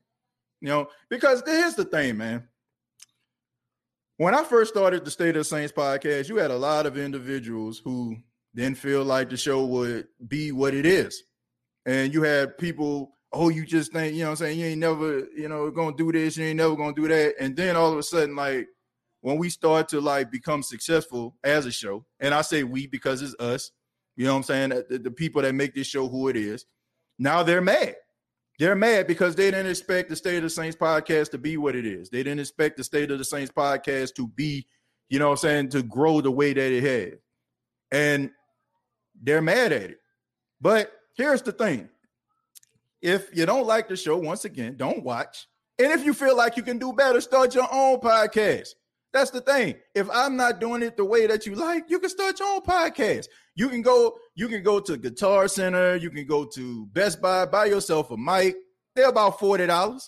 you 0.60 0.68
know, 0.68 0.88
because 1.10 1.42
here's 1.46 1.74
the 1.74 1.84
thing, 1.84 2.16
man. 2.16 2.48
When 4.18 4.34
I 4.34 4.42
first 4.42 4.72
started 4.72 5.04
the 5.04 5.10
State 5.12 5.30
of 5.30 5.34
the 5.40 5.44
Saints 5.44 5.72
podcast, 5.72 6.28
you 6.28 6.36
had 6.36 6.50
a 6.50 6.56
lot 6.56 6.86
of 6.86 6.98
individuals 6.98 7.80
who 7.82 8.16
didn't 8.54 8.78
feel 8.78 9.04
like 9.04 9.30
the 9.30 9.36
show 9.36 9.64
would 9.64 10.08
be 10.26 10.50
what 10.50 10.74
it 10.74 10.84
is. 10.84 11.22
And 11.86 12.12
you 12.12 12.22
had 12.22 12.58
people, 12.58 13.12
oh, 13.32 13.48
you 13.48 13.64
just 13.64 13.92
think, 13.92 14.14
you 14.14 14.24
know 14.24 14.30
I'm 14.30 14.36
saying, 14.36 14.58
you 14.58 14.66
ain't 14.66 14.80
never, 14.80 15.20
you 15.36 15.48
know, 15.48 15.70
gonna 15.70 15.96
do 15.96 16.10
this, 16.10 16.36
you 16.36 16.46
ain't 16.46 16.56
never 16.56 16.74
gonna 16.74 16.94
do 16.94 17.06
that. 17.06 17.36
And 17.38 17.56
then 17.56 17.76
all 17.76 17.92
of 17.92 17.98
a 17.98 18.02
sudden, 18.02 18.34
like 18.34 18.66
when 19.20 19.38
we 19.38 19.50
start 19.50 19.88
to 19.90 20.00
like 20.00 20.32
become 20.32 20.64
successful 20.64 21.36
as 21.44 21.64
a 21.64 21.72
show, 21.72 22.04
and 22.18 22.34
I 22.34 22.42
say 22.42 22.64
we 22.64 22.88
because 22.88 23.22
it's 23.22 23.36
us, 23.38 23.70
you 24.16 24.24
know 24.24 24.32
what 24.32 24.38
I'm 24.38 24.42
saying? 24.42 24.68
The, 24.90 24.98
the 24.98 25.10
people 25.12 25.42
that 25.42 25.54
make 25.54 25.76
this 25.76 25.86
show 25.86 26.08
who 26.08 26.26
it 26.26 26.36
is, 26.36 26.66
now 27.20 27.44
they're 27.44 27.60
mad. 27.60 27.94
They're 28.58 28.74
mad 28.74 29.06
because 29.06 29.36
they 29.36 29.50
didn't 29.50 29.70
expect 29.70 30.08
the 30.08 30.16
State 30.16 30.38
of 30.38 30.42
the 30.42 30.50
Saints 30.50 30.76
podcast 30.76 31.30
to 31.30 31.38
be 31.38 31.56
what 31.56 31.76
it 31.76 31.86
is. 31.86 32.10
They 32.10 32.24
didn't 32.24 32.40
expect 32.40 32.76
the 32.76 32.84
State 32.84 33.10
of 33.10 33.18
the 33.18 33.24
Saints 33.24 33.52
podcast 33.52 34.14
to 34.16 34.26
be, 34.26 34.66
you 35.08 35.18
know 35.18 35.26
what 35.26 35.44
I'm 35.44 35.48
saying, 35.48 35.68
to 35.70 35.82
grow 35.82 36.20
the 36.20 36.30
way 36.30 36.52
that 36.52 36.72
it 36.72 36.82
had. 36.82 37.18
And 37.92 38.30
they're 39.22 39.42
mad 39.42 39.72
at 39.72 39.90
it. 39.90 40.00
But 40.60 40.92
here's 41.16 41.42
the 41.42 41.52
thing 41.52 41.88
if 43.00 43.28
you 43.32 43.46
don't 43.46 43.66
like 43.66 43.88
the 43.88 43.96
show, 43.96 44.16
once 44.16 44.44
again, 44.44 44.76
don't 44.76 45.04
watch. 45.04 45.46
And 45.78 45.92
if 45.92 46.04
you 46.04 46.12
feel 46.12 46.36
like 46.36 46.56
you 46.56 46.64
can 46.64 46.78
do 46.78 46.92
better, 46.92 47.20
start 47.20 47.54
your 47.54 47.68
own 47.72 48.00
podcast. 48.00 48.70
That's 49.12 49.30
the 49.30 49.40
thing. 49.40 49.76
If 49.94 50.08
I'm 50.12 50.36
not 50.36 50.60
doing 50.60 50.82
it 50.82 50.96
the 50.96 51.04
way 51.04 51.26
that 51.26 51.46
you 51.46 51.54
like, 51.54 51.84
you 51.88 51.98
can 51.98 52.10
start 52.10 52.38
your 52.38 52.48
own 52.48 52.60
podcast. 52.60 53.26
You 53.54 53.68
can 53.68 53.82
go, 53.82 54.16
you 54.34 54.48
can 54.48 54.62
go 54.62 54.80
to 54.80 54.96
Guitar 54.96 55.48
Center, 55.48 55.96
you 55.96 56.10
can 56.10 56.26
go 56.26 56.44
to 56.44 56.86
Best 56.86 57.20
Buy, 57.20 57.46
buy 57.46 57.66
yourself 57.66 58.10
a 58.10 58.16
mic. 58.16 58.56
They're 58.94 59.08
about 59.08 59.38
$40. 59.38 60.00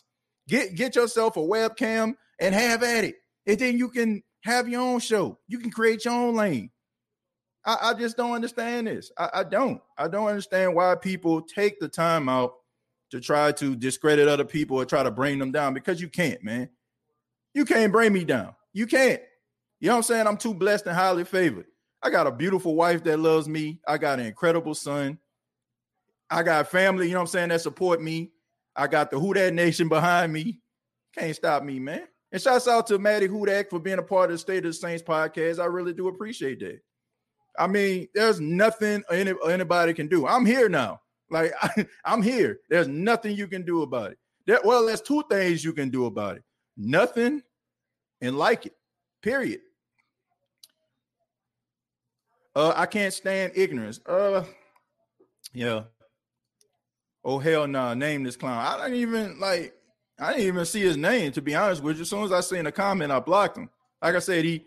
Get 0.48 0.74
get 0.74 0.96
yourself 0.96 1.36
a 1.36 1.40
webcam 1.40 2.14
and 2.40 2.54
have 2.54 2.82
at 2.82 3.04
it. 3.04 3.14
And 3.46 3.58
then 3.58 3.78
you 3.78 3.88
can 3.88 4.22
have 4.42 4.68
your 4.68 4.80
own 4.80 5.00
show. 5.00 5.38
You 5.48 5.58
can 5.58 5.70
create 5.70 6.04
your 6.04 6.14
own 6.14 6.34
lane. 6.34 6.70
I, 7.64 7.76
I 7.82 7.94
just 7.94 8.16
don't 8.16 8.32
understand 8.32 8.86
this. 8.86 9.12
I, 9.18 9.30
I 9.34 9.44
don't. 9.44 9.80
I 9.96 10.08
don't 10.08 10.26
understand 10.26 10.74
why 10.74 10.94
people 10.94 11.42
take 11.42 11.78
the 11.78 11.88
time 11.88 12.28
out 12.28 12.52
to 13.10 13.20
try 13.20 13.52
to 13.52 13.76
discredit 13.76 14.28
other 14.28 14.44
people 14.44 14.80
or 14.80 14.84
try 14.84 15.02
to 15.02 15.10
bring 15.10 15.38
them 15.38 15.52
down 15.52 15.74
because 15.74 16.00
you 16.00 16.08
can't, 16.08 16.42
man. 16.42 16.68
You 17.54 17.64
can't 17.64 17.92
bring 17.92 18.12
me 18.12 18.24
down. 18.24 18.54
You 18.72 18.86
can't. 18.86 19.20
You 19.80 19.88
know 19.88 19.94
what 19.94 19.98
I'm 19.98 20.02
saying? 20.04 20.26
I'm 20.26 20.36
too 20.36 20.54
blessed 20.54 20.86
and 20.86 20.94
highly 20.94 21.24
favored. 21.24 21.66
I 22.02 22.10
got 22.10 22.26
a 22.26 22.32
beautiful 22.32 22.74
wife 22.74 23.04
that 23.04 23.18
loves 23.18 23.48
me. 23.48 23.80
I 23.86 23.98
got 23.98 24.20
an 24.20 24.26
incredible 24.26 24.74
son. 24.74 25.18
I 26.30 26.42
got 26.42 26.70
family, 26.70 27.06
you 27.06 27.12
know 27.12 27.18
what 27.18 27.22
I'm 27.22 27.26
saying, 27.28 27.48
that 27.48 27.60
support 27.60 28.00
me. 28.00 28.30
I 28.76 28.86
got 28.86 29.10
the 29.10 29.18
Who 29.18 29.34
Dat 29.34 29.52
Nation 29.52 29.88
behind 29.88 30.32
me. 30.32 30.60
Can't 31.16 31.34
stop 31.34 31.64
me, 31.64 31.80
man. 31.80 32.06
And 32.30 32.40
shouts 32.40 32.68
out 32.68 32.86
to 32.86 32.98
Maddy 32.98 33.26
Hudak 33.26 33.68
for 33.68 33.80
being 33.80 33.98
a 33.98 34.02
part 34.02 34.30
of 34.30 34.34
the 34.34 34.38
State 34.38 34.58
of 34.58 34.70
the 34.70 34.74
Saints 34.74 35.02
podcast. 35.02 35.58
I 35.58 35.64
really 35.64 35.92
do 35.92 36.06
appreciate 36.06 36.60
that. 36.60 36.80
I 37.58 37.66
mean, 37.66 38.06
there's 38.14 38.40
nothing 38.40 39.02
any, 39.10 39.34
anybody 39.48 39.92
can 39.92 40.06
do. 40.06 40.26
I'm 40.26 40.46
here 40.46 40.68
now. 40.68 41.00
Like 41.30 41.52
I, 41.62 41.86
am 42.04 42.22
here. 42.22 42.60
There's 42.68 42.88
nothing 42.88 43.36
you 43.36 43.48
can 43.48 43.64
do 43.64 43.82
about 43.82 44.12
it. 44.12 44.18
There, 44.46 44.60
well, 44.64 44.86
there's 44.86 45.00
two 45.00 45.24
things 45.28 45.64
you 45.64 45.72
can 45.72 45.90
do 45.90 46.06
about 46.06 46.36
it. 46.36 46.44
Nothing 46.76 47.42
and 48.20 48.36
like 48.36 48.66
it. 48.66 48.74
Period. 49.22 49.60
Uh, 52.54 52.72
I 52.74 52.86
can't 52.86 53.12
stand 53.12 53.52
ignorance. 53.54 54.00
Uh, 54.06 54.44
yeah. 55.52 55.82
Oh 57.24 57.38
hell 57.38 57.66
no! 57.66 57.88
Nah. 57.88 57.94
Name 57.94 58.22
this 58.22 58.36
clown. 58.36 58.58
I 58.58 58.84
didn't 58.84 59.00
even 59.00 59.38
like. 59.38 59.74
I 60.18 60.32
didn't 60.32 60.48
even 60.48 60.64
see 60.66 60.80
his 60.80 60.96
name. 60.96 61.32
To 61.32 61.42
be 61.42 61.54
honest 61.54 61.82
with 61.82 61.96
you, 61.96 62.02
as 62.02 62.10
soon 62.10 62.24
as 62.24 62.32
I 62.32 62.40
seen 62.40 62.66
a 62.66 62.72
comment, 62.72 63.12
I 63.12 63.20
blocked 63.20 63.56
him. 63.56 63.70
Like 64.02 64.14
I 64.14 64.18
said, 64.18 64.44
he 64.44 64.64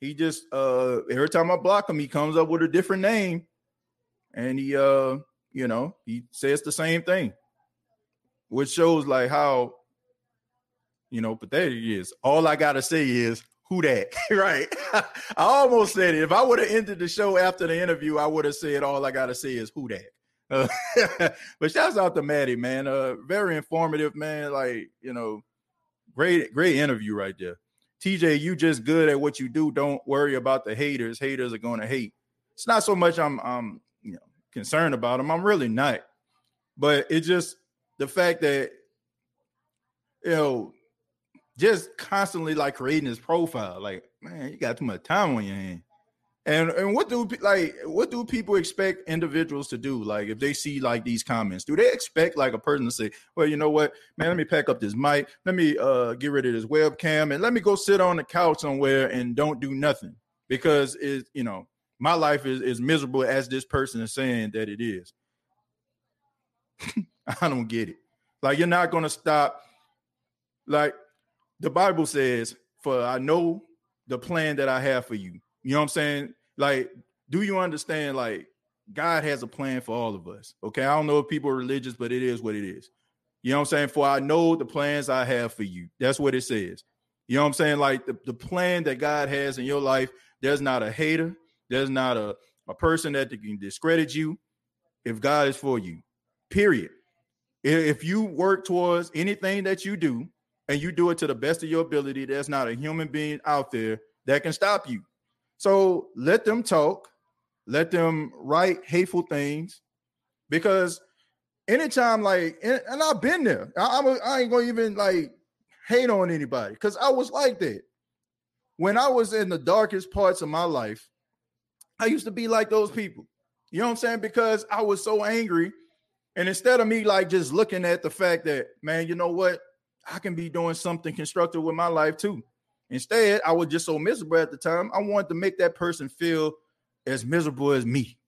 he 0.00 0.14
just 0.14 0.44
uh 0.52 1.00
every 1.10 1.28
time 1.28 1.50
I 1.50 1.56
block 1.56 1.88
him, 1.88 1.98
he 1.98 2.08
comes 2.08 2.36
up 2.36 2.48
with 2.48 2.62
a 2.62 2.68
different 2.68 3.02
name, 3.02 3.46
and 4.34 4.58
he 4.58 4.76
uh 4.76 5.18
you 5.52 5.68
know 5.68 5.96
he 6.04 6.24
says 6.30 6.62
the 6.62 6.72
same 6.72 7.02
thing, 7.02 7.32
which 8.48 8.70
shows 8.70 9.06
like 9.06 9.30
how 9.30 9.74
you 11.14 11.20
know 11.20 11.36
pathetic 11.36 11.74
he 11.74 11.94
is. 11.94 12.12
All 12.24 12.48
I 12.48 12.56
gotta 12.56 12.82
say 12.82 13.08
is 13.08 13.44
who 13.70 13.80
dat 13.82 14.08
right? 14.32 14.66
I 14.92 15.04
almost 15.36 15.94
said 15.94 16.16
it. 16.16 16.24
If 16.24 16.32
I 16.32 16.42
would 16.42 16.58
have 16.58 16.68
ended 16.68 16.98
the 16.98 17.06
show 17.06 17.38
after 17.38 17.68
the 17.68 17.80
interview, 17.80 18.18
I 18.18 18.26
would 18.26 18.44
have 18.44 18.56
said 18.56 18.82
all 18.82 19.06
I 19.06 19.12
gotta 19.12 19.34
say 19.34 19.54
is 19.54 19.70
who 19.72 19.86
dat. 19.86 20.02
Uh, 20.50 20.68
but 21.60 21.70
shouts 21.70 21.96
out 21.96 22.16
to 22.16 22.22
Maddy, 22.22 22.56
man. 22.56 22.88
Uh, 22.88 23.14
very 23.26 23.56
informative, 23.56 24.16
man. 24.16 24.52
Like 24.52 24.90
you 25.00 25.12
know, 25.12 25.40
great, 26.16 26.52
great 26.52 26.76
interview 26.76 27.14
right 27.14 27.34
there. 27.38 27.58
TJ, 28.02 28.40
you 28.40 28.56
just 28.56 28.84
good 28.84 29.08
at 29.08 29.20
what 29.20 29.38
you 29.38 29.48
do. 29.48 29.70
Don't 29.70 30.02
worry 30.06 30.34
about 30.34 30.64
the 30.64 30.74
haters. 30.74 31.20
Haters 31.20 31.52
are 31.52 31.58
going 31.58 31.80
to 31.80 31.86
hate. 31.86 32.12
It's 32.54 32.66
not 32.66 32.82
so 32.82 32.96
much 32.96 33.20
I'm 33.20 33.38
I'm 33.40 33.80
you 34.02 34.14
know 34.14 34.26
concerned 34.52 34.94
about 34.94 35.18
them. 35.18 35.30
I'm 35.30 35.44
really 35.44 35.68
not. 35.68 36.00
But 36.76 37.06
it's 37.08 37.26
just 37.26 37.56
the 37.98 38.08
fact 38.08 38.40
that 38.40 38.72
you 40.24 40.30
know 40.32 40.72
just 41.56 41.96
constantly 41.96 42.54
like 42.54 42.74
creating 42.74 43.08
his 43.08 43.18
profile. 43.18 43.80
Like, 43.80 44.04
man, 44.22 44.50
you 44.50 44.58
got 44.58 44.76
too 44.76 44.84
much 44.84 45.02
time 45.02 45.36
on 45.36 45.44
your 45.44 45.56
hand. 45.56 45.82
And 46.46 46.68
and 46.70 46.94
what 46.94 47.08
do 47.08 47.26
like 47.40 47.74
what 47.84 48.10
do 48.10 48.22
people 48.22 48.56
expect 48.56 49.08
individuals 49.08 49.66
to 49.68 49.78
do? 49.78 50.04
Like 50.04 50.28
if 50.28 50.38
they 50.38 50.52
see 50.52 50.78
like 50.78 51.02
these 51.02 51.22
comments, 51.22 51.64
do 51.64 51.74
they 51.74 51.90
expect 51.90 52.36
like 52.36 52.52
a 52.52 52.58
person 52.58 52.84
to 52.84 52.92
say, 52.92 53.12
"Well, 53.34 53.46
you 53.46 53.56
know 53.56 53.70
what, 53.70 53.94
man, 54.18 54.28
let 54.28 54.36
me 54.36 54.44
pack 54.44 54.68
up 54.68 54.78
this 54.78 54.94
mic, 54.94 55.30
let 55.46 55.54
me 55.54 55.78
uh 55.78 56.12
get 56.14 56.32
rid 56.32 56.44
of 56.44 56.52
this 56.52 56.66
webcam, 56.66 57.32
and 57.32 57.42
let 57.42 57.54
me 57.54 57.60
go 57.60 57.76
sit 57.76 57.98
on 57.98 58.16
the 58.16 58.24
couch 58.24 58.60
somewhere 58.60 59.08
and 59.08 59.34
don't 59.34 59.58
do 59.58 59.74
nothing 59.74 60.14
because 60.46 60.96
it 60.96 61.26
you 61.32 61.44
know 61.44 61.66
my 61.98 62.12
life 62.12 62.44
is 62.44 62.60
is 62.60 62.78
miserable 62.78 63.24
as 63.24 63.48
this 63.48 63.64
person 63.64 64.02
is 64.02 64.12
saying 64.12 64.50
that 64.52 64.68
it 64.68 64.82
is." 64.82 65.14
I 67.40 67.48
don't 67.48 67.68
get 67.68 67.88
it. 67.88 67.96
Like 68.42 68.58
you're 68.58 68.66
not 68.66 68.90
gonna 68.90 69.08
stop. 69.08 69.62
Like 70.66 70.94
the 71.60 71.70
Bible 71.70 72.06
says, 72.06 72.56
"For 72.82 73.02
I 73.02 73.18
know 73.18 73.64
the 74.06 74.18
plan 74.18 74.56
that 74.56 74.68
I 74.68 74.80
have 74.80 75.06
for 75.06 75.14
you." 75.14 75.40
You 75.62 75.72
know 75.72 75.78
what 75.78 75.82
I'm 75.82 75.88
saying? 75.88 76.34
Like, 76.56 76.90
do 77.30 77.42
you 77.42 77.58
understand? 77.58 78.16
Like, 78.16 78.46
God 78.92 79.24
has 79.24 79.42
a 79.42 79.46
plan 79.46 79.80
for 79.80 79.96
all 79.96 80.14
of 80.14 80.28
us. 80.28 80.54
Okay. 80.62 80.84
I 80.84 80.94
don't 80.94 81.06
know 81.06 81.18
if 81.18 81.28
people 81.28 81.50
are 81.50 81.56
religious, 81.56 81.94
but 81.94 82.12
it 82.12 82.22
is 82.22 82.42
what 82.42 82.54
it 82.54 82.64
is. 82.64 82.90
You 83.42 83.50
know 83.50 83.58
what 83.58 83.62
I'm 83.62 83.66
saying? 83.66 83.88
For 83.88 84.06
I 84.06 84.20
know 84.20 84.56
the 84.56 84.64
plans 84.64 85.08
I 85.08 85.24
have 85.24 85.54
for 85.54 85.62
you. 85.62 85.88
That's 86.00 86.20
what 86.20 86.34
it 86.34 86.42
says. 86.42 86.84
You 87.28 87.36
know 87.36 87.42
what 87.42 87.48
I'm 87.48 87.52
saying? 87.54 87.78
Like 87.78 88.06
the, 88.06 88.16
the 88.26 88.34
plan 88.34 88.84
that 88.84 88.96
God 88.96 89.28
has 89.28 89.58
in 89.58 89.64
your 89.64 89.80
life, 89.80 90.10
there's 90.42 90.60
not 90.60 90.82
a 90.82 90.90
hater, 90.90 91.34
there's 91.70 91.90
not 91.90 92.16
a, 92.16 92.36
a 92.68 92.74
person 92.74 93.14
that 93.14 93.30
can 93.30 93.58
discredit 93.58 94.14
you 94.14 94.38
if 95.04 95.20
God 95.20 95.48
is 95.48 95.56
for 95.56 95.78
you. 95.78 96.00
Period. 96.50 96.90
If 97.62 98.04
you 98.04 98.22
work 98.22 98.66
towards 98.66 99.10
anything 99.14 99.64
that 99.64 99.86
you 99.86 99.96
do 99.96 100.28
and 100.68 100.80
you 100.80 100.92
do 100.92 101.10
it 101.10 101.18
to 101.18 101.26
the 101.26 101.34
best 101.34 101.62
of 101.62 101.68
your 101.68 101.82
ability, 101.82 102.24
there's 102.24 102.48
not 102.48 102.68
a 102.68 102.74
human 102.74 103.08
being 103.08 103.40
out 103.44 103.70
there 103.70 104.00
that 104.26 104.42
can 104.42 104.52
stop 104.52 104.88
you. 104.88 105.02
So 105.58 106.08
let 106.16 106.44
them 106.44 106.62
talk, 106.62 107.08
let 107.66 107.90
them 107.90 108.32
write 108.36 108.84
hateful 108.84 109.22
things, 109.22 109.82
because 110.50 111.00
anytime 111.68 112.22
like, 112.22 112.58
and, 112.62 112.80
and 112.88 113.02
I've 113.02 113.20
been 113.20 113.44
there. 113.44 113.72
I, 113.76 113.98
I'm 113.98 114.06
a, 114.06 114.18
I 114.24 114.40
ain't 114.40 114.50
gonna 114.50 114.66
even 114.66 114.94
like 114.94 115.32
hate 115.88 116.10
on 116.10 116.30
anybody 116.30 116.74
because 116.74 116.96
I 116.96 117.10
was 117.10 117.30
like 117.30 117.58
that 117.60 117.82
when 118.76 118.96
I 118.96 119.08
was 119.08 119.32
in 119.32 119.48
the 119.48 119.58
darkest 119.58 120.10
parts 120.10 120.42
of 120.42 120.48
my 120.48 120.64
life. 120.64 121.08
I 122.00 122.06
used 122.06 122.24
to 122.24 122.32
be 122.32 122.48
like 122.48 122.70
those 122.70 122.90
people. 122.90 123.26
You 123.70 123.78
know 123.78 123.86
what 123.86 123.92
I'm 123.92 123.96
saying? 123.96 124.20
Because 124.20 124.66
I 124.70 124.82
was 124.82 125.02
so 125.02 125.24
angry. 125.24 125.72
And 126.36 126.48
instead 126.48 126.80
of 126.80 126.88
me 126.88 127.04
like 127.04 127.28
just 127.28 127.52
looking 127.52 127.84
at 127.84 128.02
the 128.02 128.10
fact 128.10 128.44
that, 128.46 128.66
man, 128.82 129.06
you 129.06 129.14
know 129.14 129.30
what? 129.30 129.60
I 130.10 130.18
can 130.18 130.34
be 130.34 130.48
doing 130.48 130.74
something 130.74 131.14
constructive 131.14 131.62
with 131.62 131.74
my 131.74 131.86
life 131.86 132.16
too. 132.16 132.42
Instead, 132.90 133.40
I 133.46 133.52
was 133.52 133.68
just 133.68 133.86
so 133.86 133.98
miserable 133.98 134.36
at 134.36 134.50
the 134.50 134.56
time. 134.56 134.90
I 134.94 135.00
wanted 135.00 135.28
to 135.28 135.34
make 135.34 135.58
that 135.58 135.74
person 135.74 136.08
feel 136.08 136.52
as 137.06 137.24
miserable 137.24 137.72
as 137.72 137.86
me. 137.86 138.18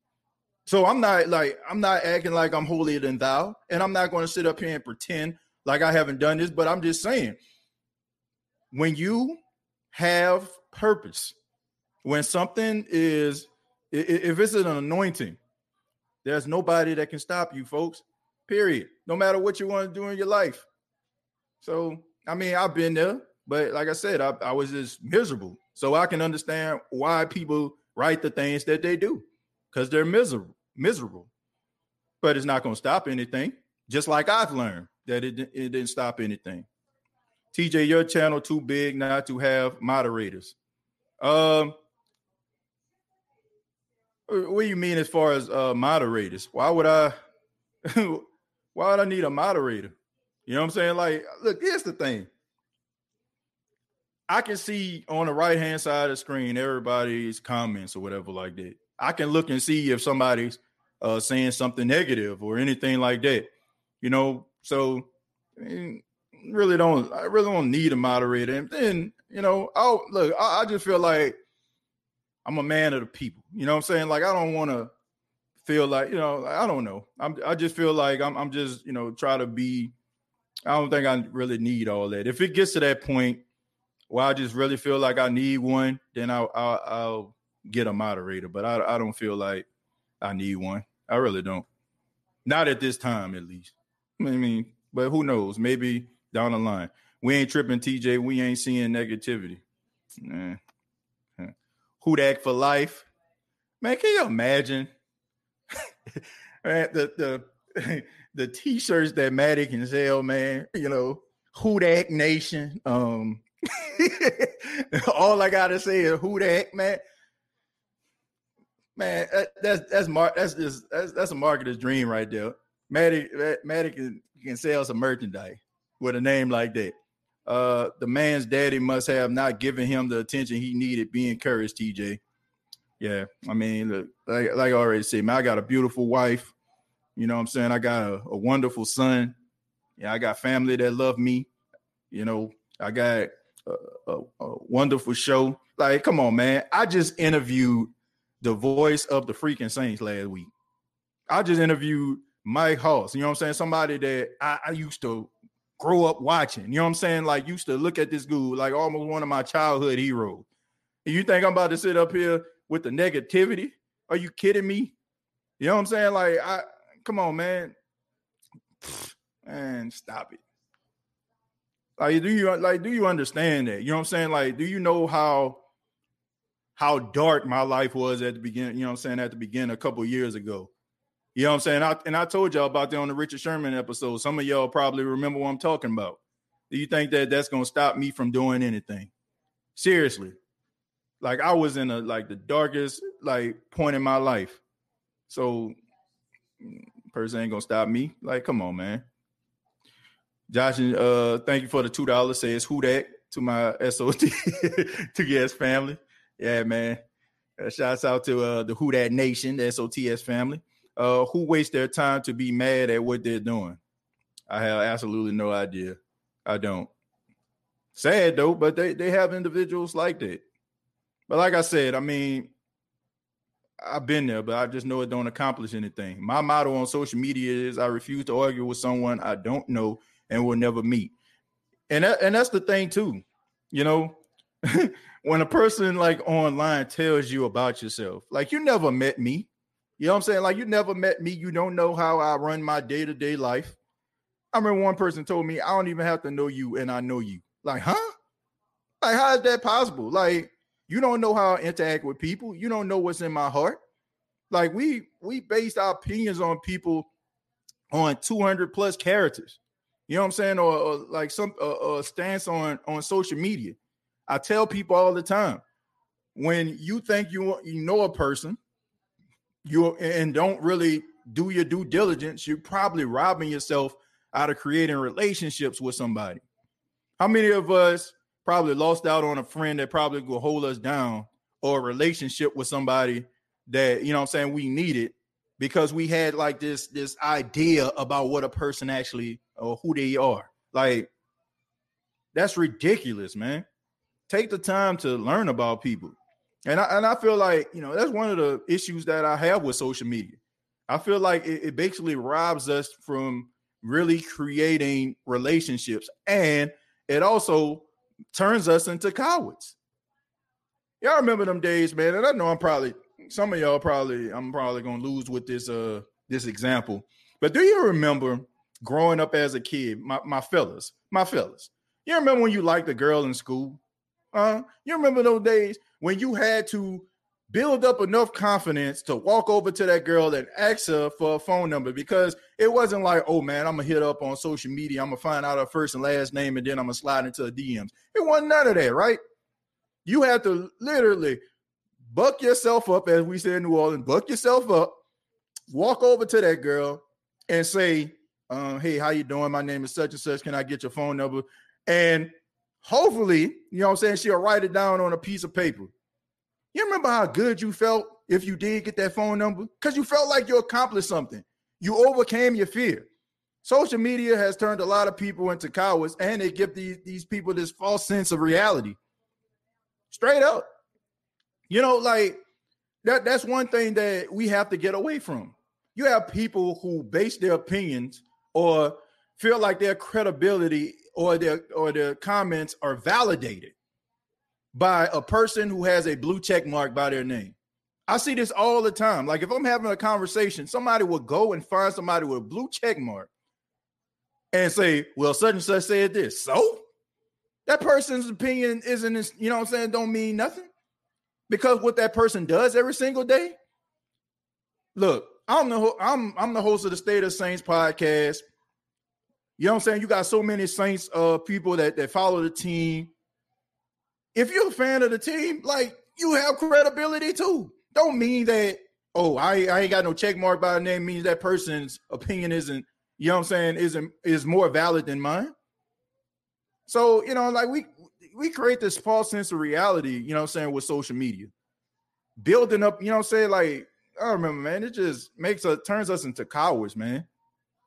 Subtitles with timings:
[0.67, 4.11] So I'm not like I'm not acting like I'm holier than thou, and I'm not
[4.11, 6.51] going to sit up here and pretend like I haven't done this.
[6.51, 7.37] But I'm just saying,
[8.73, 9.39] when you
[9.91, 11.35] have purpose,
[12.03, 13.47] when something is,
[13.93, 15.37] if it's an anointing,
[16.25, 18.03] there's nobody that can stop you, folks.
[18.49, 18.89] Period.
[19.07, 20.67] No matter what you want to do in your life.
[21.67, 23.21] So I mean, I've been there.
[23.45, 25.59] But like I said, I, I was just miserable.
[25.75, 29.23] So I can understand why people write the things that they do
[29.73, 31.27] because they're miserable, miserable.
[32.23, 33.53] But it's not going to stop anything.
[33.91, 36.65] Just like I've learned that it, it didn't stop anything.
[37.57, 40.55] TJ, your channel too big not to have moderators.
[41.21, 41.75] Um,
[44.29, 46.49] what do you mean as far as uh moderators?
[46.53, 47.13] Why would I?
[47.95, 49.93] why would I need a moderator?
[50.47, 50.97] You know what I'm saying?
[50.97, 52.27] Like, look, here's the thing.
[54.29, 58.33] I can see on the right hand side of the screen everybody's comments or whatever
[58.33, 58.75] like that.
[58.99, 60.59] I can look and see if somebody's
[61.03, 63.47] uh, saying something negative or anything like that.
[64.01, 65.09] You know, so
[65.61, 66.03] I mean,
[66.51, 68.55] really don't I really don't need a moderator.
[68.55, 71.37] And then you know, oh look, I, I just feel like
[72.45, 73.43] I'm a man of the people.
[73.55, 74.09] You know what I'm saying?
[74.09, 74.91] Like I don't want to
[75.65, 77.07] feel like you know I don't know.
[77.19, 79.93] I'm I just feel like I'm I'm just you know try to be.
[80.67, 82.27] I don't think I really need all that.
[82.27, 83.41] If it gets to that point
[84.09, 87.35] where I just really feel like I need one, then I'll I'll, I'll
[87.71, 88.49] get a moderator.
[88.49, 89.67] But I I don't feel like
[90.21, 90.85] I need one.
[91.09, 91.65] I really don't.
[92.45, 93.73] Not at this time, at least.
[94.21, 95.59] I mean, but who knows?
[95.59, 96.91] Maybe down the line.
[97.23, 98.19] We ain't tripping, TJ.
[98.19, 99.61] We ain't seeing negativity.
[100.21, 100.61] Man.
[102.07, 103.05] Hudak for life.
[103.83, 104.89] Man, can you imagine?
[106.63, 107.43] the
[107.77, 108.05] the
[108.37, 110.67] the t-shirts that Maddy can sell, man.
[110.75, 111.23] You know,
[111.57, 112.81] Hudak Nation.
[112.85, 113.41] Um,
[115.15, 116.99] all I gotta say is Hudak, man.
[118.97, 122.55] Man, that, that's that's mar- that's just that's that's a marketer's dream right there.
[122.89, 123.29] Maddy,
[123.65, 125.59] Maddy can, can sell some merchandise
[126.01, 126.93] with a name like that.
[127.47, 131.13] Uh, the man's daddy must have not given him the attention he needed.
[131.13, 132.21] Be encouraged, TJ.
[132.99, 136.53] Yeah, I mean, look, like, like I already said, man, I got a beautiful wife.
[137.17, 137.73] You know what I'm saying?
[137.73, 139.35] I got a, a wonderful son.
[139.97, 141.49] Yeah, I got family that love me.
[142.11, 143.29] You know, I got
[143.67, 143.73] a,
[144.07, 145.59] a, a wonderful show.
[145.79, 146.65] Like, come on, man.
[146.73, 147.89] I just interviewed
[148.43, 150.47] the voice of the freaking Saints last week.
[151.29, 153.15] I just interviewed Mike Hoss.
[153.15, 153.55] You know what I'm saying?
[153.55, 155.29] Somebody that I, I, used to
[155.81, 156.65] grow up watching.
[156.65, 157.25] You know what I'm saying?
[157.25, 160.45] Like used to look at this dude like almost one of my childhood heroes.
[161.05, 163.73] And you think I'm about to sit up here with the negativity?
[164.09, 164.95] Are you kidding me?
[165.59, 166.13] You know what I'm saying?
[166.13, 166.61] Like, I
[167.07, 167.75] come on, man.
[169.47, 170.41] Man, stop it.
[172.01, 173.83] Like, do you like do you understand that?
[173.83, 174.31] You know what I'm saying?
[174.31, 175.59] Like, do you know how
[176.75, 178.77] how dark my life was at the beginning?
[178.77, 179.21] You know what I'm saying?
[179.21, 180.71] At the beginning, a couple years ago.
[181.37, 181.83] You know what I'm saying?
[181.83, 184.17] I, and I told y'all about that on the Richard Sherman episode.
[184.19, 186.19] Some of y'all probably remember what I'm talking about.
[186.71, 189.11] Do you think that that's going to stop me from doing anything?
[189.75, 190.33] Seriously.
[191.21, 194.61] Like I was in a like the darkest like point in my life.
[195.29, 195.75] So
[197.17, 198.15] person ain't to stop me.
[198.23, 199.03] Like come on, man.
[200.51, 204.21] Josh, uh thank you for the $2 says who that to my SOT
[205.15, 205.97] to guest family.
[206.39, 206.99] Yeah, man.
[207.61, 210.61] Uh, shouts out to uh the Who Dat Nation, the SOTS family
[210.97, 213.79] uh, who waste their time to be mad at what they're doing?
[214.49, 215.97] I have absolutely no idea.
[216.45, 216.89] I don't.
[217.93, 220.41] Sad though, but they, they have individuals like that.
[221.29, 222.51] But like I said, I mean,
[223.85, 226.25] I've been there, but I just know it don't accomplish anything.
[226.25, 230.01] My motto on social media is I refuse to argue with someone I don't know
[230.31, 231.13] and will never meet.
[231.91, 233.23] And that, and that's the thing too.
[233.71, 234.17] You know,
[235.23, 239.49] when a person like online tells you about yourself, like you never met me.
[239.99, 240.43] You know what I'm saying?
[240.43, 241.31] Like you never met me.
[241.31, 243.77] You don't know how I run my day-to-day life.
[244.53, 247.01] I remember one person told me, I don't even have to know you and I
[247.01, 247.41] know you.
[247.63, 247.95] Like, huh?
[249.03, 250.11] Like, how is that possible?
[250.11, 250.51] Like,
[250.89, 252.55] you don't know how I interact with people.
[252.55, 253.81] You don't know what's in my heart.
[254.51, 257.09] Like, we we based our opinions on people
[257.93, 259.61] on 200 plus characters.
[260.09, 260.59] You know what I'm saying?
[260.59, 263.75] Or, or like some uh, stance on on social media.
[264.29, 265.61] I tell people all the time
[266.35, 268.57] when you think you you know a person
[269.65, 273.95] you and don't really do your due diligence, you're probably robbing yourself
[274.35, 276.41] out of creating relationships with somebody.
[277.19, 278.13] How many of us
[278.47, 281.27] probably lost out on a friend that probably will hold us down
[281.63, 283.27] or a relationship with somebody
[283.69, 285.13] that you know I'm saying we needed
[285.59, 290.17] because we had like this this idea about what a person actually or who they
[290.17, 290.49] are.
[290.73, 291.11] Like
[292.35, 293.67] that's ridiculous, man.
[294.29, 296.13] Take the time to learn about people.
[296.67, 299.37] And I, and I feel like, you know, that's one of the issues that I
[299.37, 300.37] have with social media.
[300.89, 303.49] I feel like it, it basically robs us from
[303.83, 306.71] really creating relationships and
[307.09, 307.86] it also
[308.37, 309.77] turns us into cowards.
[311.03, 312.15] Y'all remember them days, man.
[312.15, 312.95] And I know I'm probably
[313.29, 317.07] some of y'all probably I'm probably gonna lose with this uh this example.
[317.41, 318.41] But do you remember
[318.83, 321.71] growing up as a kid, my, my fellas, my fellas?
[322.07, 323.81] You remember when you liked a girl in school?
[324.33, 327.05] Uh, you remember those days when you had to
[327.51, 331.39] build up enough confidence to walk over to that girl and ask her for a
[331.39, 335.03] phone number because it wasn't like, oh man, I'm gonna hit up on social media,
[335.03, 337.49] I'm gonna find out her first and last name, and then I'm gonna slide into
[337.49, 337.91] the DMs.
[338.15, 339.19] It wasn't none of that, right?
[340.05, 341.39] You had to literally
[342.13, 344.95] buck yourself up, as we say in New Orleans, buck yourself up,
[345.73, 347.03] walk over to that girl
[347.49, 348.13] and say,
[348.51, 349.51] um, hey, how you doing?
[349.53, 350.43] My name is such and such.
[350.43, 351.43] Can I get your phone number?
[351.87, 352.31] And
[352.81, 355.87] hopefully, you know what I'm saying, she'll write it down on a piece of paper.
[356.77, 359.65] You remember how good you felt if you did get that phone number?
[359.81, 361.43] Because you felt like you accomplished something.
[361.81, 363.07] You overcame your fear.
[363.63, 367.25] Social media has turned a lot of people into cowards, and they give these, these
[367.25, 368.95] people this false sense of reality.
[370.11, 370.69] Straight up.
[371.71, 372.37] You know, like
[373.05, 375.55] that, that's one thing that we have to get away from.
[375.95, 378.23] You have people who base their opinions
[378.53, 378.99] or
[379.39, 383.73] feel like their credibility or their or their comments are validated
[384.77, 387.55] by a person who has a blue check mark by their name.
[388.07, 389.27] I see this all the time.
[389.27, 392.69] Like if I'm having a conversation, somebody will go and find somebody with a blue
[392.71, 393.31] check mark
[394.53, 396.81] and say, "Well, such and such said this." So
[397.67, 400.69] that person's opinion isn't, you know, what I'm saying, don't mean nothing
[401.49, 403.55] because what that person does every single day.
[404.95, 408.39] Look, I'm the I'm I'm the host of the State of Saints podcast.
[409.59, 410.01] You know what I'm saying?
[410.03, 413.09] You got so many Saints uh people that, that follow the team.
[414.37, 417.73] If you're a fan of the team, like you have credibility too.
[417.95, 418.79] Don't mean that,
[419.15, 422.85] oh, I, I ain't got no check mark by name means that person's opinion isn't,
[423.17, 425.55] you know what I'm saying, isn't is more valid than mine.
[426.85, 427.87] So, you know, like we
[428.37, 431.47] we create this false sense of reality, you know what I'm saying, with social media.
[432.43, 433.51] Building up, you know what I'm saying?
[433.51, 433.89] Like,
[434.23, 437.25] I remember, man, it just makes us turns us into cowards, man.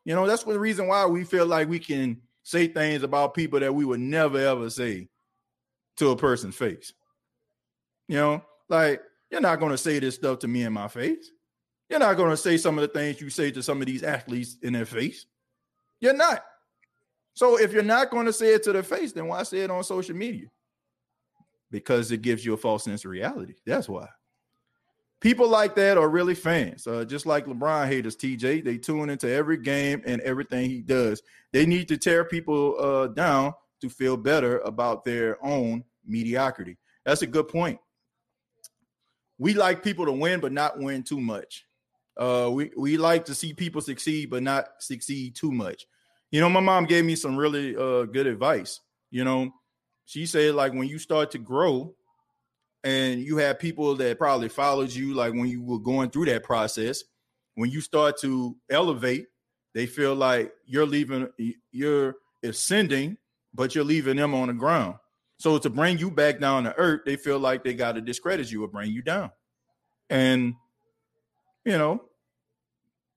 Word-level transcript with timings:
You 0.04 0.16
know, 0.16 0.26
that's 0.26 0.44
the 0.44 0.60
reason 0.60 0.88
why 0.88 1.06
we 1.06 1.24
feel 1.24 1.46
like 1.46 1.70
we 1.70 1.78
can 1.78 2.20
say 2.42 2.68
things 2.68 3.04
about 3.04 3.36
people 3.36 3.60
that 3.60 3.76
we 3.76 3.86
would 3.86 4.00
never 4.00 4.40
ever 4.40 4.72
say 4.72 5.08
to 6.00 6.10
a 6.10 6.16
person's 6.16 6.56
face. 6.56 6.94
You 8.08 8.16
know, 8.16 8.44
like 8.68 9.02
you're 9.32 9.42
not 9.42 9.60
going 9.60 9.72
to 9.72 9.78
say 9.78 10.00
this 10.00 10.16
stuff 10.16 10.40
to 10.40 10.48
me 10.48 10.64
in 10.64 10.74
my 10.74 10.88
face. 10.88 11.32
You're 11.90 12.00
not 12.00 12.18
going 12.18 12.32
to 12.32 12.38
say 12.38 12.58
some 12.58 12.78
of 12.78 12.82
the 12.82 13.00
things 13.00 13.22
you 13.22 13.30
say 13.30 13.52
to 13.52 13.64
some 13.64 13.82
of 13.82 13.88
these 13.88 14.04
athletes 14.04 14.58
in 14.62 14.74
their 14.74 14.86
face. 14.86 15.26
You're 16.00 16.16
not. 16.16 16.44
So 17.34 17.60
if 17.60 17.72
you're 17.72 17.84
not 17.84 18.12
going 18.12 18.26
to 18.26 18.34
say 18.34 18.54
it 18.54 18.64
to 18.64 18.74
their 18.74 18.84
face, 18.84 19.12
then 19.12 19.28
why 19.28 19.44
say 19.44 19.60
it 19.60 19.72
on 19.72 19.84
social 19.84 20.16
media? 20.16 20.48
Because 21.72 22.12
it 22.12 22.22
gives 22.22 22.44
you 22.44 22.54
a 22.54 22.58
false 22.58 22.84
sense 22.84 23.06
of 23.06 23.12
reality. 23.12 23.56
That's 23.66 23.88
why 23.88 24.08
people 25.20 25.50
like 25.50 25.76
that 25.76 25.98
are 25.98 26.10
really 26.10 26.36
fans. 26.36 26.88
Uh, 26.88 27.06
just 27.06 27.26
like 27.26 27.46
LeBron 27.46 27.88
haters, 27.88 28.16
TJ, 28.16 28.64
they 28.64 28.78
tune 28.78 29.10
into 29.10 29.30
every 29.30 29.58
game 29.58 30.02
and 30.06 30.22
everything 30.22 30.70
he 30.70 30.82
does. 30.82 31.22
They 31.52 31.66
need 31.66 31.88
to 31.90 31.98
tear 31.98 32.26
people 32.26 32.76
uh, 32.80 33.08
down 33.08 33.54
to 33.82 33.90
feel 33.90 34.18
better 34.18 34.60
about 34.60 35.04
their 35.04 35.44
own 35.46 35.84
mediocrity. 36.06 36.78
That's 37.06 37.22
a 37.22 37.28
good 37.28 37.48
point. 37.48 37.80
We 39.38 39.54
like 39.54 39.84
people 39.84 40.06
to 40.06 40.12
win, 40.12 40.40
but 40.40 40.52
not 40.52 40.80
win 40.80 41.04
too 41.04 41.20
much. 41.20 41.66
Uh, 42.18 42.50
we 42.52 42.72
we 42.76 42.98
like 42.98 43.26
to 43.26 43.36
see 43.36 43.54
people 43.54 43.82
succeed, 43.82 44.30
but 44.30 44.44
not 44.44 44.68
succeed 44.80 45.36
too 45.36 45.52
much. 45.52 45.86
You 46.32 46.42
know, 46.42 46.50
my 46.50 46.60
mom 46.60 46.86
gave 46.86 47.06
me 47.06 47.16
some 47.16 47.38
really 47.38 47.76
uh, 47.76 48.04
good 48.04 48.28
advice. 48.28 48.82
You 49.10 49.24
know, 49.24 49.52
she 50.06 50.26
said 50.26 50.56
like 50.56 50.74
when 50.74 50.90
you 50.90 51.00
start 51.00 51.32
to 51.32 51.38
grow, 51.38 51.96
and 52.84 53.22
you 53.22 53.38
have 53.38 53.60
people 53.60 53.96
that 53.96 54.18
probably 54.18 54.50
followed 54.50 54.92
you 54.92 55.14
like 55.14 55.34
when 55.34 55.48
you 55.48 55.62
were 55.62 55.80
going 55.80 56.10
through 56.10 56.26
that 56.26 56.44
process 56.44 57.04
when 57.56 57.70
you 57.70 57.82
start 57.82 58.18
to 58.18 58.56
elevate 58.70 59.28
they 59.74 59.86
feel 59.86 60.16
like 60.16 60.52
you're 60.66 60.86
leaving 60.86 61.28
you're 61.72 62.16
ascending 62.44 63.18
but 63.54 63.76
you're 63.76 63.84
leaving 63.84 64.18
them 64.18 64.34
on 64.34 64.48
the 64.48 64.54
ground 64.54 64.96
so 65.38 65.58
to 65.58 65.70
bring 65.70 65.98
you 65.98 66.12
back 66.12 66.40
down 66.40 66.64
to 66.64 66.76
earth 66.78 67.02
they 67.06 67.16
feel 67.16 67.40
like 67.40 67.64
they 67.64 67.74
got 67.74 67.94
to 67.94 68.02
discredit 68.02 68.52
you 68.52 68.64
or 68.64 68.68
bring 68.68 68.92
you 68.92 69.02
down 69.02 69.32
and 70.10 70.54
you 71.66 71.78
know 71.78 72.02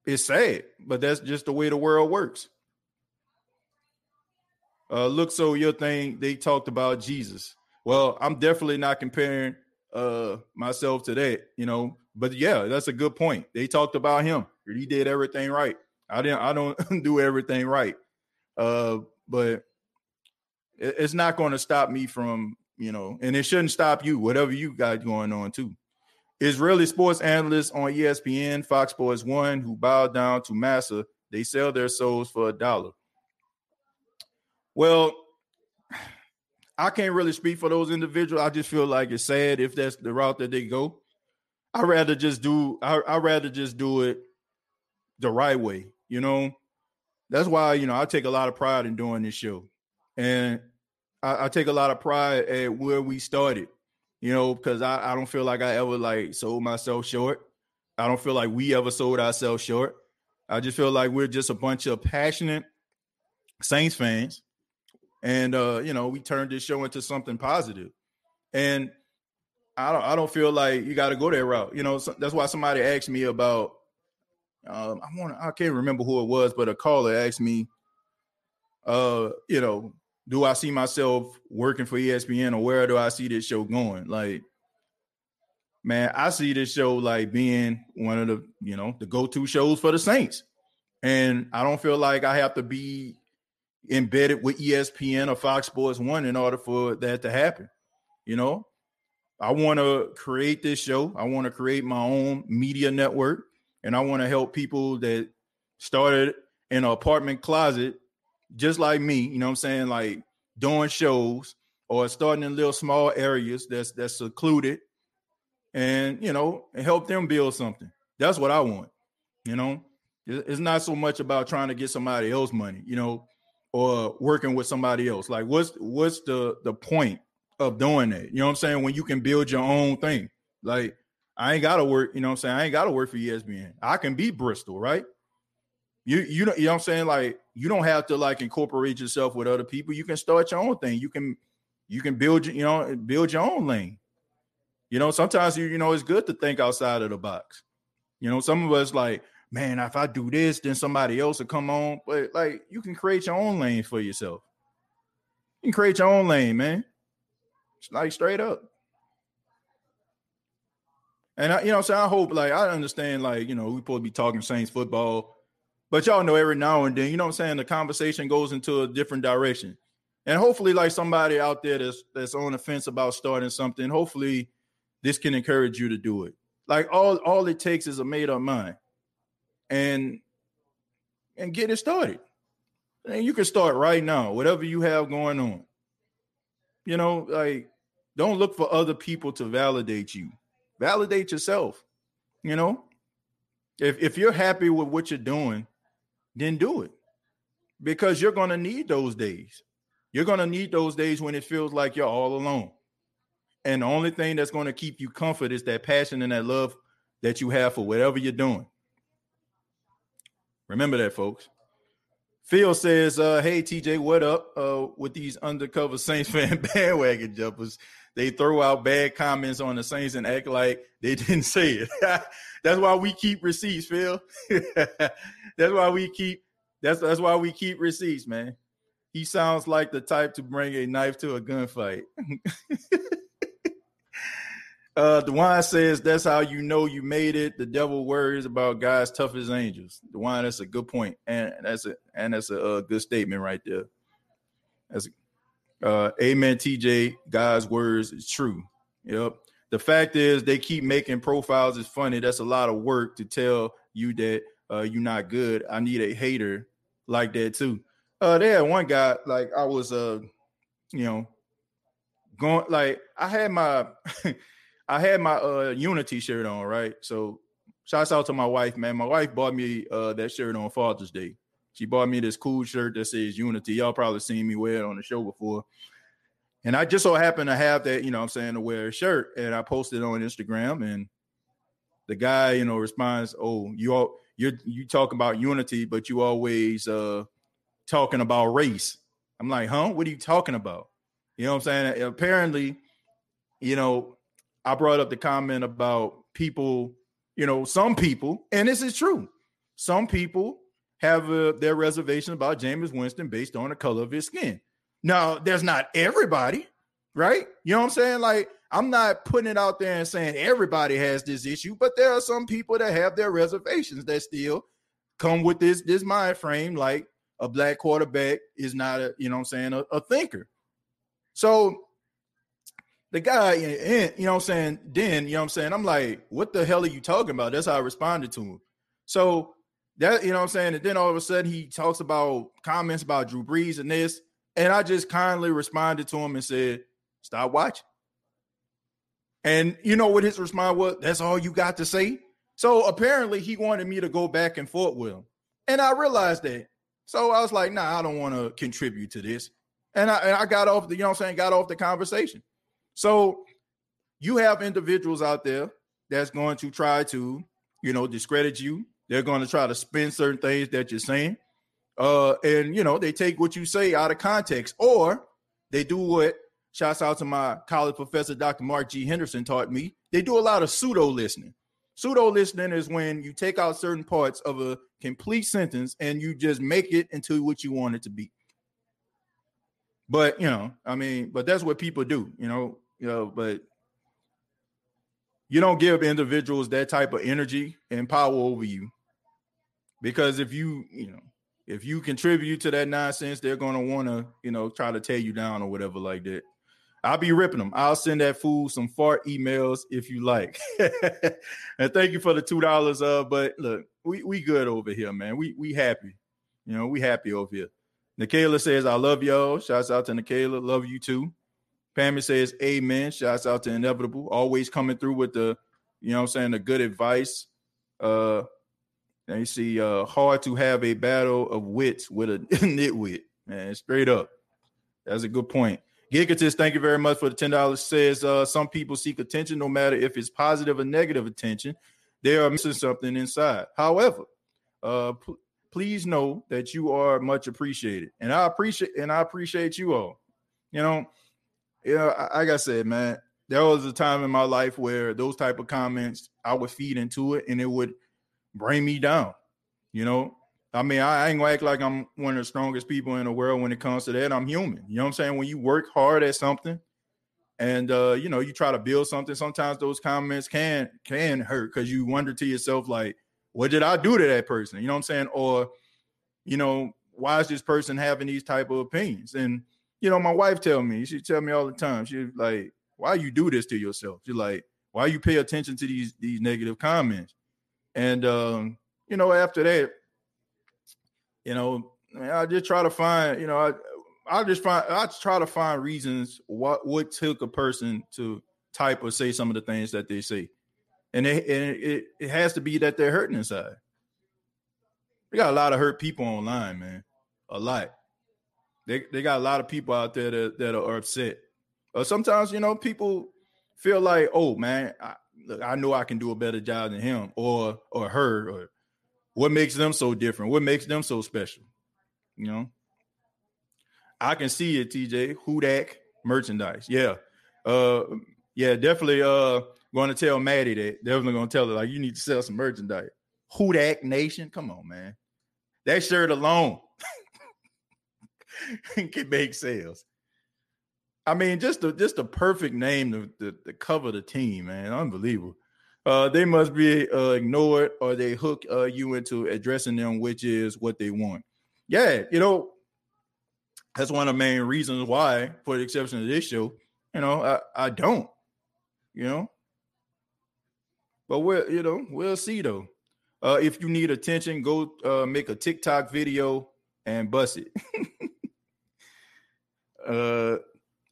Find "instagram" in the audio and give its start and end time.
280.21-280.85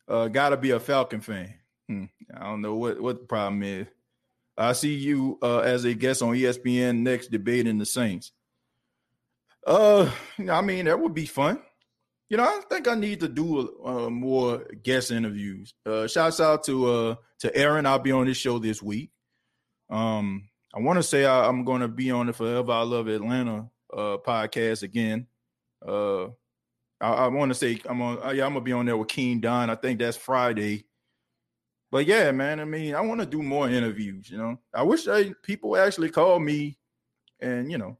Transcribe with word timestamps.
uh, 0.08 0.28
gotta 0.28 0.56
be 0.56 0.70
a 0.70 0.80
Falcon 0.80 1.20
fan. 1.20 1.54
Hmm. 1.88 2.04
I 2.34 2.44
don't 2.44 2.62
know 2.62 2.74
what 2.74 3.00
what 3.00 3.20
the 3.20 3.26
problem 3.26 3.62
is. 3.62 3.86
I 4.56 4.72
see 4.72 4.94
you 4.94 5.38
uh, 5.42 5.60
as 5.60 5.84
a 5.84 5.94
guest 5.94 6.22
on 6.22 6.34
ESPN 6.34 6.98
next 6.98 7.28
debating 7.28 7.78
the 7.78 7.86
Saints. 7.86 8.32
Uh, 9.66 10.10
I 10.50 10.60
mean 10.60 10.84
that 10.86 11.00
would 11.00 11.14
be 11.14 11.26
fun. 11.26 11.60
You 12.28 12.36
know, 12.36 12.44
I 12.44 12.60
think 12.68 12.86
I 12.86 12.94
need 12.94 13.20
to 13.20 13.28
do 13.28 13.76
uh, 13.84 14.08
more 14.08 14.64
guest 14.82 15.10
interviews. 15.10 15.74
Uh, 15.84 16.06
shouts 16.06 16.40
out 16.40 16.64
to 16.64 16.86
uh 16.86 17.14
to 17.40 17.56
Aaron. 17.56 17.86
I'll 17.86 17.98
be 17.98 18.12
on 18.12 18.26
this 18.26 18.36
show 18.36 18.58
this 18.58 18.82
week. 18.82 19.10
Um, 19.88 20.48
I 20.72 20.80
want 20.80 20.98
to 20.98 21.02
say 21.02 21.24
I, 21.24 21.48
am 21.48 21.64
going 21.64 21.80
to 21.80 21.88
be 21.88 22.12
on 22.12 22.26
the 22.26 22.32
Forever 22.32 22.70
I 22.70 22.82
Love 22.82 23.08
Atlanta 23.08 23.68
uh 23.92 24.18
podcast 24.24 24.82
again. 24.82 25.26
Uh, 25.84 26.28
I, 27.00 27.12
I 27.12 27.28
want 27.28 27.50
to 27.50 27.54
say 27.54 27.80
I'm 27.86 28.02
on. 28.02 28.22
Uh, 28.22 28.30
yeah, 28.30 28.44
I'm 28.44 28.52
gonna 28.52 28.64
be 28.64 28.72
on 28.72 28.86
there 28.86 28.96
with 28.96 29.08
Keen 29.08 29.40
Don. 29.40 29.70
I 29.70 29.74
think 29.74 29.98
that's 29.98 30.16
Friday. 30.16 30.84
But 31.90 32.06
yeah, 32.06 32.30
man, 32.30 32.60
I 32.60 32.64
mean, 32.64 32.94
I 32.94 33.00
want 33.00 33.20
to 33.20 33.26
do 33.26 33.42
more 33.42 33.68
interviews. 33.68 34.30
You 34.30 34.38
know, 34.38 34.58
I 34.72 34.82
wish 34.82 35.08
I, 35.08 35.32
people 35.42 35.76
actually 35.76 36.10
call 36.10 36.38
me, 36.38 36.78
and 37.40 37.70
you 37.70 37.78
know, 37.78 37.98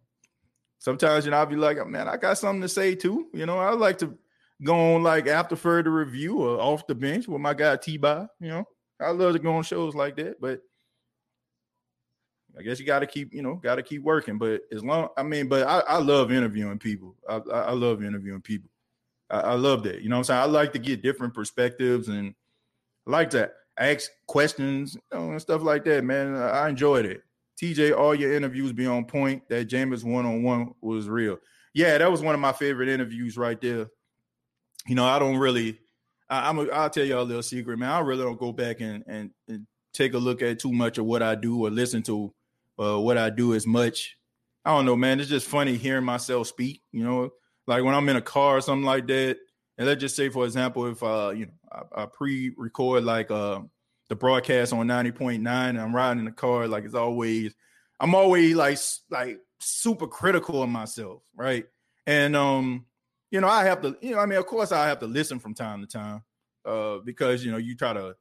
sometimes 0.79 1.25
you 1.25 1.31
know 1.31 1.39
I'll 1.39 1.47
be 1.47 1.57
like, 1.57 1.85
man, 1.87 2.09
I 2.09 2.17
got 2.17 2.39
something 2.39 2.63
to 2.63 2.69
say 2.69 2.95
too. 2.95 3.29
You 3.33 3.47
know, 3.47 3.59
I 3.59 3.73
like 3.73 3.99
to 3.99 4.17
go 4.63 4.95
on 4.95 5.03
like 5.03 5.27
after 5.27 5.57
further 5.57 5.91
review 5.91 6.39
or 6.39 6.61
off 6.61 6.87
the 6.87 6.95
bench 6.95 7.27
with 7.27 7.41
my 7.41 7.55
guy 7.55 7.77
T. 7.77 7.97
By. 7.97 8.27
You 8.39 8.49
know, 8.49 8.65
I 9.01 9.11
love 9.11 9.33
to 9.33 9.39
go 9.39 9.55
on 9.55 9.63
shows 9.65 9.95
like 9.95 10.17
that, 10.17 10.41
but 10.41 10.61
I 12.59 12.63
guess 12.63 12.79
you 12.79 12.87
got 12.87 13.01
to 13.01 13.07
keep, 13.07 13.33
you 13.33 13.43
know, 13.43 13.55
got 13.55 13.77
to 13.77 13.83
keep 13.83 14.03
working. 14.03 14.39
But 14.39 14.63
as 14.73 14.85
long, 14.85 15.09
I 15.17 15.23
mean, 15.23 15.49
but 15.49 15.67
I, 15.67 15.81
I 15.81 15.99
love 15.99 16.33
interviewing 16.33 16.79
people. 16.79 17.17
I, 17.29 17.37
I 17.37 17.73
love 17.73 18.03
interviewing 18.03 18.43
people. 18.43 18.71
I, 19.31 19.41
I, 19.41 19.55
love 19.55 19.83
that. 19.85 20.03
You 20.03 20.09
know 20.09 20.17
what 20.17 20.21
I'm 20.21 20.25
saying? 20.25 20.41
I 20.41 20.45
like 20.45 20.73
to 20.73 20.79
get 20.79 21.03
different 21.03 21.35
perspectives 21.35 22.09
and 22.09 22.35
I 23.07 23.11
like 23.11 23.31
that 23.31 23.55
ask 23.81 24.11
questions 24.27 24.95
you 24.95 25.19
know, 25.19 25.31
and 25.31 25.41
stuff 25.41 25.63
like 25.63 25.85
that, 25.85 26.05
man. 26.05 26.37
I 26.37 26.69
enjoyed 26.69 27.07
it. 27.07 27.23
TJ, 27.61 27.97
all 27.97 28.15
your 28.15 28.35
interviews 28.35 28.73
be 28.73 28.87
on 28.87 29.05
point. 29.05 29.49
That 29.49 29.69
Jameis 29.69 30.05
one 30.05 30.27
on 30.27 30.43
one 30.43 30.75
was 30.81 31.09
real. 31.09 31.39
Yeah, 31.75 31.99
that 31.99 32.11
was 32.11 32.23
one 32.23 32.35
of 32.35 32.41
my 32.41 32.53
favorite 32.53 32.89
interviews 32.89 33.37
right 33.37 33.61
there. 33.61 33.89
You 34.87 34.95
know, 34.95 35.07
I 35.07 35.19
don't 35.19 35.37
really. 35.37 35.79
I, 36.29 36.49
am 36.49 36.59
a, 36.59 36.67
I'll 36.69 36.91
tell 36.91 37.05
y'all 37.05 37.23
a 37.23 37.25
little 37.25 37.43
secret, 37.43 37.79
man. 37.79 37.91
I 37.91 37.99
really 38.01 38.23
don't 38.23 38.39
go 38.39 38.53
back 38.53 38.81
and, 38.81 39.03
and, 39.09 39.31
and 39.49 39.67
take 39.93 40.15
a 40.15 40.19
look 40.19 40.43
at 40.43 40.61
too 40.61 40.73
much 40.73 40.97
of 40.99 41.05
what 41.05 41.23
I 41.23 41.35
do 41.35 41.67
or 41.67 41.71
listen 41.71 42.03
to 42.05 42.33
uh, 42.79 42.99
what 43.01 43.19
I 43.19 43.31
do 43.31 43.55
as 43.55 43.67
much. 43.67 44.17
I 44.65 44.71
don't 44.71 44.87
know, 44.87 44.97
man. 44.97 45.19
It's 45.19 45.29
just 45.29 45.49
funny 45.49 45.77
hearing 45.77 46.05
myself 46.05 46.47
speak. 46.47 46.83
You 46.93 47.05
know, 47.05 47.31
like 47.71 47.85
when 47.85 47.95
I'm 47.95 48.09
in 48.09 48.17
a 48.17 48.21
car 48.21 48.57
or 48.57 48.61
something 48.61 48.85
like 48.85 49.07
that. 49.07 49.39
And 49.79 49.87
let's 49.87 50.01
just 50.01 50.17
say, 50.17 50.29
for 50.29 50.45
example, 50.45 50.87
if 50.87 51.03
uh, 51.03 51.33
you 51.35 51.47
know, 51.47 51.53
I, 51.73 52.03
I 52.03 52.07
pre-record 52.07 53.05
like 53.05 53.31
uh 53.31 53.61
the 54.09 54.17
broadcast 54.17 54.73
on 54.73 54.89
90.9 54.89 55.37
and 55.39 55.81
I'm 55.81 55.95
riding 55.95 56.19
in 56.19 56.25
the 56.25 56.33
car, 56.33 56.67
like 56.67 56.85
it's 56.85 56.97
always, 56.97 57.55
I'm 58.01 58.15
always 58.15 58.57
like 58.57 58.79
like 59.09 59.39
super 59.61 60.09
critical 60.09 60.63
of 60.63 60.69
myself, 60.69 61.23
right? 61.35 61.65
And 62.07 62.35
um, 62.35 62.87
you 63.31 63.41
know, 63.41 63.47
I 63.49 63.65
have 63.65 63.83
to, 63.83 63.97
you 64.03 64.11
know, 64.11 64.19
I 64.19 64.27
mean, 64.27 64.39
of 64.39 64.47
course 64.47 64.73
I 64.73 64.89
have 64.89 64.99
to 64.99 65.07
listen 65.07 65.39
from 65.39 65.55
time 65.55 65.81
to 65.81 65.87
time, 65.87 66.23
uh, 66.65 66.99
because 67.05 67.45
you 67.45 67.53
know, 67.53 67.59
you 67.59 67.77
try 67.77 67.93
to, 67.93 68.17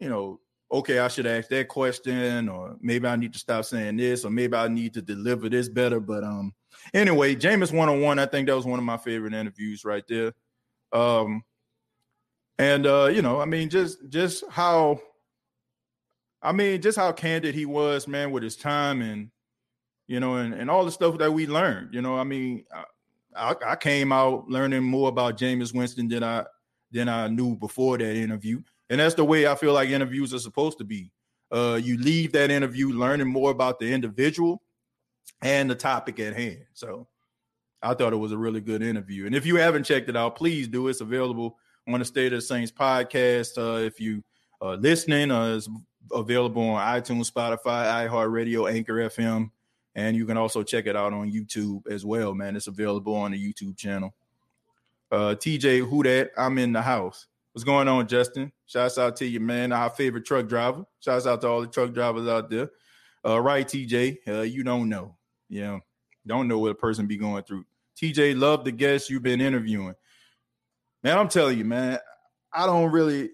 you 0.00 0.08
know, 0.08 0.40
okay, 0.72 0.98
I 0.98 1.08
should 1.08 1.26
ask 1.26 1.48
that 1.50 1.68
question, 1.68 2.48
or 2.48 2.76
maybe 2.80 3.06
I 3.06 3.16
need 3.16 3.34
to 3.34 3.38
stop 3.38 3.64
saying 3.64 3.98
this, 3.98 4.24
or 4.24 4.30
maybe 4.30 4.56
I 4.56 4.68
need 4.68 4.94
to 4.94 5.02
deliver 5.02 5.48
this 5.48 5.68
better. 5.68 6.00
But 6.00 6.24
um, 6.24 6.54
anyway, 6.94 7.36
Jameis 7.36 7.72
one 7.72 7.90
on 7.90 8.00
one, 8.00 8.18
I 8.18 8.26
think 8.26 8.48
that 8.48 8.56
was 8.56 8.64
one 8.64 8.78
of 8.78 8.84
my 8.84 8.96
favorite 8.96 9.34
interviews 9.34 9.84
right 9.84 10.04
there. 10.08 10.32
Um, 10.92 11.42
and 12.58 12.86
uh, 12.86 13.10
you 13.12 13.22
know, 13.22 13.40
I 13.40 13.44
mean, 13.44 13.68
just 13.68 14.08
just 14.08 14.44
how, 14.50 15.00
I 16.42 16.52
mean, 16.52 16.80
just 16.80 16.98
how 16.98 17.12
candid 17.12 17.54
he 17.54 17.66
was, 17.66 18.08
man, 18.08 18.30
with 18.30 18.42
his 18.42 18.56
time 18.56 19.02
and 19.02 19.30
you 20.06 20.20
know, 20.20 20.36
and, 20.36 20.54
and 20.54 20.70
all 20.70 20.84
the 20.84 20.92
stuff 20.92 21.18
that 21.18 21.32
we 21.32 21.46
learned. 21.46 21.94
You 21.94 22.02
know, 22.02 22.16
I 22.16 22.24
mean, 22.24 22.64
I, 23.36 23.54
I 23.64 23.76
came 23.76 24.12
out 24.12 24.48
learning 24.48 24.82
more 24.82 25.08
about 25.08 25.38
Jameis 25.38 25.74
Winston 25.74 26.08
than 26.08 26.24
I 26.24 26.44
than 26.90 27.08
I 27.08 27.28
knew 27.28 27.56
before 27.56 27.98
that 27.98 28.16
interview, 28.16 28.60
and 28.92 29.00
that's 29.00 29.14
the 29.14 29.24
way 29.24 29.46
I 29.46 29.54
feel 29.54 29.72
like 29.72 29.88
interviews 29.88 30.34
are 30.34 30.38
supposed 30.38 30.76
to 30.76 30.84
be. 30.84 31.10
Uh, 31.50 31.80
you 31.82 31.96
leave 31.96 32.30
that 32.32 32.50
interview 32.50 32.90
learning 32.90 33.26
more 33.26 33.50
about 33.50 33.78
the 33.78 33.90
individual 33.90 34.60
and 35.40 35.70
the 35.70 35.74
topic 35.74 36.20
at 36.20 36.36
hand. 36.36 36.66
So 36.74 37.08
I 37.82 37.94
thought 37.94 38.12
it 38.12 38.16
was 38.16 38.32
a 38.32 38.36
really 38.36 38.60
good 38.60 38.82
interview. 38.82 39.24
And 39.24 39.34
if 39.34 39.46
you 39.46 39.56
haven't 39.56 39.84
checked 39.84 40.10
it 40.10 40.16
out, 40.16 40.36
please 40.36 40.68
do. 40.68 40.88
It's 40.88 41.00
available 41.00 41.56
on 41.88 42.00
the 42.00 42.04
State 42.04 42.34
of 42.34 42.40
the 42.40 42.42
Saints 42.42 42.70
podcast. 42.70 43.56
Uh, 43.56 43.78
if 43.78 43.98
you 43.98 44.22
are 44.60 44.76
listening, 44.76 45.30
uh, 45.30 45.56
it's 45.56 45.70
available 46.12 46.62
on 46.62 47.00
iTunes, 47.00 47.32
Spotify, 47.32 48.06
iHeartRadio, 48.06 48.70
Anchor 48.70 49.08
FM, 49.08 49.50
and 49.94 50.14
you 50.14 50.26
can 50.26 50.36
also 50.36 50.62
check 50.62 50.86
it 50.86 50.96
out 50.96 51.14
on 51.14 51.32
YouTube 51.32 51.90
as 51.90 52.04
well, 52.04 52.34
man. 52.34 52.56
It's 52.56 52.66
available 52.66 53.14
on 53.14 53.30
the 53.30 53.42
YouTube 53.42 53.74
channel. 53.78 54.12
Uh, 55.10 55.34
TJ, 55.34 55.88
who 55.88 56.02
dat? 56.02 56.32
I'm 56.36 56.58
in 56.58 56.74
the 56.74 56.82
house. 56.82 57.26
What's 57.52 57.64
going 57.64 57.86
on, 57.86 58.08
Justin? 58.08 58.50
Shouts 58.64 58.96
out 58.96 59.16
to 59.16 59.26
you, 59.26 59.38
man. 59.38 59.72
Our 59.72 59.90
favorite 59.90 60.24
truck 60.24 60.48
driver. 60.48 60.84
Shouts 61.00 61.26
out 61.26 61.42
to 61.42 61.48
all 61.48 61.60
the 61.60 61.66
truck 61.66 61.92
drivers 61.92 62.26
out 62.26 62.48
there. 62.48 62.70
Uh, 63.26 63.38
right, 63.40 63.66
TJ. 63.66 64.16
Uh, 64.26 64.40
you 64.40 64.64
don't 64.64 64.88
know. 64.88 65.16
Yeah. 65.50 65.80
Don't 66.26 66.48
know 66.48 66.58
what 66.58 66.70
a 66.70 66.74
person 66.74 67.06
be 67.06 67.18
going 67.18 67.42
through. 67.42 67.64
TJ, 68.00 68.38
love 68.38 68.64
the 68.64 68.72
guests 68.72 69.10
you've 69.10 69.22
been 69.22 69.42
interviewing. 69.42 69.94
Man, 71.02 71.18
I'm 71.18 71.28
telling 71.28 71.58
you, 71.58 71.64
man, 71.66 71.98
I 72.54 72.64
don't 72.64 72.90
really, 72.90 73.30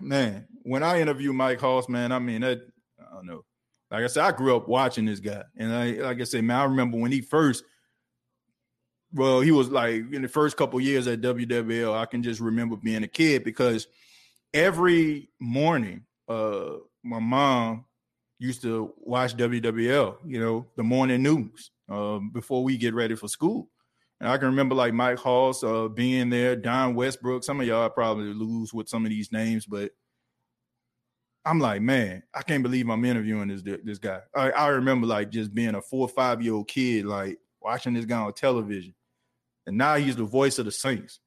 man, 0.00 0.48
when 0.62 0.82
I 0.82 1.00
interview 1.00 1.32
Mike 1.32 1.60
Hoss, 1.60 1.88
man, 1.88 2.10
I 2.10 2.18
mean, 2.18 2.40
that, 2.40 2.62
I 3.00 3.14
don't 3.14 3.26
know. 3.26 3.44
Like 3.92 4.04
I 4.04 4.06
said, 4.08 4.24
I 4.24 4.32
grew 4.32 4.56
up 4.56 4.68
watching 4.68 5.04
this 5.04 5.20
guy. 5.20 5.44
And 5.56 5.72
I, 5.72 5.90
like 5.92 6.20
I 6.20 6.24
said, 6.24 6.42
man, 6.42 6.58
I 6.58 6.64
remember 6.64 6.98
when 6.98 7.12
he 7.12 7.20
first, 7.20 7.62
well, 9.12 9.40
he 9.40 9.50
was 9.50 9.68
like 9.70 10.12
in 10.12 10.22
the 10.22 10.28
first 10.28 10.56
couple 10.56 10.80
years 10.80 11.06
at 11.06 11.20
WWL, 11.20 11.96
I 11.96 12.06
can 12.06 12.22
just 12.22 12.40
remember 12.40 12.76
being 12.76 13.02
a 13.02 13.08
kid 13.08 13.44
because 13.44 13.86
every 14.54 15.30
morning, 15.40 16.04
uh, 16.28 16.76
my 17.02 17.18
mom 17.18 17.84
used 18.38 18.62
to 18.62 18.92
watch 18.98 19.36
WWL, 19.36 20.16
you 20.24 20.40
know, 20.40 20.66
the 20.76 20.82
morning 20.82 21.22
news 21.22 21.70
um, 21.88 22.30
before 22.30 22.62
we 22.62 22.76
get 22.76 22.94
ready 22.94 23.14
for 23.14 23.28
school. 23.28 23.68
And 24.20 24.28
I 24.28 24.36
can 24.36 24.48
remember 24.48 24.74
like 24.74 24.92
Mike 24.92 25.18
Hoss 25.18 25.64
uh, 25.64 25.88
being 25.88 26.30
there, 26.30 26.54
Don 26.54 26.94
Westbrook. 26.94 27.42
Some 27.42 27.60
of 27.60 27.66
y'all 27.66 27.88
probably 27.88 28.32
lose 28.34 28.72
with 28.72 28.88
some 28.88 29.04
of 29.04 29.10
these 29.10 29.32
names, 29.32 29.66
but 29.66 29.92
I'm 31.44 31.58
like, 31.58 31.80
man, 31.80 32.22
I 32.34 32.42
can't 32.42 32.62
believe 32.62 32.88
I'm 32.88 33.04
interviewing 33.04 33.48
this 33.48 33.62
this 33.62 33.98
guy. 33.98 34.20
I, 34.34 34.50
I 34.50 34.68
remember 34.68 35.06
like 35.06 35.30
just 35.30 35.54
being 35.54 35.74
a 35.74 35.80
four 35.80 36.02
or 36.02 36.08
five 36.08 36.42
year 36.42 36.54
old 36.54 36.68
kid, 36.68 37.06
like 37.06 37.38
watching 37.60 37.94
this 37.94 38.04
guy 38.04 38.18
on 38.18 38.32
television, 38.34 38.94
and 39.70 39.78
now 39.78 39.94
he's 39.94 40.16
the 40.16 40.24
voice 40.24 40.58
of 40.58 40.64
the 40.64 40.72
Saints. 40.72 41.20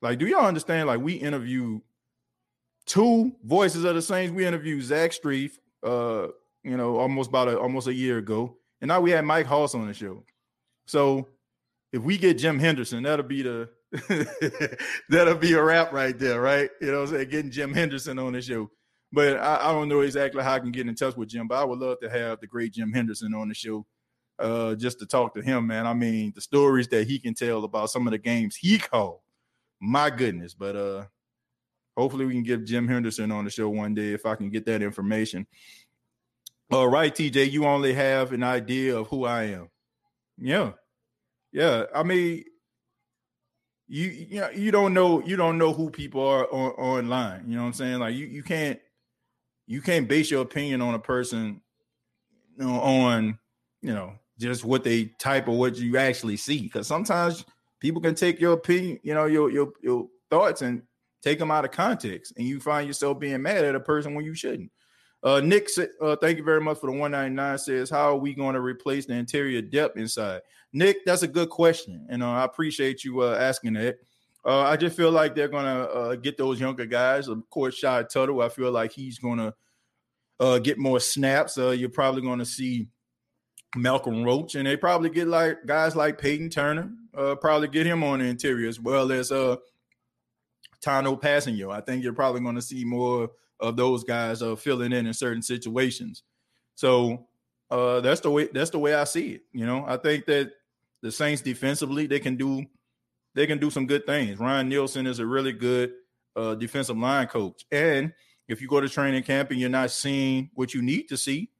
Like, 0.00 0.18
do 0.18 0.26
y'all 0.26 0.46
understand? 0.46 0.88
Like, 0.88 1.00
we 1.00 1.12
interview 1.12 1.80
two 2.86 3.32
voices 3.44 3.84
of 3.84 3.94
the 3.94 4.00
Saints. 4.00 4.32
We 4.32 4.46
interviewed 4.46 4.82
Zach 4.82 5.10
Strief, 5.10 5.52
uh, 5.82 6.28
you 6.64 6.78
know, 6.78 6.96
almost 6.96 7.28
about 7.28 7.48
a, 7.48 7.60
almost 7.60 7.88
a 7.88 7.94
year 7.94 8.16
ago. 8.16 8.56
And 8.80 8.88
now 8.88 9.02
we 9.02 9.10
had 9.10 9.26
Mike 9.26 9.44
Hoss 9.44 9.74
on 9.74 9.86
the 9.86 9.92
show. 9.92 10.24
So 10.86 11.28
if 11.92 12.02
we 12.02 12.16
get 12.16 12.38
Jim 12.38 12.58
Henderson, 12.58 13.02
that'll 13.02 13.26
be 13.26 13.42
the 13.42 13.68
that'll 15.10 15.34
be 15.34 15.52
a 15.52 15.62
wrap 15.62 15.92
right 15.92 16.18
there, 16.18 16.40
right? 16.40 16.70
You 16.80 16.92
know 16.92 17.02
I'm 17.02 17.06
saying? 17.08 17.28
Getting 17.28 17.50
Jim 17.50 17.74
Henderson 17.74 18.18
on 18.18 18.32
the 18.32 18.40
show. 18.40 18.70
But 19.12 19.36
I, 19.36 19.56
I, 19.56 19.72
don't 19.72 19.90
know 19.90 20.00
exactly 20.00 20.42
how 20.42 20.54
I 20.54 20.60
can 20.60 20.72
get 20.72 20.88
in 20.88 20.94
touch 20.94 21.16
with 21.16 21.28
Jim, 21.28 21.48
but 21.48 21.58
I 21.58 21.64
would 21.64 21.80
love 21.80 21.98
to 22.00 22.08
have 22.08 22.40
the 22.40 22.46
great 22.46 22.72
Jim 22.72 22.92
Henderson 22.92 23.34
on 23.34 23.48
the 23.48 23.54
show. 23.54 23.84
Uh, 24.40 24.74
just 24.74 24.98
to 24.98 25.06
talk 25.06 25.34
to 25.34 25.42
him, 25.42 25.66
man. 25.66 25.86
I 25.86 25.92
mean, 25.92 26.32
the 26.34 26.40
stories 26.40 26.88
that 26.88 27.06
he 27.06 27.18
can 27.18 27.34
tell 27.34 27.64
about 27.64 27.90
some 27.90 28.06
of 28.06 28.12
the 28.12 28.18
games 28.18 28.56
he 28.56 28.78
called. 28.78 29.20
My 29.80 30.10
goodness. 30.10 30.54
But 30.54 30.76
uh 30.76 31.04
hopefully 31.96 32.24
we 32.24 32.32
can 32.32 32.42
get 32.42 32.64
Jim 32.64 32.88
Henderson 32.88 33.30
on 33.30 33.44
the 33.44 33.50
show 33.50 33.68
one 33.68 33.94
day 33.94 34.12
if 34.12 34.24
I 34.24 34.34
can 34.34 34.50
get 34.50 34.64
that 34.66 34.82
information. 34.82 35.46
All 36.70 36.88
right, 36.88 37.14
TJ, 37.14 37.50
you 37.50 37.66
only 37.66 37.92
have 37.92 38.32
an 38.32 38.42
idea 38.42 38.96
of 38.96 39.08
who 39.08 39.24
I 39.24 39.44
am. 39.44 39.68
Yeah. 40.38 40.72
Yeah. 41.52 41.84
I 41.94 42.02
mean, 42.04 42.44
you 43.88 44.06
you 44.06 44.40
know, 44.40 44.50
you 44.50 44.70
don't 44.70 44.94
know 44.94 45.20
you 45.24 45.36
don't 45.36 45.58
know 45.58 45.72
who 45.72 45.90
people 45.90 46.24
are 46.24 46.46
on, 46.52 46.70
online. 46.72 47.44
You 47.48 47.56
know 47.56 47.62
what 47.62 47.68
I'm 47.68 47.72
saying? 47.74 47.98
Like 47.98 48.14
you 48.14 48.26
you 48.26 48.44
can't 48.44 48.78
you 49.66 49.82
can't 49.82 50.08
base 50.08 50.30
your 50.30 50.42
opinion 50.42 50.80
on 50.80 50.94
a 50.94 50.98
person 50.98 51.60
you 52.56 52.64
know, 52.64 52.80
on 52.80 53.38
you 53.82 53.92
know 53.92 54.14
just 54.40 54.64
what 54.64 54.82
they 54.84 55.06
type 55.18 55.48
or 55.48 55.58
what 55.58 55.76
you 55.76 55.96
actually 55.98 56.36
see. 56.36 56.62
Because 56.62 56.86
sometimes 56.86 57.44
people 57.78 58.00
can 58.00 58.14
take 58.14 58.40
your 58.40 58.54
opinion, 58.54 58.98
you 59.02 59.14
know, 59.14 59.26
your 59.26 59.50
your 59.50 59.72
your 59.82 60.08
thoughts 60.30 60.62
and 60.62 60.82
take 61.22 61.38
them 61.38 61.50
out 61.50 61.64
of 61.64 61.70
context, 61.70 62.32
and 62.36 62.46
you 62.46 62.60
find 62.60 62.86
yourself 62.86 63.18
being 63.18 63.42
mad 63.42 63.64
at 63.64 63.74
a 63.74 63.80
person 63.80 64.14
when 64.14 64.24
you 64.24 64.34
shouldn't. 64.34 64.70
Uh, 65.22 65.40
Nick, 65.40 65.68
uh, 66.00 66.16
thank 66.16 66.38
you 66.38 66.44
very 66.44 66.62
much 66.62 66.78
for 66.78 66.86
the 66.86 66.92
199. 66.92 67.58
Says, 67.58 67.90
how 67.90 68.08
are 68.08 68.16
we 68.16 68.34
going 68.34 68.54
to 68.54 68.60
replace 68.62 69.04
the 69.04 69.12
interior 69.12 69.60
depth 69.60 69.98
inside? 69.98 70.40
Nick, 70.72 71.04
that's 71.04 71.22
a 71.22 71.28
good 71.28 71.50
question, 71.50 72.06
and 72.08 72.22
uh, 72.22 72.30
I 72.30 72.44
appreciate 72.44 73.04
you 73.04 73.20
uh, 73.22 73.36
asking 73.38 73.74
that. 73.74 73.98
Uh, 74.44 74.62
I 74.62 74.76
just 74.76 74.96
feel 74.96 75.10
like 75.10 75.34
they're 75.34 75.48
gonna 75.48 75.82
uh, 75.82 76.14
get 76.14 76.38
those 76.38 76.58
younger 76.58 76.86
guys. 76.86 77.28
Of 77.28 77.48
course, 77.50 77.74
Shy 77.74 78.02
Tuttle. 78.04 78.40
I 78.40 78.48
feel 78.48 78.70
like 78.70 78.92
he's 78.92 79.18
gonna 79.18 79.52
uh, 80.38 80.58
get 80.58 80.78
more 80.78 80.98
snaps. 80.98 81.58
Uh, 81.58 81.70
you're 81.70 81.90
probably 81.90 82.22
gonna 82.22 82.46
see 82.46 82.88
Malcolm 83.76 84.24
Roach, 84.24 84.54
and 84.54 84.66
they 84.66 84.76
probably 84.76 85.10
get 85.10 85.28
like 85.28 85.64
guys 85.66 85.94
like 85.94 86.18
Peyton 86.18 86.50
Turner. 86.50 86.90
Uh, 87.16 87.34
probably 87.34 87.68
get 87.68 87.86
him 87.86 88.04
on 88.04 88.20
the 88.20 88.24
interior 88.24 88.68
as 88.68 88.78
well 88.78 89.10
as 89.10 89.32
uh 89.32 89.56
Tanoh 90.84 91.20
Kpassagnon. 91.20 91.72
I 91.72 91.80
think 91.80 92.02
you're 92.02 92.12
probably 92.12 92.40
going 92.40 92.54
to 92.54 92.62
see 92.62 92.84
more 92.84 93.30
of 93.60 93.76
those 93.76 94.04
guys 94.04 94.42
uh, 94.42 94.56
filling 94.56 94.92
in 94.92 95.06
in 95.06 95.12
certain 95.12 95.42
situations. 95.42 96.22
So 96.74 97.26
uh, 97.70 98.00
that's 98.00 98.20
the 98.20 98.30
way 98.30 98.48
that's 98.52 98.70
the 98.70 98.78
way 98.78 98.94
I 98.94 99.04
see 99.04 99.32
it. 99.32 99.42
You 99.52 99.66
know, 99.66 99.84
I 99.86 99.96
think 99.96 100.26
that 100.26 100.52
the 101.02 101.12
Saints 101.12 101.42
defensively 101.42 102.06
they 102.06 102.20
can 102.20 102.36
do 102.36 102.64
they 103.34 103.46
can 103.46 103.58
do 103.58 103.70
some 103.70 103.86
good 103.86 104.06
things. 104.06 104.38
Ryan 104.38 104.68
Nielsen 104.68 105.06
is 105.06 105.18
a 105.18 105.26
really 105.26 105.52
good 105.52 105.92
uh, 106.34 106.54
defensive 106.54 106.96
line 106.96 107.26
coach, 107.26 107.64
and 107.70 108.12
if 108.48 108.60
you 108.60 108.68
go 108.68 108.80
to 108.80 108.88
training 108.88 109.22
camp 109.22 109.50
and 109.50 109.60
you're 109.60 109.68
not 109.68 109.90
seeing 109.90 110.50
what 110.54 110.74
you 110.74 110.82
need 110.82 111.08
to 111.08 111.16
see, 111.16 111.50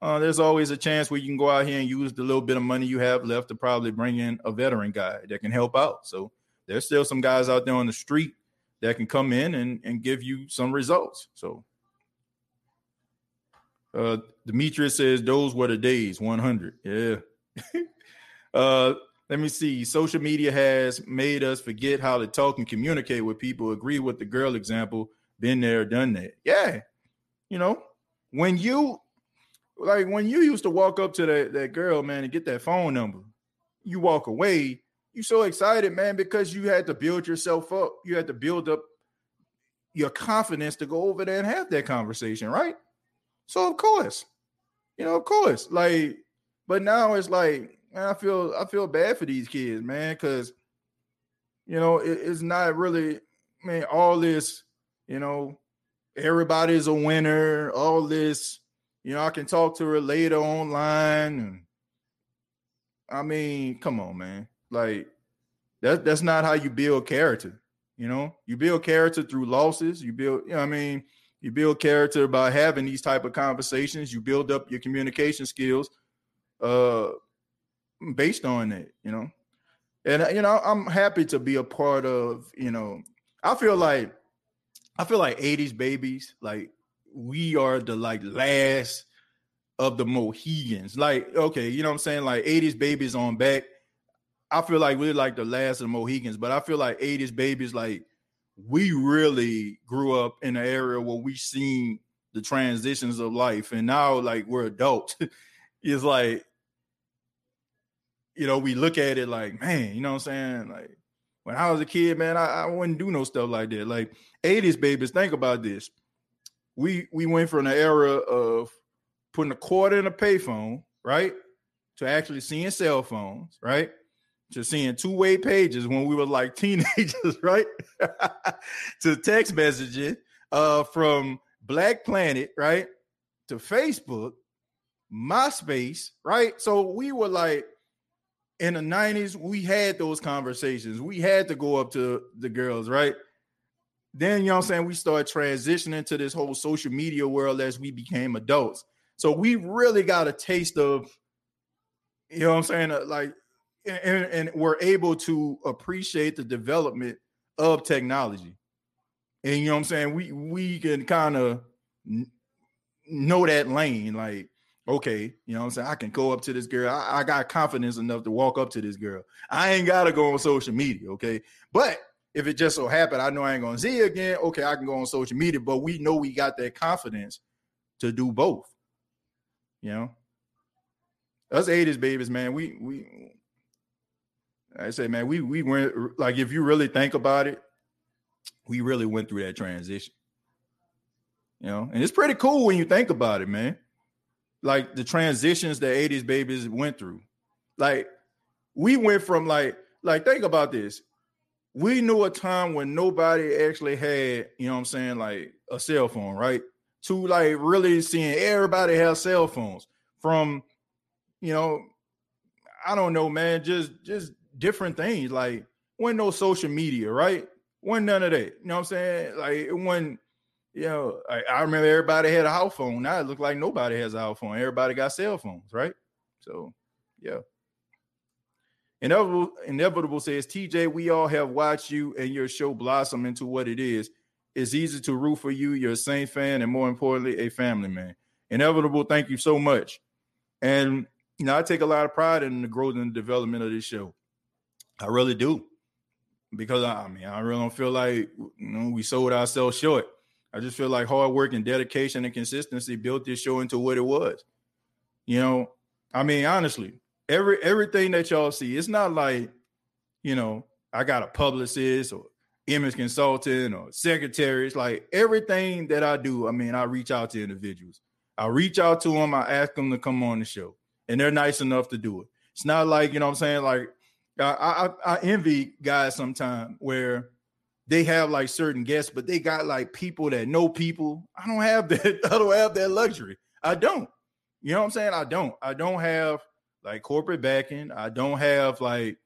uh, 0.00 0.18
there's 0.18 0.38
always 0.38 0.70
a 0.70 0.76
chance 0.76 1.10
where 1.10 1.18
you 1.18 1.26
can 1.26 1.36
go 1.36 1.50
out 1.50 1.66
here 1.66 1.80
and 1.80 1.88
use 1.88 2.12
the 2.12 2.22
little 2.22 2.42
bit 2.42 2.56
of 2.56 2.62
money 2.62 2.86
you 2.86 3.00
have 3.00 3.24
left 3.24 3.48
to 3.48 3.54
probably 3.54 3.90
bring 3.90 4.18
in 4.18 4.38
a 4.44 4.52
veteran 4.52 4.92
guy 4.92 5.18
that 5.28 5.40
can 5.40 5.50
help 5.50 5.76
out. 5.76 6.06
So 6.06 6.30
there's 6.66 6.86
still 6.86 7.04
some 7.04 7.20
guys 7.20 7.48
out 7.48 7.64
there 7.64 7.74
on 7.74 7.86
the 7.86 7.92
street 7.92 8.34
that 8.80 8.96
can 8.96 9.06
come 9.06 9.32
in 9.32 9.54
and, 9.56 9.80
and 9.82 10.02
give 10.02 10.22
you 10.22 10.48
some 10.48 10.72
results. 10.72 11.28
So 11.34 11.64
uh 13.94 14.18
Demetrius 14.46 14.96
says 14.96 15.22
those 15.22 15.54
were 15.54 15.66
the 15.66 15.76
days 15.76 16.20
100. 16.20 16.74
Yeah. 16.84 17.16
uh 18.54 18.94
let 19.28 19.40
me 19.40 19.48
see. 19.48 19.84
Social 19.84 20.22
media 20.22 20.50
has 20.52 21.06
made 21.06 21.42
us 21.44 21.60
forget 21.60 22.00
how 22.00 22.18
to 22.18 22.26
talk 22.26 22.58
and 22.58 22.66
communicate 22.66 23.24
with 23.24 23.38
people. 23.38 23.72
Agree 23.72 23.98
with 23.98 24.18
the 24.18 24.24
girl 24.24 24.54
example. 24.54 25.10
Been 25.40 25.60
there, 25.60 25.84
done 25.84 26.14
that. 26.14 26.34
Yeah. 26.44 26.80
You 27.50 27.58
know, 27.58 27.82
when 28.30 28.56
you 28.56 29.00
like 29.78 30.08
when 30.08 30.28
you 30.28 30.42
used 30.42 30.64
to 30.64 30.70
walk 30.70 30.98
up 31.00 31.14
to 31.14 31.26
that, 31.26 31.52
that 31.52 31.72
girl, 31.72 32.02
man, 32.02 32.24
and 32.24 32.32
get 32.32 32.44
that 32.46 32.62
phone 32.62 32.94
number, 32.94 33.20
you 33.82 34.00
walk 34.00 34.26
away 34.26 34.82
you're 35.18 35.24
so 35.24 35.42
excited, 35.42 35.96
man, 35.96 36.14
because 36.14 36.54
you 36.54 36.68
had 36.68 36.86
to 36.86 36.94
build 36.94 37.26
yourself 37.26 37.72
up. 37.72 37.92
You 38.04 38.14
had 38.14 38.28
to 38.28 38.32
build 38.32 38.68
up 38.68 38.84
your 39.92 40.10
confidence 40.10 40.76
to 40.76 40.86
go 40.86 41.08
over 41.08 41.24
there 41.24 41.38
and 41.38 41.46
have 41.46 41.70
that 41.70 41.86
conversation, 41.86 42.48
right? 42.48 42.76
So 43.46 43.68
of 43.68 43.76
course, 43.78 44.24
you 44.96 45.04
know, 45.04 45.16
of 45.16 45.24
course, 45.24 45.72
like, 45.72 46.18
but 46.68 46.82
now 46.82 47.14
it's 47.14 47.28
like, 47.28 47.78
man, 47.92 48.04
I 48.04 48.14
feel 48.14 48.54
I 48.56 48.64
feel 48.66 48.86
bad 48.86 49.18
for 49.18 49.26
these 49.26 49.48
kids, 49.48 49.82
man, 49.82 50.14
because 50.14 50.52
you 51.66 51.80
know 51.80 51.98
it, 51.98 52.18
it's 52.22 52.42
not 52.42 52.76
really, 52.76 53.18
man, 53.64 53.86
all 53.90 54.20
this, 54.20 54.62
you 55.08 55.18
know, 55.18 55.58
everybody's 56.16 56.86
a 56.86 56.94
winner, 56.94 57.72
all 57.72 58.02
this, 58.06 58.60
you 59.04 59.14
know, 59.14 59.22
I 59.22 59.30
can 59.30 59.46
talk 59.46 59.76
to 59.78 59.84
her 59.84 60.00
later 60.00 60.36
online, 60.36 61.40
and 61.40 61.62
I 63.10 63.22
mean, 63.22 63.78
come 63.78 64.00
on, 64.00 64.18
man. 64.18 64.48
Like 64.70 65.08
that 65.82 66.04
that's 66.04 66.22
not 66.22 66.44
how 66.44 66.52
you 66.52 66.70
build 66.70 67.06
character. 67.06 67.60
You 67.96 68.08
know, 68.08 68.36
you 68.46 68.56
build 68.56 68.82
character 68.82 69.22
through 69.22 69.46
losses. 69.46 70.02
You 70.02 70.12
build, 70.12 70.42
you 70.46 70.54
know, 70.54 70.60
I 70.60 70.66
mean, 70.66 71.04
you 71.40 71.50
build 71.50 71.80
character 71.80 72.28
by 72.28 72.50
having 72.50 72.84
these 72.84 73.02
type 73.02 73.24
of 73.24 73.32
conversations. 73.32 74.12
You 74.12 74.20
build 74.20 74.50
up 74.52 74.70
your 74.70 74.80
communication 74.80 75.46
skills 75.46 75.88
uh 76.60 77.10
based 78.14 78.44
on 78.44 78.70
that, 78.70 78.88
you 79.02 79.12
know. 79.12 79.30
And 80.04 80.26
you 80.34 80.42
know, 80.42 80.60
I'm 80.64 80.86
happy 80.86 81.24
to 81.26 81.38
be 81.38 81.56
a 81.56 81.64
part 81.64 82.06
of, 82.06 82.50
you 82.56 82.70
know, 82.70 83.02
I 83.42 83.54
feel 83.54 83.76
like 83.76 84.12
I 84.98 85.04
feel 85.04 85.18
like 85.18 85.38
80s 85.38 85.76
babies, 85.76 86.34
like 86.40 86.70
we 87.14 87.56
are 87.56 87.80
the 87.80 87.96
like 87.96 88.20
last 88.22 89.04
of 89.78 89.96
the 89.96 90.04
Mohegans. 90.04 90.98
Like, 90.98 91.34
okay, 91.34 91.68
you 91.68 91.82
know 91.82 91.88
what 91.88 91.94
I'm 91.94 91.98
saying? 91.98 92.24
Like 92.24 92.44
80s 92.44 92.78
babies 92.78 93.14
on 93.14 93.36
back 93.36 93.64
I 94.50 94.62
feel 94.62 94.78
like 94.78 94.98
we're 94.98 95.14
like 95.14 95.36
the 95.36 95.44
last 95.44 95.80
of 95.80 95.84
the 95.84 95.88
Mohegans, 95.88 96.36
but 96.36 96.50
I 96.50 96.60
feel 96.60 96.78
like 96.78 96.98
80s 97.00 97.34
babies, 97.34 97.74
like 97.74 98.04
we 98.56 98.92
really 98.92 99.78
grew 99.86 100.18
up 100.18 100.36
in 100.42 100.56
an 100.56 100.66
area 100.66 101.00
where 101.00 101.18
we 101.18 101.34
seen 101.36 102.00
the 102.32 102.40
transitions 102.40 103.18
of 103.18 103.32
life, 103.32 103.72
and 103.72 103.86
now 103.86 104.14
like 104.18 104.46
we're 104.46 104.64
adults. 104.64 105.16
it's 105.82 106.02
like, 106.02 106.44
you 108.36 108.46
know, 108.46 108.58
we 108.58 108.74
look 108.74 108.96
at 108.96 109.18
it 109.18 109.28
like, 109.28 109.60
man, 109.60 109.94
you 109.94 110.00
know 110.00 110.14
what 110.14 110.26
I'm 110.26 110.64
saying? 110.64 110.68
Like 110.70 110.96
when 111.44 111.56
I 111.56 111.70
was 111.70 111.80
a 111.80 111.86
kid, 111.86 112.18
man, 112.18 112.36
I, 112.36 112.46
I 112.46 112.66
wouldn't 112.66 112.98
do 112.98 113.10
no 113.10 113.24
stuff 113.24 113.50
like 113.50 113.70
that. 113.70 113.86
Like 113.86 114.12
80s 114.42 114.80
babies, 114.80 115.10
think 115.10 115.32
about 115.32 115.62
this. 115.62 115.90
We 116.78 117.08
we 117.12 117.26
went 117.26 117.50
from 117.50 117.64
the 117.64 117.74
era 117.74 118.12
of 118.12 118.70
putting 119.32 119.50
a 119.50 119.56
quarter 119.56 119.98
in 119.98 120.06
a 120.06 120.12
payphone, 120.12 120.84
right? 121.04 121.34
To 121.96 122.08
actually 122.08 122.40
seeing 122.40 122.70
cell 122.70 123.02
phones, 123.02 123.58
right? 123.60 123.90
To 124.52 124.62
seeing 124.62 124.94
two-way 124.94 125.38
pages 125.38 125.88
when 125.88 126.04
we 126.04 126.14
were 126.14 126.24
like 126.24 126.54
teenagers, 126.56 127.36
right? 127.42 127.66
to 129.02 129.16
text 129.16 129.56
messaging 129.56 130.16
uh 130.52 130.84
from 130.84 131.40
Black 131.62 132.04
Planet, 132.04 132.50
right? 132.56 132.86
To 133.48 133.56
Facebook, 133.56 134.34
MySpace, 135.12 136.10
right? 136.24 136.60
So 136.60 136.92
we 136.92 137.10
were 137.10 137.28
like 137.28 137.66
in 138.60 138.74
the 138.74 138.80
90s, 138.80 139.36
we 139.36 139.62
had 139.62 139.98
those 139.98 140.20
conversations. 140.20 141.00
We 141.00 141.20
had 141.20 141.48
to 141.48 141.54
go 141.54 141.76
up 141.76 141.92
to 141.92 142.22
the 142.38 142.48
girls, 142.48 142.88
right? 142.88 143.14
Then, 144.18 144.42
you 144.42 144.48
know 144.48 144.56
I'm 144.56 144.62
saying, 144.62 144.84
we 144.84 144.94
start 144.94 145.28
transitioning 145.28 146.04
to 146.06 146.18
this 146.18 146.32
whole 146.32 146.52
social 146.52 146.90
media 146.90 147.26
world 147.26 147.60
as 147.60 147.78
we 147.78 147.92
became 147.92 148.34
adults. 148.34 148.84
So 149.16 149.30
we 149.30 149.54
really 149.54 150.02
got 150.02 150.26
a 150.26 150.32
taste 150.32 150.76
of, 150.76 151.08
you 152.28 152.40
know 152.40 152.56
I'm 152.56 152.64
saying, 152.64 152.90
uh, 152.90 153.02
like, 153.06 153.32
and, 153.86 154.24
and 154.24 154.50
we're 154.56 154.76
able 154.80 155.14
to 155.14 155.58
appreciate 155.64 156.34
the 156.34 156.42
development 156.42 157.16
of 157.58 157.84
technology. 157.84 158.54
And 159.44 159.60
you 159.60 159.66
know 159.66 159.76
I'm 159.76 159.84
saying? 159.84 160.12
We 160.12 160.32
we 160.32 160.80
can 160.80 161.04
kind 161.04 161.36
of 161.36 161.62
know 163.06 163.46
that 163.46 163.68
lane, 163.68 164.14
like 164.14 164.50
okay, 164.88 165.34
you 165.46 165.54
know 165.54 165.60
what 165.60 165.64
I'm 165.66 165.70
saying? 165.70 165.86
I 165.86 165.94
can 165.94 166.10
go 166.10 166.32
up 166.32 166.40
to 166.42 166.52
this 166.52 166.66
girl. 166.66 166.92
I, 166.92 167.20
I, 167.20 167.22
got 167.22 167.50
confidence 167.50 167.98
enough 167.98 168.22
to 168.24 168.30
walk 168.30 168.56
up 168.58 168.70
to 168.70 168.80
this 168.80 168.96
girl. 168.96 169.22
I 169.50 169.74
ain't 169.74 169.86
gotta 169.86 170.12
go 170.12 170.32
on 170.32 170.38
social 170.38 170.74
media, 170.74 171.10
okay? 171.12 171.42
But 171.72 172.00
if 172.38 172.46
it 172.46 172.54
just 172.54 172.76
so 172.76 172.88
happened, 172.88 173.22
I 173.22 173.30
know 173.30 173.42
I 173.42 173.54
ain't 173.54 173.62
gonna 173.62 173.78
see 173.78 173.98
her 173.98 174.04
again, 174.04 174.36
okay, 174.38 174.64
I 174.64 174.76
can 174.76 174.86
go 174.86 174.94
on 174.94 175.06
social 175.06 175.36
media, 175.36 175.60
but 175.60 175.78
we 175.78 175.98
know 175.98 176.16
we 176.16 176.32
got 176.32 176.56
that 176.58 176.74
confidence 176.74 177.40
to 178.00 178.12
do 178.12 178.32
both. 178.32 178.72
You 179.82 179.92
know? 179.92 180.10
Us 181.50 181.68
80s 181.68 181.98
babies, 181.98 182.30
man, 182.30 182.52
we 182.52 182.76
we 182.80 183.06
I 184.78 184.90
say, 184.90 185.08
man, 185.08 185.26
we 185.26 185.40
we 185.40 185.62
went 185.62 186.18
like 186.18 186.36
if 186.36 186.52
you 186.52 186.62
really 186.62 186.88
think 186.88 187.14
about 187.14 187.46
it, 187.46 187.60
we 188.66 188.80
really 188.80 189.06
went 189.06 189.28
through 189.28 189.42
that 189.44 189.56
transition. 189.56 190.12
You 191.60 191.68
know, 191.68 191.90
and 191.92 192.02
it's 192.02 192.12
pretty 192.12 192.34
cool 192.34 192.66
when 192.66 192.76
you 192.76 192.84
think 192.84 193.10
about 193.10 193.42
it, 193.42 193.48
man 193.48 193.76
like 194.62 194.94
the 194.94 195.04
transitions 195.04 195.80
that 195.80 195.94
80s 195.94 196.26
babies 196.26 196.68
went 196.68 196.98
through. 196.98 197.20
Like 197.76 198.08
we 198.74 198.96
went 198.96 199.22
from 199.22 199.46
like 199.46 199.76
like 200.02 200.24
think 200.24 200.44
about 200.44 200.72
this. 200.72 201.02
We 201.78 202.00
knew 202.00 202.24
a 202.24 202.30
time 202.30 202.74
when 202.74 202.94
nobody 202.94 203.54
actually 203.56 203.94
had, 203.94 204.48
you 204.58 204.66
know 204.66 204.72
what 204.72 204.78
I'm 204.80 204.84
saying, 204.84 205.16
like 205.16 205.52
a 205.70 205.78
cell 205.78 206.08
phone, 206.08 206.34
right? 206.34 206.60
To 207.02 207.26
like 207.26 207.54
really 207.58 208.00
seeing 208.02 208.34
everybody 208.34 208.96
have 208.96 209.16
cell 209.16 209.46
phones 209.46 209.86
from, 210.20 210.64
you 211.40 211.52
know, 211.52 211.80
I 212.84 212.96
don't 212.96 213.12
know, 213.12 213.28
man, 213.28 213.62
just 213.62 213.92
just 214.02 214.32
different 214.58 214.96
things. 214.96 215.30
Like 215.30 215.66
when 215.98 216.16
no 216.16 216.32
social 216.32 216.68
media, 216.68 217.12
right? 217.12 217.46
When 217.80 218.04
none 218.04 218.24
of 218.24 218.32
that. 218.32 218.54
You 218.60 218.66
know 218.66 218.74
what 218.74 218.78
I'm 218.78 218.84
saying? 218.84 219.36
Like 219.36 219.68
when 219.70 220.18
you 220.74 220.82
know, 220.82 221.20
I, 221.28 221.42
I, 221.50 221.60
remember 221.62 221.88
everybody 221.88 222.30
had 222.30 222.44
a 222.44 222.50
house 222.50 222.74
phone. 222.74 223.02
Now 223.02 223.20
it 223.20 223.26
looked 223.26 223.40
like 223.40 223.56
nobody 223.56 223.98
has 224.00 224.14
a 224.14 224.20
house 224.20 224.38
phone. 224.38 224.56
Everybody 224.56 224.94
got 224.94 225.12
cell 225.12 225.38
phones, 225.38 225.72
right? 225.72 225.92
So, 226.40 226.72
yeah. 227.20 227.38
Inevitable, 229.00 229.52
Inevitable 229.66 230.20
says, 230.20 230.46
TJ, 230.46 230.92
we 230.92 231.10
all 231.10 231.28
have 231.28 231.50
watched 231.50 231.90
you 231.90 232.14
and 232.18 232.30
your 232.30 232.48
show 232.48 232.74
blossom 232.74 233.26
into 233.26 233.46
what 233.46 233.68
it 233.68 233.78
is. 233.78 234.10
It's 234.54 234.74
easy 234.74 235.00
to 235.02 235.14
root 235.14 235.36
for 235.36 235.52
you. 235.52 235.72
You're 235.72 235.92
a 235.92 235.96
Saint 235.96 236.30
fan, 236.30 236.62
and 236.62 236.72
more 236.72 236.88
importantly, 236.88 237.38
a 237.38 237.48
family 237.48 237.88
man. 237.88 238.16
Inevitable, 238.50 239.04
thank 239.04 239.28
you 239.30 239.36
so 239.36 239.58
much. 239.58 240.00
And 240.60 241.06
you 241.38 241.46
know, 241.46 241.56
I 241.56 241.62
take 241.62 241.80
a 241.80 241.86
lot 241.86 242.04
of 242.04 242.14
pride 242.14 242.42
in 242.42 242.62
the 242.62 242.68
growth 242.68 242.96
and 242.96 243.14
development 243.14 243.62
of 243.62 243.70
this 243.70 243.84
show. 243.84 244.14
I 244.98 245.06
really 245.06 245.34
do. 245.34 245.64
Because 246.56 246.82
I 246.82 247.06
mean, 247.08 247.24
I 247.24 247.40
really 247.40 247.60
don't 247.60 247.72
feel 247.72 247.90
like 247.90 248.30
you 248.36 248.52
know 248.58 248.88
we 248.88 249.02
sold 249.02 249.32
ourselves 249.32 249.78
short. 249.78 250.06
I 250.52 250.60
just 250.60 250.76
feel 250.76 250.88
like 250.88 251.06
hard 251.06 251.32
work 251.32 251.52
and 251.52 251.64
dedication 251.64 252.24
and 252.24 252.32
consistency 252.32 252.96
built 252.96 253.26
this 253.26 253.40
show 253.40 253.60
into 253.60 253.78
what 253.78 253.98
it 253.98 254.04
was. 254.04 254.42
You 255.26 255.40
know, 255.40 255.72
I 256.14 256.22
mean, 256.22 256.46
honestly, 256.46 256.94
every 257.28 257.62
everything 257.62 258.10
that 258.12 258.30
y'all 258.30 258.50
see, 258.50 258.76
it's 258.76 258.88
not 258.88 259.12
like, 259.12 259.50
you 260.22 260.34
know, 260.34 260.64
I 260.92 261.04
got 261.04 261.22
a 261.22 261.28
publicist 261.28 262.12
or 262.12 262.26
image 262.66 262.94
consultant 262.94 263.74
or 263.74 263.92
secretary. 263.92 264.66
It's 264.66 264.76
like 264.76 265.08
everything 265.12 265.88
that 265.88 266.02
I 266.02 266.16
do, 266.16 266.48
I 266.48 266.50
mean, 266.52 266.74
I 266.74 266.84
reach 266.84 267.10
out 267.10 267.30
to 267.30 267.42
individuals. 267.42 268.00
I 268.36 268.46
reach 268.46 268.78
out 268.78 269.00
to 269.02 269.10
them, 269.10 269.34
I 269.34 269.50
ask 269.50 269.74
them 269.74 269.90
to 269.90 269.98
come 269.98 270.22
on 270.22 270.38
the 270.38 270.44
show, 270.44 270.76
and 271.08 271.20
they're 271.20 271.30
nice 271.30 271.60
enough 271.60 271.88
to 271.88 271.98
do 271.98 272.20
it. 272.20 272.28
It's 272.54 272.64
not 272.64 272.86
like, 272.86 273.12
you 273.12 273.20
know 273.20 273.28
I'm 273.28 273.34
saying? 273.34 273.62
Like 273.62 273.88
I, 274.38 274.90
I, 275.04 275.14
I 275.14 275.18
envy 275.20 275.74
guys 275.82 276.14
sometimes 276.14 276.76
where 276.78 277.30
they 277.88 278.04
have 278.04 278.30
like 278.30 278.48
certain 278.48 278.84
guests, 278.84 279.10
but 279.12 279.26
they 279.26 279.40
got 279.40 279.66
like 279.66 279.92
people 279.92 280.30
that 280.30 280.46
know 280.46 280.68
people. 280.68 281.26
I 281.36 281.46
don't 281.46 281.62
have 281.62 281.88
that. 281.88 282.20
I 282.30 282.38
don't 282.38 282.54
have 282.54 282.74
that 282.74 282.90
luxury. 282.90 283.36
I 283.62 283.74
don't. 283.74 284.08
You 284.60 284.72
know 284.72 284.80
what 284.80 284.84
I'm 284.86 284.90
saying? 284.90 285.14
I 285.14 285.24
don't. 285.24 285.54
I 285.62 285.74
don't 285.74 286.00
have 286.00 286.40
like 286.88 287.02
corporate 287.02 287.40
backing. 287.40 287.92
I 287.92 288.08
don't 288.08 288.38
have 288.38 288.80
like, 288.80 289.18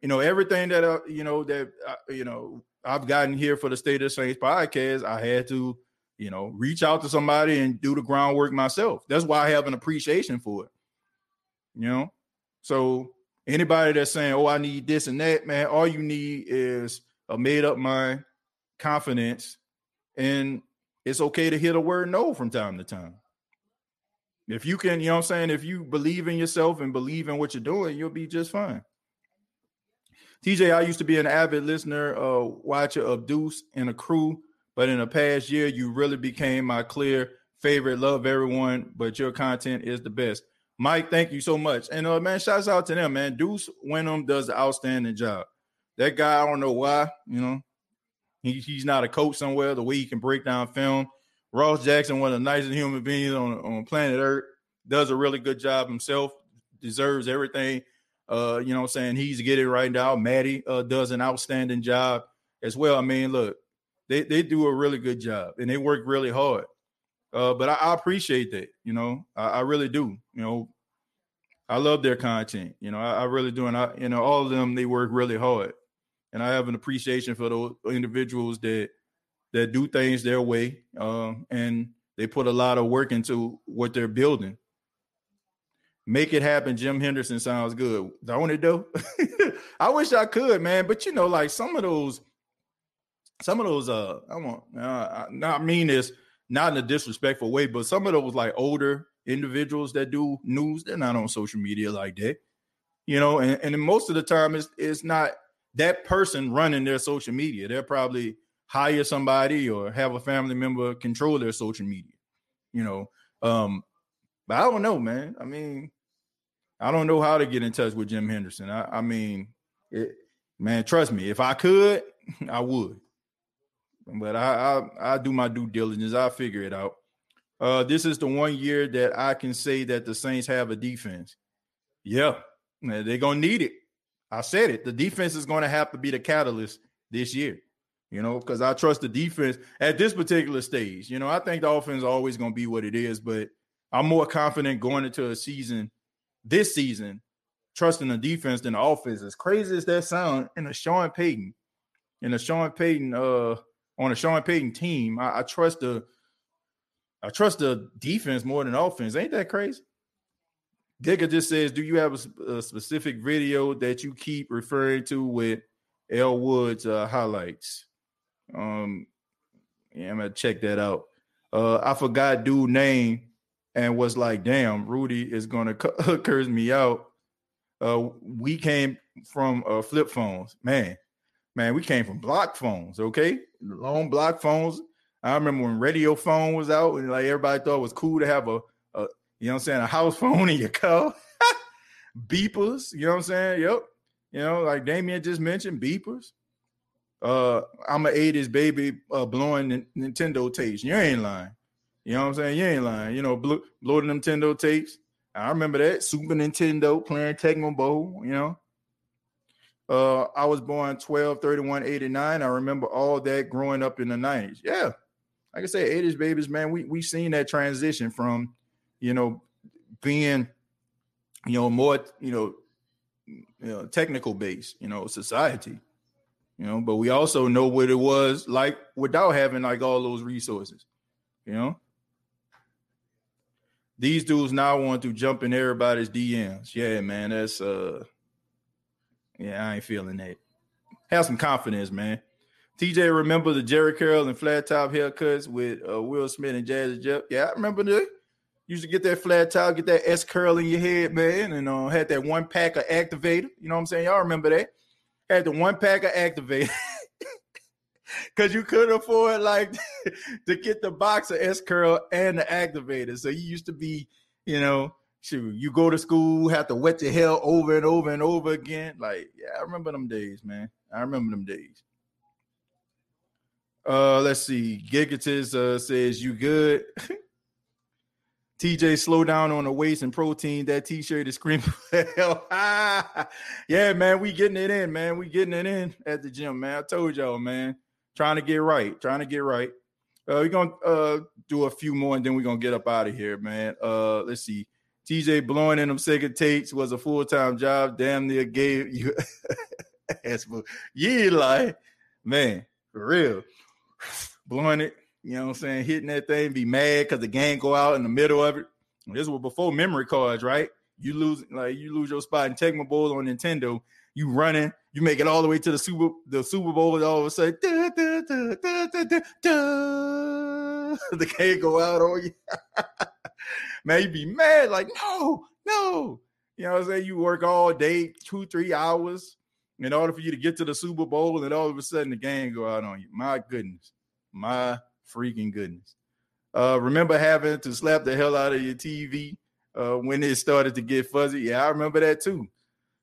you 0.00 0.08
know, 0.08 0.20
everything 0.20 0.68
that 0.68 0.84
uh, 0.84 1.00
you 1.08 1.24
know 1.24 1.44
that 1.44 1.72
uh, 1.86 1.94
you 2.08 2.24
know 2.24 2.62
I've 2.84 3.06
gotten 3.06 3.34
here 3.34 3.56
for 3.56 3.68
the 3.68 3.76
State 3.76 4.02
of 4.02 4.06
the 4.06 4.10
Saints 4.10 4.38
podcast. 4.40 5.04
I 5.04 5.24
had 5.24 5.48
to, 5.48 5.76
you 6.18 6.30
know, 6.30 6.46
reach 6.54 6.82
out 6.82 7.02
to 7.02 7.08
somebody 7.08 7.58
and 7.58 7.80
do 7.80 7.94
the 7.94 8.02
groundwork 8.02 8.52
myself. 8.52 9.04
That's 9.08 9.24
why 9.24 9.44
I 9.44 9.50
have 9.50 9.66
an 9.66 9.74
appreciation 9.74 10.38
for 10.38 10.66
it. 10.66 10.70
You 11.74 11.88
know, 11.88 12.12
so 12.62 13.10
anybody 13.46 13.92
that's 13.92 14.12
saying, 14.12 14.34
"Oh, 14.34 14.46
I 14.46 14.58
need 14.58 14.86
this 14.86 15.08
and 15.08 15.20
that," 15.20 15.46
man, 15.46 15.66
all 15.66 15.86
you 15.86 16.02
need 16.02 16.44
is 16.46 17.00
a 17.28 17.36
made 17.36 17.64
up 17.64 17.76
mind, 17.76 18.24
confidence, 18.78 19.56
and 20.16 20.62
it's 21.04 21.20
okay 21.20 21.50
to 21.50 21.58
hit 21.58 21.74
a 21.74 21.80
word 21.80 22.08
no 22.08 22.34
from 22.34 22.50
time 22.50 22.78
to 22.78 22.84
time. 22.84 23.16
If 24.46 24.66
you 24.66 24.76
can, 24.76 25.00
you 25.00 25.06
know 25.06 25.14
what 25.14 25.18
I'm 25.18 25.22
saying? 25.24 25.50
If 25.50 25.64
you 25.64 25.84
believe 25.84 26.28
in 26.28 26.36
yourself 26.36 26.80
and 26.80 26.92
believe 26.92 27.28
in 27.28 27.38
what 27.38 27.54
you're 27.54 27.62
doing, 27.62 27.96
you'll 27.96 28.10
be 28.10 28.26
just 28.26 28.50
fine. 28.50 28.82
TJ, 30.44 30.74
I 30.74 30.82
used 30.82 30.98
to 30.98 31.04
be 31.04 31.18
an 31.18 31.26
avid 31.26 31.64
listener, 31.64 32.14
uh, 32.16 32.44
watcher 32.44 33.02
of 33.02 33.26
Deuce 33.26 33.62
and 33.72 33.88
a 33.88 33.94
crew, 33.94 34.42
but 34.76 34.90
in 34.90 34.98
the 34.98 35.06
past 35.06 35.50
year, 35.50 35.66
you 35.68 35.90
really 35.90 36.18
became 36.18 36.66
my 36.66 36.82
clear 36.82 37.30
favorite. 37.62 37.98
Love 37.98 38.26
everyone, 38.26 38.90
but 38.94 39.18
your 39.18 39.32
content 39.32 39.84
is 39.84 40.02
the 40.02 40.10
best. 40.10 40.42
Mike, 40.78 41.10
thank 41.10 41.32
you 41.32 41.40
so 41.40 41.56
much. 41.56 41.88
And 41.90 42.06
uh, 42.06 42.20
man, 42.20 42.38
shouts 42.38 42.68
out 42.68 42.84
to 42.86 42.94
them, 42.94 43.14
man. 43.14 43.36
Deuce 43.36 43.70
Windham 43.82 44.26
does 44.26 44.50
an 44.50 44.56
outstanding 44.56 45.16
job. 45.16 45.46
That 45.96 46.16
guy, 46.16 46.42
I 46.42 46.44
don't 46.44 46.60
know 46.60 46.72
why, 46.72 47.08
you 47.26 47.40
know, 47.40 47.60
he, 48.42 48.54
he's 48.54 48.84
not 48.84 49.04
a 49.04 49.08
coach 49.08 49.36
somewhere, 49.36 49.74
the 49.74 49.82
way 49.82 49.96
he 49.96 50.04
can 50.04 50.18
break 50.18 50.44
down 50.44 50.72
film. 50.74 51.06
Ross 51.54 51.84
Jackson, 51.84 52.18
one 52.18 52.32
of 52.32 52.40
the 52.40 52.44
nicest 52.44 52.74
human 52.74 53.00
beings 53.00 53.32
on, 53.32 53.60
on 53.60 53.84
planet 53.84 54.18
Earth, 54.18 54.44
does 54.88 55.10
a 55.10 55.16
really 55.16 55.38
good 55.38 55.60
job 55.60 55.86
himself, 55.86 56.32
deserves 56.82 57.28
everything. 57.28 57.80
Uh, 58.28 58.60
you 58.64 58.74
know 58.74 58.80
I'm 58.80 58.88
saying? 58.88 59.14
He's 59.14 59.40
getting 59.40 59.66
it 59.66 59.68
right 59.68 59.90
now. 59.90 60.16
Maddy 60.16 60.66
uh, 60.66 60.82
does 60.82 61.12
an 61.12 61.22
outstanding 61.22 61.80
job 61.80 62.24
as 62.64 62.76
well. 62.76 62.96
I 62.96 63.02
mean, 63.02 63.30
look, 63.30 63.56
they, 64.08 64.24
they 64.24 64.42
do 64.42 64.66
a 64.66 64.74
really 64.74 64.98
good 64.98 65.20
job 65.20 65.54
and 65.58 65.70
they 65.70 65.76
work 65.76 66.02
really 66.06 66.30
hard. 66.30 66.64
Uh, 67.32 67.54
but 67.54 67.68
I, 67.68 67.74
I, 67.74 67.94
appreciate 67.94 68.50
that, 68.50 68.68
you 68.82 68.92
know, 68.92 69.24
I, 69.36 69.48
I, 69.48 69.60
really 69.60 69.88
do. 69.88 70.16
You 70.32 70.42
know, 70.42 70.68
I 71.68 71.78
love 71.78 72.02
their 72.02 72.16
content, 72.16 72.74
you 72.80 72.90
know, 72.90 72.98
I, 72.98 73.22
I 73.22 73.24
really 73.24 73.50
do. 73.52 73.68
And 73.68 73.76
I, 73.76 73.90
you 73.96 74.08
know, 74.08 74.22
all 74.22 74.42
of 74.42 74.50
them, 74.50 74.74
they 74.74 74.86
work 74.86 75.10
really 75.12 75.36
hard 75.36 75.72
and 76.32 76.42
I 76.42 76.48
have 76.48 76.68
an 76.68 76.74
appreciation 76.74 77.36
for 77.36 77.48
those 77.48 77.74
individuals 77.86 78.58
that 78.58 78.90
that 79.54 79.72
do 79.72 79.86
things 79.86 80.22
their 80.22 80.42
way, 80.42 80.80
um, 80.98 81.46
and 81.50 81.88
they 82.18 82.26
put 82.26 82.46
a 82.46 82.52
lot 82.52 82.76
of 82.76 82.86
work 82.86 83.10
into 83.10 83.58
what 83.64 83.94
they're 83.94 84.06
building. 84.06 84.58
Make 86.06 86.34
it 86.34 86.42
happen. 86.42 86.76
Jim 86.76 87.00
Henderson 87.00 87.40
sounds 87.40 87.72
good. 87.72 88.10
Don't 88.22 88.50
it 88.50 88.60
though? 88.60 88.88
I 89.80 89.88
wish 89.88 90.12
I 90.12 90.26
could, 90.26 90.60
man. 90.60 90.86
But 90.86 91.06
you 91.06 91.12
know, 91.12 91.26
like 91.26 91.48
some 91.48 91.74
of 91.76 91.82
those, 91.82 92.20
some 93.40 93.58
of 93.58 93.64
those, 93.64 93.88
uh, 93.88 94.18
I 94.28 94.36
want, 94.36 94.64
uh, 94.78 95.24
not 95.30 95.64
mean 95.64 95.86
this 95.86 96.12
not 96.48 96.72
in 96.72 96.78
a 96.78 96.86
disrespectful 96.86 97.50
way, 97.50 97.66
but 97.66 97.86
some 97.86 98.06
of 98.06 98.12
those 98.12 98.34
like 98.34 98.52
older 98.56 99.06
individuals 99.26 99.92
that 99.94 100.10
do 100.10 100.38
news, 100.44 100.84
they're 100.84 100.96
not 100.96 101.16
on 101.16 101.28
social 101.28 101.60
media 101.60 101.90
like 101.90 102.16
that, 102.16 102.36
you 103.06 103.18
know. 103.18 103.38
And, 103.38 103.58
and 103.62 103.80
most 103.80 104.10
of 104.10 104.14
the 104.14 104.22
time, 104.22 104.54
it's 104.54 104.68
it's 104.76 105.04
not 105.04 105.30
that 105.74 106.04
person 106.04 106.52
running 106.52 106.84
their 106.84 106.98
social 106.98 107.32
media. 107.32 107.68
They're 107.68 107.82
probably 107.82 108.36
hire 108.74 109.04
somebody 109.04 109.70
or 109.70 109.90
have 109.92 110.14
a 110.14 110.20
family 110.20 110.54
member 110.54 110.94
control 110.94 111.38
their 111.38 111.52
social 111.52 111.86
media, 111.86 112.12
you 112.72 112.84
know. 112.84 113.08
Um, 113.40 113.82
but 114.46 114.58
I 114.58 114.62
don't 114.62 114.82
know, 114.82 114.98
man. 114.98 115.36
I 115.40 115.44
mean, 115.44 115.90
I 116.80 116.90
don't 116.90 117.06
know 117.06 117.22
how 117.22 117.38
to 117.38 117.46
get 117.46 117.62
in 117.62 117.72
touch 117.72 117.94
with 117.94 118.08
Jim 118.08 118.28
Henderson. 118.28 118.68
I, 118.68 118.98
I 118.98 119.00
mean, 119.00 119.48
it, 119.90 120.16
Man, 120.58 120.84
trust 120.84 121.12
me, 121.12 121.30
if 121.30 121.40
I 121.40 121.54
could, 121.54 122.02
I 122.48 122.60
would. 122.60 123.00
But 124.06 124.36
I 124.36 124.80
I 125.00 125.14
I 125.14 125.18
do 125.18 125.32
my 125.32 125.48
due 125.48 125.66
diligence. 125.66 126.14
I 126.14 126.28
figure 126.28 126.62
it 126.62 126.72
out. 126.72 126.96
Uh, 127.60 127.82
this 127.82 128.04
is 128.04 128.18
the 128.18 128.26
one 128.26 128.56
year 128.56 128.86
that 128.88 129.18
I 129.18 129.34
can 129.34 129.54
say 129.54 129.84
that 129.84 130.04
the 130.04 130.14
Saints 130.14 130.46
have 130.46 130.70
a 130.70 130.76
defense. 130.76 131.36
Yeah, 132.02 132.36
they're 132.82 133.18
gonna 133.18 133.40
need 133.40 133.62
it. 133.62 133.72
I 134.30 134.42
said 134.42 134.70
it. 134.70 134.84
The 134.84 134.92
defense 134.92 135.34
is 135.34 135.46
gonna 135.46 135.68
have 135.68 135.90
to 135.92 135.98
be 135.98 136.10
the 136.10 136.18
catalyst 136.18 136.80
this 137.10 137.34
year. 137.34 137.60
You 138.14 138.22
know, 138.22 138.38
because 138.38 138.60
I 138.60 138.74
trust 138.74 139.00
the 139.00 139.08
defense 139.08 139.58
at 139.80 139.98
this 139.98 140.14
particular 140.14 140.62
stage. 140.62 141.10
You 141.10 141.18
know, 141.18 141.26
I 141.26 141.40
think 141.40 141.62
the 141.62 141.68
offense 141.68 141.98
is 141.98 142.04
always 142.04 142.36
gonna 142.36 142.54
be 142.54 142.68
what 142.68 142.84
it 142.84 142.94
is, 142.94 143.18
but 143.18 143.48
I'm 143.90 144.06
more 144.06 144.24
confident 144.24 144.78
going 144.78 145.04
into 145.04 145.30
a 145.30 145.34
season 145.34 145.90
this 146.44 146.76
season, 146.76 147.22
trusting 147.74 148.06
the 148.06 148.16
defense 148.16 148.60
than 148.60 148.74
the 148.74 148.80
offense. 148.80 149.20
As 149.20 149.34
crazy 149.34 149.76
as 149.76 149.84
that 149.86 150.04
sound, 150.04 150.48
in 150.56 150.68
a 150.68 150.72
Sean 150.72 151.10
Payton, 151.10 151.54
in 152.22 152.34
a 152.34 152.38
Sean 152.38 152.70
Payton, 152.70 153.14
uh, 153.14 153.56
on 153.98 154.12
a 154.12 154.14
Sean 154.14 154.40
Payton 154.42 154.74
team, 154.74 155.18
I, 155.18 155.40
I 155.40 155.42
trust 155.42 155.80
the 155.80 156.04
I 157.20 157.30
trust 157.30 157.58
the 157.58 157.90
defense 157.98 158.44
more 158.44 158.62
than 158.62 158.76
offense. 158.76 159.16
Ain't 159.16 159.32
that 159.32 159.48
crazy? 159.48 159.82
Giga 161.02 161.28
just 161.28 161.48
says, 161.48 161.72
"Do 161.72 161.82
you 161.82 161.98
have 161.98 162.14
a, 162.14 162.52
a, 162.58 162.62
specific 162.62 163.16
video 163.16 163.74
that 163.74 164.04
you 164.04 164.14
keep 164.14 164.52
referring 164.52 165.02
to 165.06 165.24
with 165.24 165.62
El 166.08 166.38
Woods 166.38 166.86
uh, 166.86 167.08
highlights?" 167.08 167.86
Um, 168.52 169.06
yeah, 169.94 170.10
I'm 170.10 170.18
gonna 170.18 170.30
check 170.30 170.60
that 170.62 170.78
out. 170.78 171.04
Uh, 171.52 171.78
I 171.82 171.94
forgot 171.94 172.44
dude 172.44 172.70
name 172.70 173.22
and 173.74 173.96
was 173.96 174.16
like, 174.16 174.44
"Damn, 174.44 174.86
Rudy 174.86 175.32
is 175.32 175.46
gonna 175.46 175.74
curse 175.74 176.48
me 176.48 176.72
out." 176.72 177.06
Uh, 177.80 178.08
we 178.22 178.56
came 178.56 178.98
from 179.24 179.62
uh, 179.68 179.82
flip 179.82 180.10
phones, 180.10 180.56
man. 180.62 180.96
Man, 181.54 181.74
we 181.74 181.82
came 181.82 182.04
from 182.04 182.18
block 182.18 182.56
phones. 182.56 182.98
Okay, 182.98 183.38
long 183.60 184.10
block 184.10 184.42
phones 184.42 184.80
I 185.24 185.32
remember 185.34 185.64
when 185.64 185.78
radio 185.80 186.14
phone 186.14 186.52
was 186.52 186.68
out 186.68 186.96
and 186.96 187.10
like 187.10 187.24
everybody 187.24 187.64
thought 187.64 187.76
it 187.76 187.80
was 187.80 187.94
cool 187.94 188.20
to 188.20 188.26
have 188.26 188.46
a, 188.46 188.60
a 188.92 189.06
you 189.40 189.48
know 189.48 189.54
what 189.54 189.54
I'm 189.54 189.58
saying, 189.60 189.80
a 189.80 189.86
house 189.86 190.16
phone 190.18 190.50
in 190.50 190.58
your 190.58 190.68
car. 190.68 191.14
beepers, 192.26 192.92
you 192.92 193.06
know 193.06 193.12
what 193.12 193.16
I'm 193.16 193.22
saying? 193.22 193.62
Yep. 193.62 193.82
You 194.32 194.40
know, 194.40 194.62
like 194.62 194.84
Damien 194.84 195.22
just 195.22 195.40
mentioned, 195.40 195.80
beepers. 195.80 196.32
Uh, 197.24 197.62
I'm 197.88 198.04
an 198.04 198.14
80s 198.14 198.52
baby 198.52 198.98
uh, 199.10 199.24
blowing 199.24 199.86
Nintendo 199.96 200.52
tapes. 200.52 200.84
You 200.84 200.94
ain't 200.94 201.22
lying. 201.22 201.50
You 202.04 202.14
know 202.14 202.20
what 202.20 202.26
I'm 202.28 202.34
saying? 202.34 202.58
You 202.58 202.66
ain't 202.66 202.84
lying. 202.84 203.16
You 203.16 203.22
know, 203.22 203.34
blow, 203.34 203.60
blowing 203.80 204.04
Nintendo 204.04 204.56
tapes. 204.56 204.98
I 205.34 205.48
remember 205.48 205.78
that 205.78 206.04
Super 206.04 206.34
Nintendo 206.34 207.04
playing 207.04 207.36
Tecmo 207.36 207.74
Bowl, 207.74 208.20
you 208.22 208.30
know. 208.32 208.58
Uh, 209.88 210.26
I 210.36 210.44
was 210.44 210.60
born 210.60 210.98
12 210.98 211.40
31 211.40 211.84
89. 211.84 212.42
I 212.42 212.46
remember 212.46 212.86
all 212.86 213.20
that 213.20 213.48
growing 213.48 213.82
up 213.82 214.00
in 214.00 214.08
the 214.08 214.16
90s. 214.16 214.58
Yeah, 214.62 214.92
like 215.54 215.64
I 215.64 215.66
said, 215.66 215.88
80s 215.88 216.18
babies, 216.18 216.48
man, 216.48 216.70
we 216.70 216.84
we 216.84 217.00
seen 217.00 217.30
that 217.30 217.48
transition 217.48 218.10
from, 218.10 218.54
you 219.00 219.14
know, 219.14 219.42
being, 220.02 220.46
you 221.46 221.54
know, 221.54 221.70
more, 221.70 222.04
you 222.20 222.32
know, 222.32 222.54
you 223.26 223.46
know, 223.62 223.86
technical 223.86 224.34
based, 224.34 224.76
you 224.80 224.88
know, 224.88 225.06
society. 225.06 225.78
You 226.58 226.66
know, 226.66 226.80
but 226.80 226.96
we 226.96 227.10
also 227.10 227.48
know 227.48 227.66
what 227.66 227.90
it 227.90 227.94
was 227.94 228.48
like 228.48 228.78
without 228.94 229.32
having 229.32 229.62
like 229.62 229.82
all 229.82 230.02
those 230.02 230.22
resources, 230.22 230.86
you 231.44 231.52
know. 231.52 231.78
These 233.98 234.24
dudes 234.24 234.52
now 234.52 234.80
want 234.80 235.02
to 235.02 235.12
jump 235.12 235.42
in 235.42 235.52
everybody's 235.52 236.08
DMs. 236.08 236.74
Yeah, 236.74 237.00
man, 237.00 237.30
that's 237.30 237.60
uh 237.60 238.04
yeah, 239.38 239.68
I 239.68 239.74
ain't 239.76 239.84
feeling 239.84 240.16
that. 240.18 240.36
Have 241.10 241.26
some 241.26 241.36
confidence, 241.36 241.90
man. 241.90 242.20
TJ, 242.78 243.14
remember 243.14 243.52
the 243.52 243.62
Jheri 243.62 243.96
curl 243.96 244.26
and 244.26 244.36
flat 244.36 244.66
top 244.66 244.92
haircuts 244.92 245.46
with 245.46 245.80
uh, 245.88 246.02
Will 246.02 246.28
Smith 246.28 246.56
and 246.56 246.66
Jazzy 246.66 247.00
Jeff? 247.00 247.22
Yeah, 247.30 247.44
I 247.44 247.52
remember 247.52 247.84
that. 247.84 248.06
Used 248.66 248.82
to 248.82 248.88
get 248.88 249.02
that 249.02 249.22
flat 249.22 249.50
top, 249.50 249.76
get 249.76 249.86
that 249.86 250.08
S 250.08 250.24
curl 250.24 250.58
in 250.58 250.66
your 250.66 250.80
head, 250.80 251.12
man, 251.12 251.52
and 251.52 251.68
uh, 251.68 251.88
had 251.88 252.08
that 252.08 252.24
one 252.24 252.46
pack 252.46 252.76
of 252.76 252.86
activator. 252.86 253.48
You 253.60 253.68
know 253.68 253.74
what 253.74 253.80
I'm 253.80 253.86
saying? 253.86 254.06
Y'all 254.06 254.20
remember 254.20 254.50
that? 254.50 254.70
Had 255.30 255.44
the 255.44 255.50
one 255.50 255.76
pack 255.76 256.04
of 256.04 256.12
activator. 256.12 256.70
Cause 258.36 258.54
you 258.54 258.62
couldn't 258.62 258.94
afford 258.94 259.40
like 259.40 259.72
to 260.46 260.56
get 260.56 260.82
the 260.82 260.90
box 260.90 261.30
of 261.30 261.38
S 261.40 261.60
curl 261.60 262.00
and 262.12 262.38
the 262.38 262.42
activator. 262.44 263.18
So 263.18 263.28
you 263.28 263.40
used 263.40 263.66
to 263.66 263.72
be, 263.72 264.08
you 264.46 264.60
know, 264.60 264.94
shoot, 265.20 265.54
you 265.54 265.72
go 265.72 265.90
to 265.90 265.98
school, 265.98 266.48
have 266.48 266.66
to 266.68 266.74
wet 266.74 267.00
your 267.02 267.12
hair 267.12 267.30
over 267.30 267.76
and 267.76 267.86
over 267.86 268.10
and 268.10 268.22
over 268.22 268.52
again. 268.52 268.96
Like, 268.98 269.30
yeah, 269.36 269.58
I 269.58 269.62
remember 269.62 269.90
them 269.90 270.06
days, 270.06 270.42
man. 270.44 270.70
I 270.92 271.00
remember 271.00 271.30
them 271.30 271.44
days. 271.44 271.82
Uh, 273.88 274.20
let's 274.20 274.42
see. 274.42 274.82
Gigatis 274.90 275.54
uh, 275.54 275.78
says 275.78 276.22
you 276.22 276.34
good. 276.34 276.84
TJ, 278.60 278.98
slow 278.98 279.24
down 279.24 279.50
on 279.50 279.64
the 279.64 279.72
waist 279.72 280.02
and 280.02 280.12
protein. 280.12 280.66
That 280.66 280.84
t-shirt 280.84 281.26
is 281.26 281.34
screaming. 281.34 281.72
yeah, 281.92 283.14
man, 283.68 284.20
we 284.20 284.32
getting 284.32 284.56
it 284.56 284.70
in, 284.70 284.92
man. 284.92 285.18
We 285.18 285.28
getting 285.28 285.54
it 285.54 285.66
in 285.66 285.94
at 286.06 286.22
the 286.22 286.30
gym, 286.30 286.60
man. 286.60 286.78
I 286.78 286.82
told 286.82 287.16
y'all, 287.16 287.38
man. 287.38 287.76
Trying 288.16 288.36
to 288.36 288.42
get 288.42 288.58
right. 288.58 288.98
Trying 289.00 289.20
to 289.20 289.26
get 289.26 289.42
right. 289.42 289.70
Uh, 290.26 290.36
we're 290.36 290.48
gonna 290.48 290.74
uh 290.86 291.20
do 291.48 291.64
a 291.64 291.70
few 291.70 291.94
more 291.94 292.16
and 292.16 292.24
then 292.24 292.34
we're 292.34 292.42
gonna 292.42 292.58
get 292.58 292.72
up 292.72 292.88
out 292.88 293.08
of 293.08 293.16
here, 293.16 293.36
man. 293.36 293.74
Uh, 293.82 294.22
let's 294.22 294.42
see. 294.42 294.66
TJ 295.08 295.46
blowing 295.46 295.78
in 295.78 295.88
them 295.88 295.98
second 295.98 296.34
takes 296.34 296.72
was 296.72 296.92
a 296.92 296.98
full-time 296.98 297.58
job. 297.58 297.98
Damn 297.98 298.26
near 298.26 298.44
gave 298.44 298.88
you 298.94 299.14
ass 300.24 300.46
yeah, 300.94 301.28
like 301.30 301.76
man, 302.24 302.64
for 302.92 303.06
real 303.06 303.42
blowing 304.46 304.80
it, 304.80 304.96
you 305.24 305.34
know 305.34 305.46
what 305.46 305.48
I'm 305.48 305.54
saying, 305.54 305.84
hitting 305.86 306.08
that 306.08 306.28
thing, 306.28 306.52
be 306.52 306.66
mad 306.66 307.04
because 307.04 307.20
the 307.20 307.28
game 307.28 307.58
go 307.58 307.74
out 307.74 307.96
in 307.96 308.02
the 308.02 308.10
middle 308.10 308.44
of 308.44 308.58
it. 308.58 308.66
This 309.06 309.26
was 309.26 309.40
before 309.40 309.72
memory 309.72 310.04
cards, 310.04 310.42
right? 310.42 310.68
You 311.00 311.14
lose 311.14 311.44
like 311.50 311.76
you 311.76 311.94
lose 311.94 312.10
your 312.10 312.20
spot 312.20 312.46
in 312.50 312.54
Tecmo 312.54 312.86
Bowl 312.86 313.16
on 313.16 313.24
Nintendo. 313.24 313.80
You 314.14 314.30
running, 314.30 314.70
you 314.92 315.00
make 315.02 315.20
it 315.20 315.26
all 315.26 315.40
the 315.40 315.48
way 315.48 315.58
to 315.58 315.72
the 315.72 315.78
Super 315.78 316.10
the 316.28 316.44
Super 316.44 316.72
Bowl, 316.72 316.94
and 316.94 317.04
all 317.04 317.20
of 317.20 317.26
a 317.26 317.30
sudden, 317.30 317.56
da, 317.60 317.88
da, 317.88 318.20
da, 318.20 319.54
the 321.10 321.34
game 321.38 321.60
go 321.60 321.80
out 321.80 322.02
on 322.02 322.22
you. 322.24 322.32
Man, 323.84 324.02
you 324.02 324.08
be 324.10 324.26
mad, 324.26 324.70
like, 324.70 324.88
no, 325.02 325.46
no. 325.66 326.20
You 326.56 326.66
know 326.66 326.72
what 326.74 326.82
I'm 326.82 326.88
saying? 326.88 327.06
You 327.06 327.16
work 327.16 327.42
all 327.42 327.72
day, 327.72 328.12
two, 328.24 328.46
three 328.46 328.72
hours 328.72 329.36
in 329.78 329.92
order 329.92 330.12
for 330.12 330.20
you 330.20 330.30
to 330.30 330.36
get 330.36 330.56
to 330.58 330.64
the 330.64 330.74
Super 330.74 331.06
Bowl, 331.06 331.42
and 331.44 331.52
all 331.52 331.68
of 331.68 331.78
a 331.78 331.82
sudden 331.82 332.10
the 332.10 332.16
game 332.16 332.54
go 332.54 332.68
out 332.68 332.84
on 332.84 333.00
you. 333.00 333.08
My 333.10 333.42
goodness. 333.50 333.90
My 334.32 334.78
freaking 335.12 335.52
goodness. 335.52 335.96
Uh, 336.54 336.78
remember 336.80 337.18
having 337.18 337.58
to 337.60 337.74
slap 337.74 338.04
the 338.04 338.14
hell 338.14 338.36
out 338.36 338.52
of 338.52 338.62
your 338.62 338.74
TV 338.74 339.36
uh, 339.74 339.96
when 339.96 340.22
it 340.22 340.36
started 340.36 340.74
to 340.74 340.82
get 340.82 341.06
fuzzy? 341.06 341.40
Yeah, 341.40 341.64
I 341.64 341.68
remember 341.68 342.00
that 342.00 342.20
too. 342.20 342.46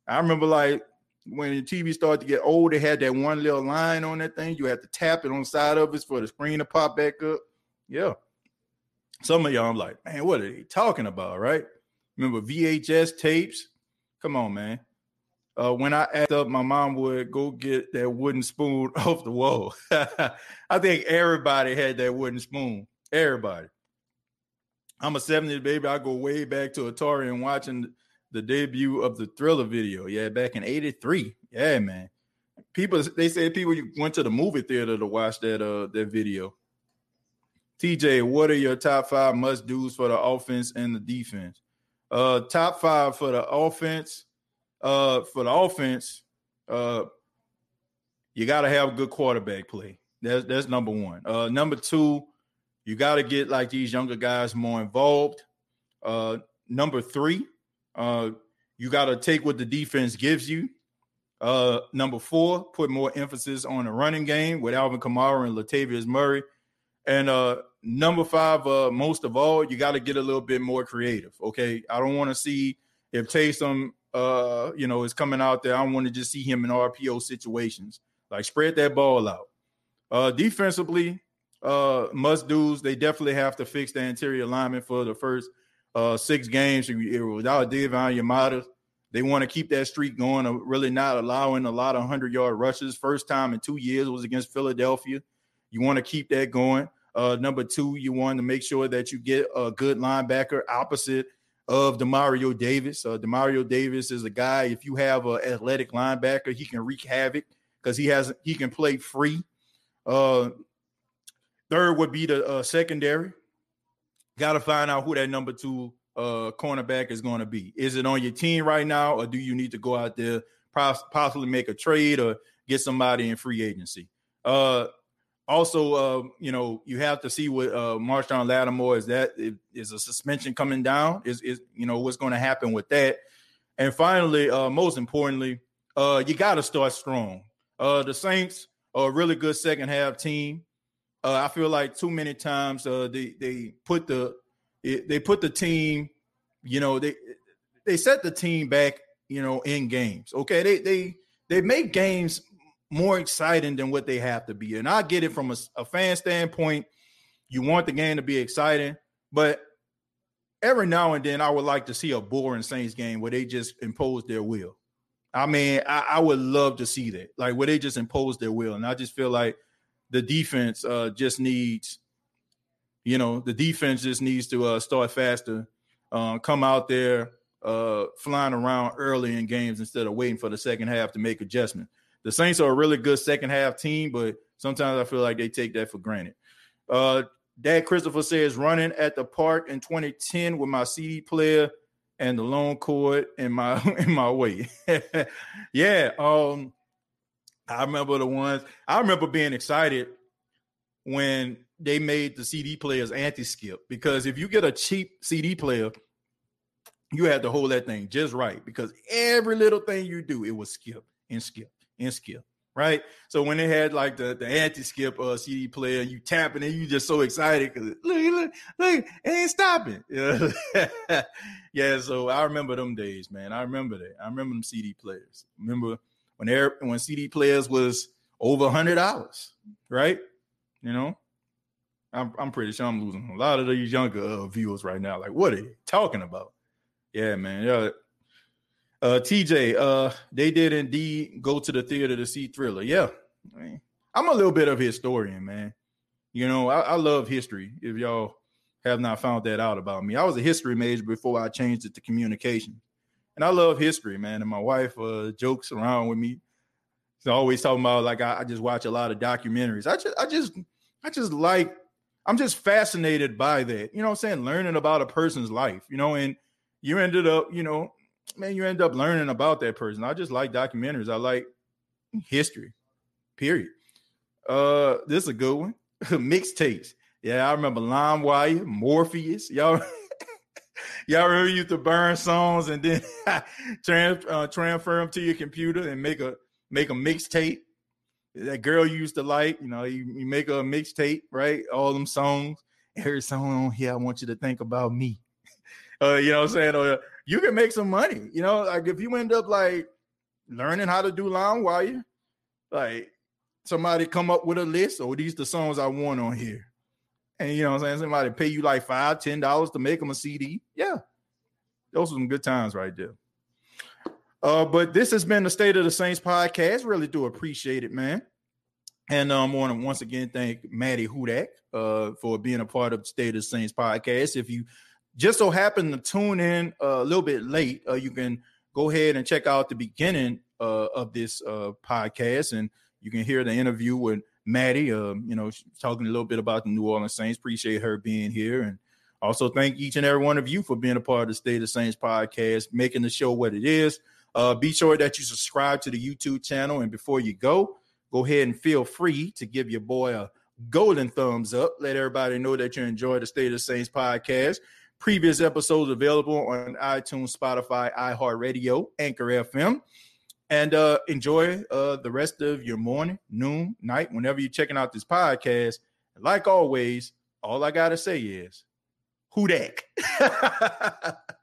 I 0.07 0.17
remember 0.17 0.45
like 0.45 0.81
when 1.25 1.51
the 1.51 1.61
TV 1.61 1.93
started 1.93 2.21
to 2.21 2.27
get 2.27 2.41
old, 2.43 2.73
it 2.73 2.81
had 2.81 2.99
that 3.01 3.13
one 3.13 3.43
little 3.43 3.63
line 3.63 4.03
on 4.03 4.19
that 4.19 4.35
thing. 4.35 4.55
You 4.57 4.65
had 4.65 4.81
to 4.81 4.87
tap 4.87 5.25
it 5.25 5.31
on 5.31 5.39
the 5.39 5.45
side 5.45 5.77
of 5.77 5.93
it 5.93 6.03
for 6.07 6.21
the 6.21 6.27
screen 6.27 6.59
to 6.59 6.65
pop 6.65 6.97
back 6.97 7.21
up. 7.23 7.39
Yeah. 7.87 8.13
Some 9.23 9.45
of 9.45 9.53
y'all, 9.53 9.69
I'm 9.69 9.75
like, 9.75 9.97
man, 10.05 10.25
what 10.25 10.41
are 10.41 10.51
they 10.51 10.63
talking 10.63 11.05
about, 11.05 11.39
right? 11.39 11.65
Remember 12.17 12.41
VHS 12.41 13.17
tapes? 13.17 13.67
Come 14.21 14.35
on, 14.35 14.53
man 14.53 14.79
uh, 15.57 15.73
when 15.73 15.93
I 15.93 16.07
act 16.13 16.31
up, 16.31 16.47
my 16.47 16.61
mom 16.61 16.95
would 16.95 17.29
go 17.29 17.51
get 17.51 17.91
that 17.93 18.09
wooden 18.09 18.41
spoon 18.41 18.91
off 18.95 19.23
the 19.23 19.31
wall. 19.31 19.73
I 19.91 20.79
think 20.79 21.05
everybody 21.05 21.75
had 21.75 21.97
that 21.97 22.13
wooden 22.13 22.39
spoon. 22.39 22.87
Everybody. 23.11 23.67
I'm 25.01 25.15
a 25.15 25.19
70s 25.19 25.61
baby. 25.61 25.87
I 25.87 25.97
go 25.97 26.13
way 26.13 26.45
back 26.45 26.73
to 26.73 26.91
Atari 26.91 27.27
and 27.27 27.41
watching 27.41 27.91
the 28.31 28.41
debut 28.41 29.01
of 29.01 29.17
the 29.17 29.27
Thriller 29.37 29.65
video. 29.65 30.05
Yeah, 30.07 30.29
back 30.29 30.55
in 30.55 30.63
83. 30.63 31.35
Yeah, 31.51 31.79
man. 31.79 32.09
People 32.73 33.01
they 33.03 33.27
say 33.27 33.49
people 33.49 33.75
went 33.97 34.13
to 34.13 34.23
the 34.23 34.29
movie 34.29 34.61
theater 34.61 34.97
to 34.97 35.05
watch 35.05 35.39
that 35.41 35.61
uh 35.61 35.87
that 35.93 36.11
video. 36.11 36.53
TJ, 37.81 38.21
what 38.23 38.51
are 38.51 38.55
your 38.55 38.75
top 38.75 39.09
five 39.09 39.35
must 39.35 39.65
do's 39.65 39.95
for 39.95 40.07
the 40.07 40.17
offense 40.17 40.71
and 40.75 40.95
the 40.95 40.99
defense? 40.99 41.61
Uh 42.11 42.41
top 42.41 42.79
five 42.79 43.17
for 43.17 43.31
the 43.31 43.43
offense 43.45 44.25
uh, 44.83 45.21
for 45.33 45.43
the 45.43 45.51
offense, 45.51 46.23
uh, 46.67 47.03
you 48.33 48.45
got 48.45 48.61
to 48.61 48.69
have 48.69 48.95
good 48.95 49.09
quarterback 49.09 49.67
play. 49.67 49.99
That's 50.21 50.45
that's 50.45 50.67
number 50.67 50.91
one. 50.91 51.21
Uh, 51.25 51.49
number 51.49 51.75
two, 51.75 52.23
you 52.85 52.95
got 52.95 53.15
to 53.15 53.23
get 53.23 53.49
like 53.49 53.69
these 53.69 53.91
younger 53.91 54.15
guys 54.15 54.55
more 54.55 54.81
involved. 54.81 55.41
Uh, 56.03 56.37
number 56.67 57.01
three, 57.01 57.45
uh, 57.95 58.31
you 58.77 58.89
got 58.89 59.05
to 59.05 59.15
take 59.15 59.45
what 59.45 59.57
the 59.57 59.65
defense 59.65 60.15
gives 60.15 60.49
you. 60.49 60.69
Uh, 61.39 61.79
number 61.91 62.19
four, 62.19 62.65
put 62.65 62.89
more 62.89 63.11
emphasis 63.15 63.65
on 63.65 63.85
the 63.85 63.91
running 63.91 64.25
game 64.25 64.61
with 64.61 64.75
Alvin 64.75 64.99
Kamara 64.99 65.47
and 65.47 65.57
Latavius 65.57 66.05
Murray. 66.05 66.43
And 67.07 67.29
uh, 67.29 67.63
number 67.81 68.23
five, 68.23 68.65
uh, 68.67 68.91
most 68.91 69.23
of 69.23 69.35
all, 69.35 69.63
you 69.63 69.75
got 69.75 69.93
to 69.93 69.99
get 69.99 70.17
a 70.17 70.21
little 70.21 70.41
bit 70.41 70.61
more 70.61 70.85
creative. 70.85 71.33
Okay, 71.41 71.81
I 71.89 71.99
don't 71.99 72.15
want 72.15 72.29
to 72.29 72.35
see 72.35 72.77
if 73.11 73.27
Taysom 73.27 73.89
uh, 74.13 74.71
you 74.75 74.87
know, 74.87 75.03
is 75.03 75.13
coming 75.13 75.41
out 75.41 75.63
there. 75.63 75.75
I 75.75 75.83
want 75.83 76.07
to 76.07 76.11
just 76.11 76.31
see 76.31 76.43
him 76.43 76.65
in 76.65 76.71
RPO 76.71 77.21
situations. 77.21 77.99
Like 78.29 78.45
spread 78.45 78.75
that 78.77 78.95
ball 78.95 79.27
out. 79.27 79.49
Uh, 80.09 80.31
defensively, 80.31 81.21
uh, 81.63 82.07
must 82.13 82.47
do's. 82.47 82.81
They 82.81 82.95
definitely 82.95 83.33
have 83.35 83.55
to 83.57 83.65
fix 83.65 83.91
the 83.91 84.01
interior 84.01 84.43
alignment 84.43 84.85
for 84.85 85.03
the 85.03 85.15
first 85.15 85.49
uh 85.93 86.15
six 86.15 86.47
games 86.47 86.89
without 86.89 87.69
David 87.69 87.91
Onyemata. 87.91 88.63
They 89.11 89.21
want 89.21 89.41
to 89.41 89.47
keep 89.47 89.69
that 89.69 89.87
streak 89.87 90.17
going, 90.17 90.45
of 90.45 90.61
really 90.63 90.89
not 90.89 91.17
allowing 91.17 91.65
a 91.65 91.71
lot 91.71 91.95
of 91.95 92.07
hundred 92.07 92.33
yard 92.33 92.57
rushes. 92.57 92.95
First 92.95 93.27
time 93.27 93.53
in 93.53 93.59
two 93.59 93.75
years 93.75 94.09
was 94.09 94.23
against 94.23 94.53
Philadelphia. 94.53 95.21
You 95.69 95.81
want 95.81 95.97
to 95.97 96.01
keep 96.01 96.29
that 96.29 96.51
going. 96.51 96.89
Uh, 97.13 97.35
number 97.39 97.63
two, 97.63 97.97
you 97.97 98.13
want 98.13 98.37
to 98.37 98.43
make 98.43 98.63
sure 98.63 98.87
that 98.87 99.11
you 99.11 99.19
get 99.19 99.47
a 99.53 99.71
good 99.71 99.97
linebacker 99.97 100.61
opposite 100.69 101.27
of 101.71 101.97
Demario 101.97 102.55
Davis. 102.55 103.05
Uh, 103.05 103.17
Demario 103.17 103.65
Davis 103.65 104.11
is 104.11 104.25
a 104.25 104.29
guy. 104.29 104.65
If 104.65 104.83
you 104.83 104.97
have 104.97 105.25
an 105.25 105.39
athletic 105.45 105.93
linebacker, 105.93 106.53
he 106.53 106.65
can 106.65 106.81
wreak 106.81 107.05
havoc 107.05 107.45
because 107.81 107.95
he 107.95 108.07
has 108.07 108.33
he 108.43 108.55
can 108.55 108.69
play 108.69 108.97
free. 108.97 109.41
Uh, 110.05 110.49
third 111.69 111.97
would 111.97 112.11
be 112.11 112.25
the 112.25 112.45
uh, 112.45 112.61
secondary. 112.61 113.31
Got 114.37 114.53
to 114.53 114.59
find 114.59 114.91
out 114.91 115.05
who 115.05 115.15
that 115.15 115.29
number 115.29 115.53
two 115.53 115.93
uh, 116.17 116.51
cornerback 116.59 117.09
is 117.09 117.21
going 117.21 117.39
to 117.39 117.45
be. 117.45 117.73
Is 117.77 117.95
it 117.95 118.05
on 118.05 118.21
your 118.21 118.33
team 118.33 118.65
right 118.65 118.85
now, 118.85 119.15
or 119.15 119.25
do 119.25 119.37
you 119.37 119.55
need 119.55 119.71
to 119.71 119.77
go 119.77 119.95
out 119.95 120.17
there 120.17 120.43
possibly 120.75 121.47
make 121.47 121.69
a 121.69 121.73
trade 121.73 122.19
or 122.19 122.35
get 122.67 122.81
somebody 122.81 123.29
in 123.29 123.37
free 123.37 123.61
agency? 123.61 124.09
Uh, 124.43 124.87
also, 125.51 125.93
uh, 125.93 126.23
you 126.39 126.51
know, 126.51 126.81
you 126.85 126.99
have 126.99 127.21
to 127.21 127.29
see 127.29 127.49
what 127.49 127.69
uh, 127.69 127.97
Marshon 127.99 128.47
Lattimore 128.47 128.97
is. 128.97 129.07
That 129.07 129.31
is 129.73 129.91
a 129.91 129.99
suspension 129.99 130.53
coming 130.53 130.81
down? 130.81 131.21
Is 131.25 131.41
is 131.41 131.61
you 131.75 131.85
know 131.85 131.99
what's 131.99 132.17
going 132.17 132.31
to 132.31 132.39
happen 132.39 132.71
with 132.71 132.89
that? 132.89 133.17
And 133.77 133.93
finally, 133.93 134.49
uh, 134.49 134.69
most 134.69 134.97
importantly, 134.97 135.59
uh, 135.95 136.23
you 136.25 136.35
got 136.35 136.55
to 136.55 136.63
start 136.63 136.93
strong. 136.93 137.43
Uh, 137.77 138.03
the 138.03 138.13
Saints 138.13 138.67
are 138.95 139.09
a 139.09 139.11
really 139.11 139.35
good 139.35 139.55
second 139.55 139.89
half 139.89 140.17
team. 140.17 140.63
Uh, 141.23 141.33
I 141.33 141.47
feel 141.49 141.69
like 141.69 141.95
too 141.95 142.09
many 142.09 142.33
times 142.33 142.87
uh, 142.87 143.07
they 143.11 143.35
they 143.39 143.73
put 143.85 144.07
the 144.07 144.35
they 144.83 145.19
put 145.19 145.41
the 145.41 145.49
team, 145.49 146.09
you 146.63 146.79
know, 146.79 146.97
they 146.97 147.15
they 147.85 147.97
set 147.97 148.23
the 148.23 148.31
team 148.31 148.69
back, 148.69 148.99
you 149.27 149.41
know, 149.41 149.61
in 149.61 149.87
games. 149.87 150.33
Okay, 150.33 150.63
they 150.63 150.79
they 150.79 151.15
they 151.49 151.61
make 151.61 151.91
games 151.91 152.41
more 152.91 153.17
exciting 153.19 153.77
than 153.77 153.89
what 153.89 154.05
they 154.05 154.19
have 154.19 154.45
to 154.45 154.53
be. 154.53 154.75
And 154.75 154.87
I 154.87 155.01
get 155.01 155.23
it 155.23 155.31
from 155.31 155.49
a, 155.49 155.55
a 155.77 155.85
fan 155.85 156.15
standpoint. 156.17 156.85
You 157.47 157.61
want 157.61 157.85
the 157.85 157.93
game 157.93 158.17
to 158.17 158.21
be 158.21 158.37
exciting, 158.37 158.97
but 159.31 159.61
every 160.61 160.87
now 160.87 161.13
and 161.13 161.23
then 161.23 161.41
I 161.41 161.49
would 161.49 161.63
like 161.63 161.85
to 161.87 161.93
see 161.93 162.11
a 162.11 162.21
boring 162.21 162.61
Saints 162.61 162.93
game 162.93 163.21
where 163.21 163.31
they 163.31 163.45
just 163.45 163.81
impose 163.81 164.25
their 164.25 164.43
will. 164.43 164.77
I 165.33 165.45
mean, 165.45 165.81
I, 165.87 166.05
I, 166.11 166.19
would 166.19 166.39
love 166.39 166.75
to 166.77 166.85
see 166.85 167.09
that, 167.11 167.29
like 167.37 167.55
where 167.55 167.65
they 167.65 167.79
just 167.79 167.95
impose 167.95 168.37
their 168.37 168.51
will. 168.51 168.73
And 168.73 168.85
I 168.85 168.93
just 168.93 169.15
feel 169.15 169.29
like 169.29 169.55
the 170.09 170.21
defense 170.21 170.83
uh, 170.83 171.11
just 171.15 171.39
needs, 171.39 171.99
you 173.05 173.17
know, 173.17 173.39
the 173.39 173.53
defense 173.53 174.01
just 174.01 174.21
needs 174.21 174.47
to 174.47 174.65
uh, 174.65 174.79
start 174.81 175.11
faster, 175.11 175.69
uh, 176.11 176.37
come 176.39 176.65
out 176.65 176.89
there 176.89 177.31
uh, 177.63 178.07
flying 178.17 178.53
around 178.53 178.95
early 178.97 179.37
in 179.37 179.45
games 179.45 179.79
instead 179.79 180.05
of 180.05 180.13
waiting 180.13 180.37
for 180.37 180.49
the 180.49 180.57
second 180.57 180.89
half 180.89 181.13
to 181.13 181.19
make 181.19 181.39
adjustments 181.39 181.91
the 182.23 182.31
Saints 182.31 182.59
are 182.59 182.69
a 182.69 182.73
really 182.73 182.97
good 182.97 183.19
second 183.19 183.49
half 183.49 183.77
team, 183.77 184.11
but 184.11 184.35
sometimes 184.57 184.99
I 184.99 185.09
feel 185.09 185.21
like 185.21 185.37
they 185.37 185.49
take 185.49 185.73
that 185.73 185.91
for 185.91 185.97
granted. 185.97 186.35
Uh, 186.89 187.23
Dad 187.59 187.85
Christopher 187.85 188.23
says 188.23 188.55
running 188.55 188.91
at 188.93 189.15
the 189.15 189.25
park 189.25 189.69
in 189.69 189.79
2010 189.79 190.57
with 190.57 190.69
my 190.69 190.83
CD 190.83 191.21
player 191.21 191.69
and 192.19 192.37
the 192.37 192.43
long 192.43 192.77
cord 192.77 193.25
in 193.37 193.51
my 193.51 193.81
in 193.99 194.11
my 194.11 194.29
way. 194.29 194.69
yeah, 195.73 196.11
um, 196.19 196.73
I 197.67 197.83
remember 197.83 198.17
the 198.17 198.27
ones. 198.27 198.63
I 198.87 198.99
remember 198.99 199.27
being 199.27 199.53
excited 199.53 200.07
when 201.03 201.57
they 201.79 201.97
made 201.97 202.37
the 202.37 202.45
CD 202.45 202.75
players 202.75 203.11
anti-skip 203.11 203.79
because 203.89 204.27
if 204.27 204.37
you 204.37 204.47
get 204.47 204.63
a 204.63 204.71
cheap 204.71 205.13
CD 205.23 205.55
player, 205.55 205.91
you 207.11 207.25
had 207.25 207.41
to 207.41 207.49
hold 207.49 207.71
that 207.71 207.87
thing 207.87 208.07
just 208.07 208.33
right 208.33 208.63
because 208.63 208.93
every 209.09 209.55
little 209.55 209.79
thing 209.79 210.05
you 210.05 210.21
do, 210.21 210.43
it 210.43 210.55
was 210.55 210.71
skip 210.71 211.03
and 211.29 211.41
skip 211.41 211.71
and 212.01 212.13
skip, 212.13 212.43
right? 212.75 213.01
So 213.27 213.43
when 213.43 213.57
they 213.57 213.67
had 213.67 213.93
like 213.93 214.17
the, 214.17 214.35
the 214.35 214.47
anti-skip 214.47 215.19
uh, 215.19 215.37
CD 215.37 215.67
player, 215.67 216.01
you 216.01 216.19
tapping 216.19 216.63
and 216.63 216.73
you 216.73 216.87
just 216.87 217.07
so 217.07 217.21
excited 217.21 217.73
because 217.73 217.89
look, 217.89 217.97
look, 218.03 218.53
look, 218.79 219.05
it 219.23 219.29
ain't 219.29 219.49
stopping. 219.49 220.03
Yeah. 220.09 220.51
yeah, 221.73 221.99
so 221.99 222.29
I 222.29 222.43
remember 222.43 222.75
them 222.75 222.95
days, 222.95 223.31
man. 223.31 223.53
I 223.53 223.61
remember 223.61 223.97
that. 223.97 224.15
I 224.21 224.27
remember 224.27 224.55
them 224.55 224.63
CD 224.63 224.93
players. 224.93 225.45
Remember 225.59 225.97
when 226.37 226.47
they 226.47 226.67
when 226.81 226.99
CD 226.99 227.27
players 227.27 227.69
was 227.69 228.09
over 228.39 228.65
a 228.65 228.71
hundred 228.71 228.95
dollars, 228.95 229.53
right? 229.89 230.19
You 230.81 230.93
know, 230.93 231.17
I'm, 232.13 232.33
I'm 232.37 232.51
pretty 232.51 232.71
sure 232.71 232.87
I'm 232.87 233.03
losing 233.03 233.29
a 233.29 233.37
lot 233.37 233.59
of 233.59 233.67
these 233.67 233.91
younger 233.91 234.21
uh, 234.21 234.47
viewers 234.47 234.83
right 234.83 234.99
now. 234.99 235.19
Like, 235.19 235.31
what 235.31 235.53
are 235.53 235.59
you 235.59 235.75
talking 235.85 236.21
about? 236.21 236.53
Yeah, 237.13 237.35
man. 237.35 237.63
Yeah, 237.63 237.89
uh, 239.01 239.19
TJ, 239.19 239.75
uh, 239.77 240.11
they 240.31 240.51
did 240.51 240.73
indeed 240.73 241.41
go 241.41 241.59
to 241.59 241.71
the 241.71 241.81
theater 241.81 242.15
to 242.15 242.25
see 242.25 242.47
Thriller. 242.47 242.83
Yeah, 242.83 243.09
I'm 244.13 244.29
a 244.29 244.33
little 244.33 244.51
bit 244.51 244.67
of 244.67 244.79
a 244.79 244.83
historian, 244.83 245.43
man. 245.43 245.73
You 246.33 246.47
know, 246.47 246.69
I, 246.69 246.81
I, 246.81 246.95
love 246.95 247.27
history. 247.27 247.73
If 247.81 247.97
y'all 247.97 248.35
have 248.85 248.99
not 248.99 249.19
found 249.19 249.43
that 249.45 249.59
out 249.59 249.77
about 249.77 250.05
me, 250.05 250.15
I 250.15 250.23
was 250.23 250.37
a 250.37 250.41
history 250.41 250.75
major 250.75 251.03
before 251.03 251.41
I 251.41 251.49
changed 251.49 251.85
it 251.85 251.95
to 251.95 252.01
communication, 252.01 252.79
and 253.35 253.43
I 253.43 253.49
love 253.49 253.79
history, 253.79 254.17
man. 254.17 254.41
And 254.41 254.49
my 254.49 254.59
wife 254.59 254.97
uh, 254.99 255.31
jokes 255.31 255.71
around 255.71 256.07
with 256.07 256.17
me. 256.17 256.39
She's 257.19 257.27
always 257.27 257.61
talking 257.61 257.81
about 257.81 258.03
like 258.03 258.21
I, 258.21 258.39
I 258.39 258.43
just 258.43 258.61
watch 258.61 258.85
a 258.85 258.91
lot 258.91 259.11
of 259.11 259.19
documentaries. 259.19 259.87
I 259.87 259.95
just, 259.95 260.17
I 260.17 260.25
just, 260.25 260.53
I 261.03 261.09
just 261.09 261.33
like. 261.33 261.75
I'm 262.27 262.37
just 262.37 262.57
fascinated 262.57 263.35
by 263.35 263.63
that. 263.63 263.95
You 263.95 264.03
know 264.03 264.09
I'm 264.09 264.15
saying? 264.15 264.45
Learning 264.45 264.75
about 264.75 265.01
a 265.01 265.07
person's 265.07 265.49
life, 265.49 265.81
you 265.89 265.97
know, 265.97 266.13
and 266.13 266.35
you 266.83 266.99
ended 266.99 267.25
up, 267.25 267.47
you 267.51 267.63
know, 267.63 267.93
man, 268.37 268.55
you 268.55 268.65
end 268.65 268.81
up 268.81 268.93
learning 268.93 269.29
about 269.29 269.59
that 269.61 269.75
person. 269.75 270.03
I 270.03 270.13
just 270.13 270.31
like 270.31 270.51
documentaries. 270.51 271.11
I 271.11 271.15
like 271.15 271.45
history. 272.27 272.73
Period. 273.37 273.69
Uh, 274.47 274.97
this 275.07 275.23
is 275.23 275.29
a 275.29 275.33
good 275.33 275.55
one. 275.55 275.75
Mixtapes. 276.03 276.93
Yeah, 277.21 277.47
I 277.47 277.53
remember 277.53 277.81
Lime 277.81 278.23
Wire, 278.23 278.65
Morpheus. 278.65 279.51
Y'all, 279.51 279.79
y'all 281.07 281.27
remember 281.27 281.51
you 281.51 281.63
to 281.65 281.77
burn 281.77 282.15
songs 282.15 282.69
and 282.69 282.81
then 282.81 283.01
trans, 283.85 284.25
uh, 284.25 284.47
transfer 284.47 284.99
them 284.99 285.09
to 285.11 285.21
your 285.21 285.35
computer 285.35 285.87
and 285.87 286.01
make 286.01 286.19
a 286.19 286.35
make 286.71 286.89
a 286.89 286.93
mixtape. 286.93 287.59
That 288.33 288.61
girl 288.61 288.87
you 288.87 288.95
used 288.95 289.15
to 289.15 289.23
like, 289.23 289.61
you 289.61 289.67
know, 289.67 289.83
you, 289.83 290.05
you 290.05 290.25
make 290.25 290.47
a 290.47 290.63
mixtape, 290.63 291.23
right? 291.31 291.63
All 291.71 291.93
them 291.93 292.05
songs. 292.05 292.59
Every 292.95 293.21
song 293.21 293.65
on 293.65 293.71
here, 293.71 293.91
I 293.91 293.95
want 293.97 294.21
you 294.21 294.27
to 294.27 294.35
think 294.35 294.61
about 294.61 294.93
me. 294.93 295.19
Uh, 296.01 296.15
you 296.15 296.31
know 296.31 296.39
what 296.39 296.49
I'm 296.49 296.53
saying? 296.53 296.75
Or 296.75 296.99
you 297.25 297.39
can 297.39 297.55
make 297.55 297.71
some 297.71 297.89
money. 297.89 298.29
You 298.33 298.41
know, 298.41 298.63
like 298.63 298.87
if 298.87 298.99
you 298.99 299.15
end 299.15 299.33
up 299.33 299.47
like 299.47 299.87
learning 300.47 300.87
how 300.87 301.01
to 301.01 301.11
do 301.11 301.25
LimeWire, 301.25 302.03
like 302.71 303.09
somebody 303.65 304.05
come 304.05 304.29
up 304.29 304.45
with 304.45 304.57
a 304.57 304.65
list, 304.65 305.01
or 305.01 305.11
oh, 305.11 305.15
these 305.15 305.35
the 305.35 305.45
songs 305.45 305.79
I 305.79 305.87
want 305.87 306.19
on 306.19 306.35
here. 306.35 306.65
And 307.39 307.55
you 307.55 307.63
know 307.63 307.71
what 307.71 307.81
I'm 307.81 307.87
saying? 307.87 307.99
Somebody 307.99 308.29
pay 308.29 308.47
you 308.47 308.61
like 308.61 308.85
five, 308.85 309.19
ten 309.19 309.39
dollars 309.39 309.71
to 309.71 309.79
make 309.79 309.99
them 309.99 310.11
a 310.11 310.15
CD. 310.15 310.61
Yeah. 310.75 310.97
Those 311.91 312.11
are 312.11 312.15
some 312.15 312.27
good 312.27 312.43
times 312.43 312.75
right 312.75 312.95
there. 312.95 313.15
Uh, 314.43 314.65
but 314.65 314.93
this 314.93 315.11
has 315.11 315.25
been 315.25 315.43
the 315.43 315.49
State 315.49 315.77
of 315.77 315.83
the 315.83 315.91
Saints 315.91 316.19
podcast. 316.19 316.85
Really 316.85 317.07
do 317.07 317.25
appreciate 317.25 317.83
it, 317.83 317.91
man. 317.91 318.21
And 319.09 319.31
um, 319.31 319.51
I 319.51 319.55
want 319.55 319.73
to 319.73 319.85
once 319.85 320.01
again 320.01 320.29
thank 320.29 320.71
Maddy 320.71 321.07
Hudak 321.07 321.47
uh, 321.73 322.11
for 322.21 322.39
being 322.39 322.61
a 322.61 322.65
part 322.65 322.93
of 322.93 323.01
the 323.01 323.05
State 323.05 323.29
of 323.29 323.35
the 323.35 323.41
Saints 323.41 323.73
podcast. 323.73 324.35
If 324.35 324.49
you 324.49 324.65
just 325.15 325.39
so 325.39 325.49
happen 325.49 325.91
to 325.91 325.97
tune 325.97 326.39
in 326.39 326.73
a 326.79 327.03
little 327.03 327.21
bit 327.21 327.43
late, 327.43 327.83
uh, 327.87 327.93
you 327.93 328.11
can 328.11 328.41
go 328.73 328.89
ahead 328.89 329.15
and 329.15 329.25
check 329.25 329.47
out 329.47 329.69
the 329.69 329.75
beginning 329.75 330.39
uh, 330.59 330.87
of 330.95 331.13
this 331.13 331.41
uh, 331.45 331.71
podcast, 331.87 332.57
and 332.57 332.69
you 333.01 333.11
can 333.11 333.23
hear 333.23 333.43
the 333.43 333.51
interview 333.51 333.95
with 333.95 334.21
Maddy. 334.45 334.91
Um, 334.91 335.23
you 335.27 335.35
know, 335.35 335.51
talking 335.79 336.05
a 336.05 336.09
little 336.09 336.25
bit 336.25 336.39
about 336.39 336.63
the 336.63 336.69
New 336.69 336.87
Orleans 336.87 337.13
Saints. 337.13 337.37
Appreciate 337.37 337.81
her 337.81 337.97
being 337.97 338.31
here, 338.31 338.61
and 338.61 338.77
also 339.21 339.49
thank 339.49 339.77
each 339.77 339.95
and 339.95 340.05
every 340.05 340.23
one 340.23 340.37
of 340.37 340.47
you 340.47 340.63
for 340.63 340.75
being 340.75 340.97
a 340.97 341.01
part 341.01 341.23
of 341.23 341.27
the 341.29 341.33
State 341.33 341.61
of 341.61 341.69
Saints 341.69 341.97
podcast, 342.01 342.67
making 342.71 343.01
the 343.01 343.09
show 343.09 343.31
what 343.31 343.53
it 343.53 343.65
is. 343.65 343.99
Uh, 344.33 344.55
be 344.55 344.71
sure 344.71 344.97
that 344.97 345.17
you 345.17 345.25
subscribe 345.25 345.81
to 345.81 345.91
the 345.91 345.99
YouTube 345.99 346.43
channel, 346.43 346.81
and 346.81 346.91
before 346.91 347.19
you 347.19 347.33
go, 347.33 347.77
go 348.11 348.25
ahead 348.25 348.47
and 348.47 348.57
feel 348.57 348.85
free 348.85 349.31
to 349.31 349.45
give 349.45 349.69
your 349.69 349.81
boy 349.81 350.15
a 350.15 350.29
golden 350.69 351.09
thumbs 351.09 351.53
up. 351.53 351.75
Let 351.79 351.95
everybody 351.95 352.37
know 352.37 352.55
that 352.55 352.77
you 352.77 352.83
enjoy 352.83 353.19
the 353.19 353.25
State 353.25 353.51
of 353.51 353.61
Saints 353.61 353.89
podcast. 353.89 354.59
Previous 355.01 355.41
episodes 355.41 355.89
available 355.89 356.47
on 356.47 356.75
iTunes, 356.75 357.35
Spotify, 357.35 357.91
iHeartRadio, 357.95 358.85
Anchor 358.99 359.25
FM. 359.25 359.81
And 360.51 360.75
uh, 360.75 360.99
enjoy 361.07 361.63
uh, 361.71 361.95
the 361.95 362.11
rest 362.11 362.43
of 362.43 362.63
your 362.63 362.77
morning, 362.77 363.17
noon, 363.27 363.75
night, 363.81 364.13
whenever 364.13 364.39
you're 364.39 364.51
checking 364.51 364.77
out 364.77 364.93
this 364.93 365.03
podcast. 365.03 365.79
Like 366.19 366.47
always, 366.47 367.13
all 367.41 367.63
I 367.63 367.71
got 367.71 367.89
to 367.89 367.97
say 367.97 368.19
is, 368.19 368.63
who 369.31 369.47
dat? 369.47 369.81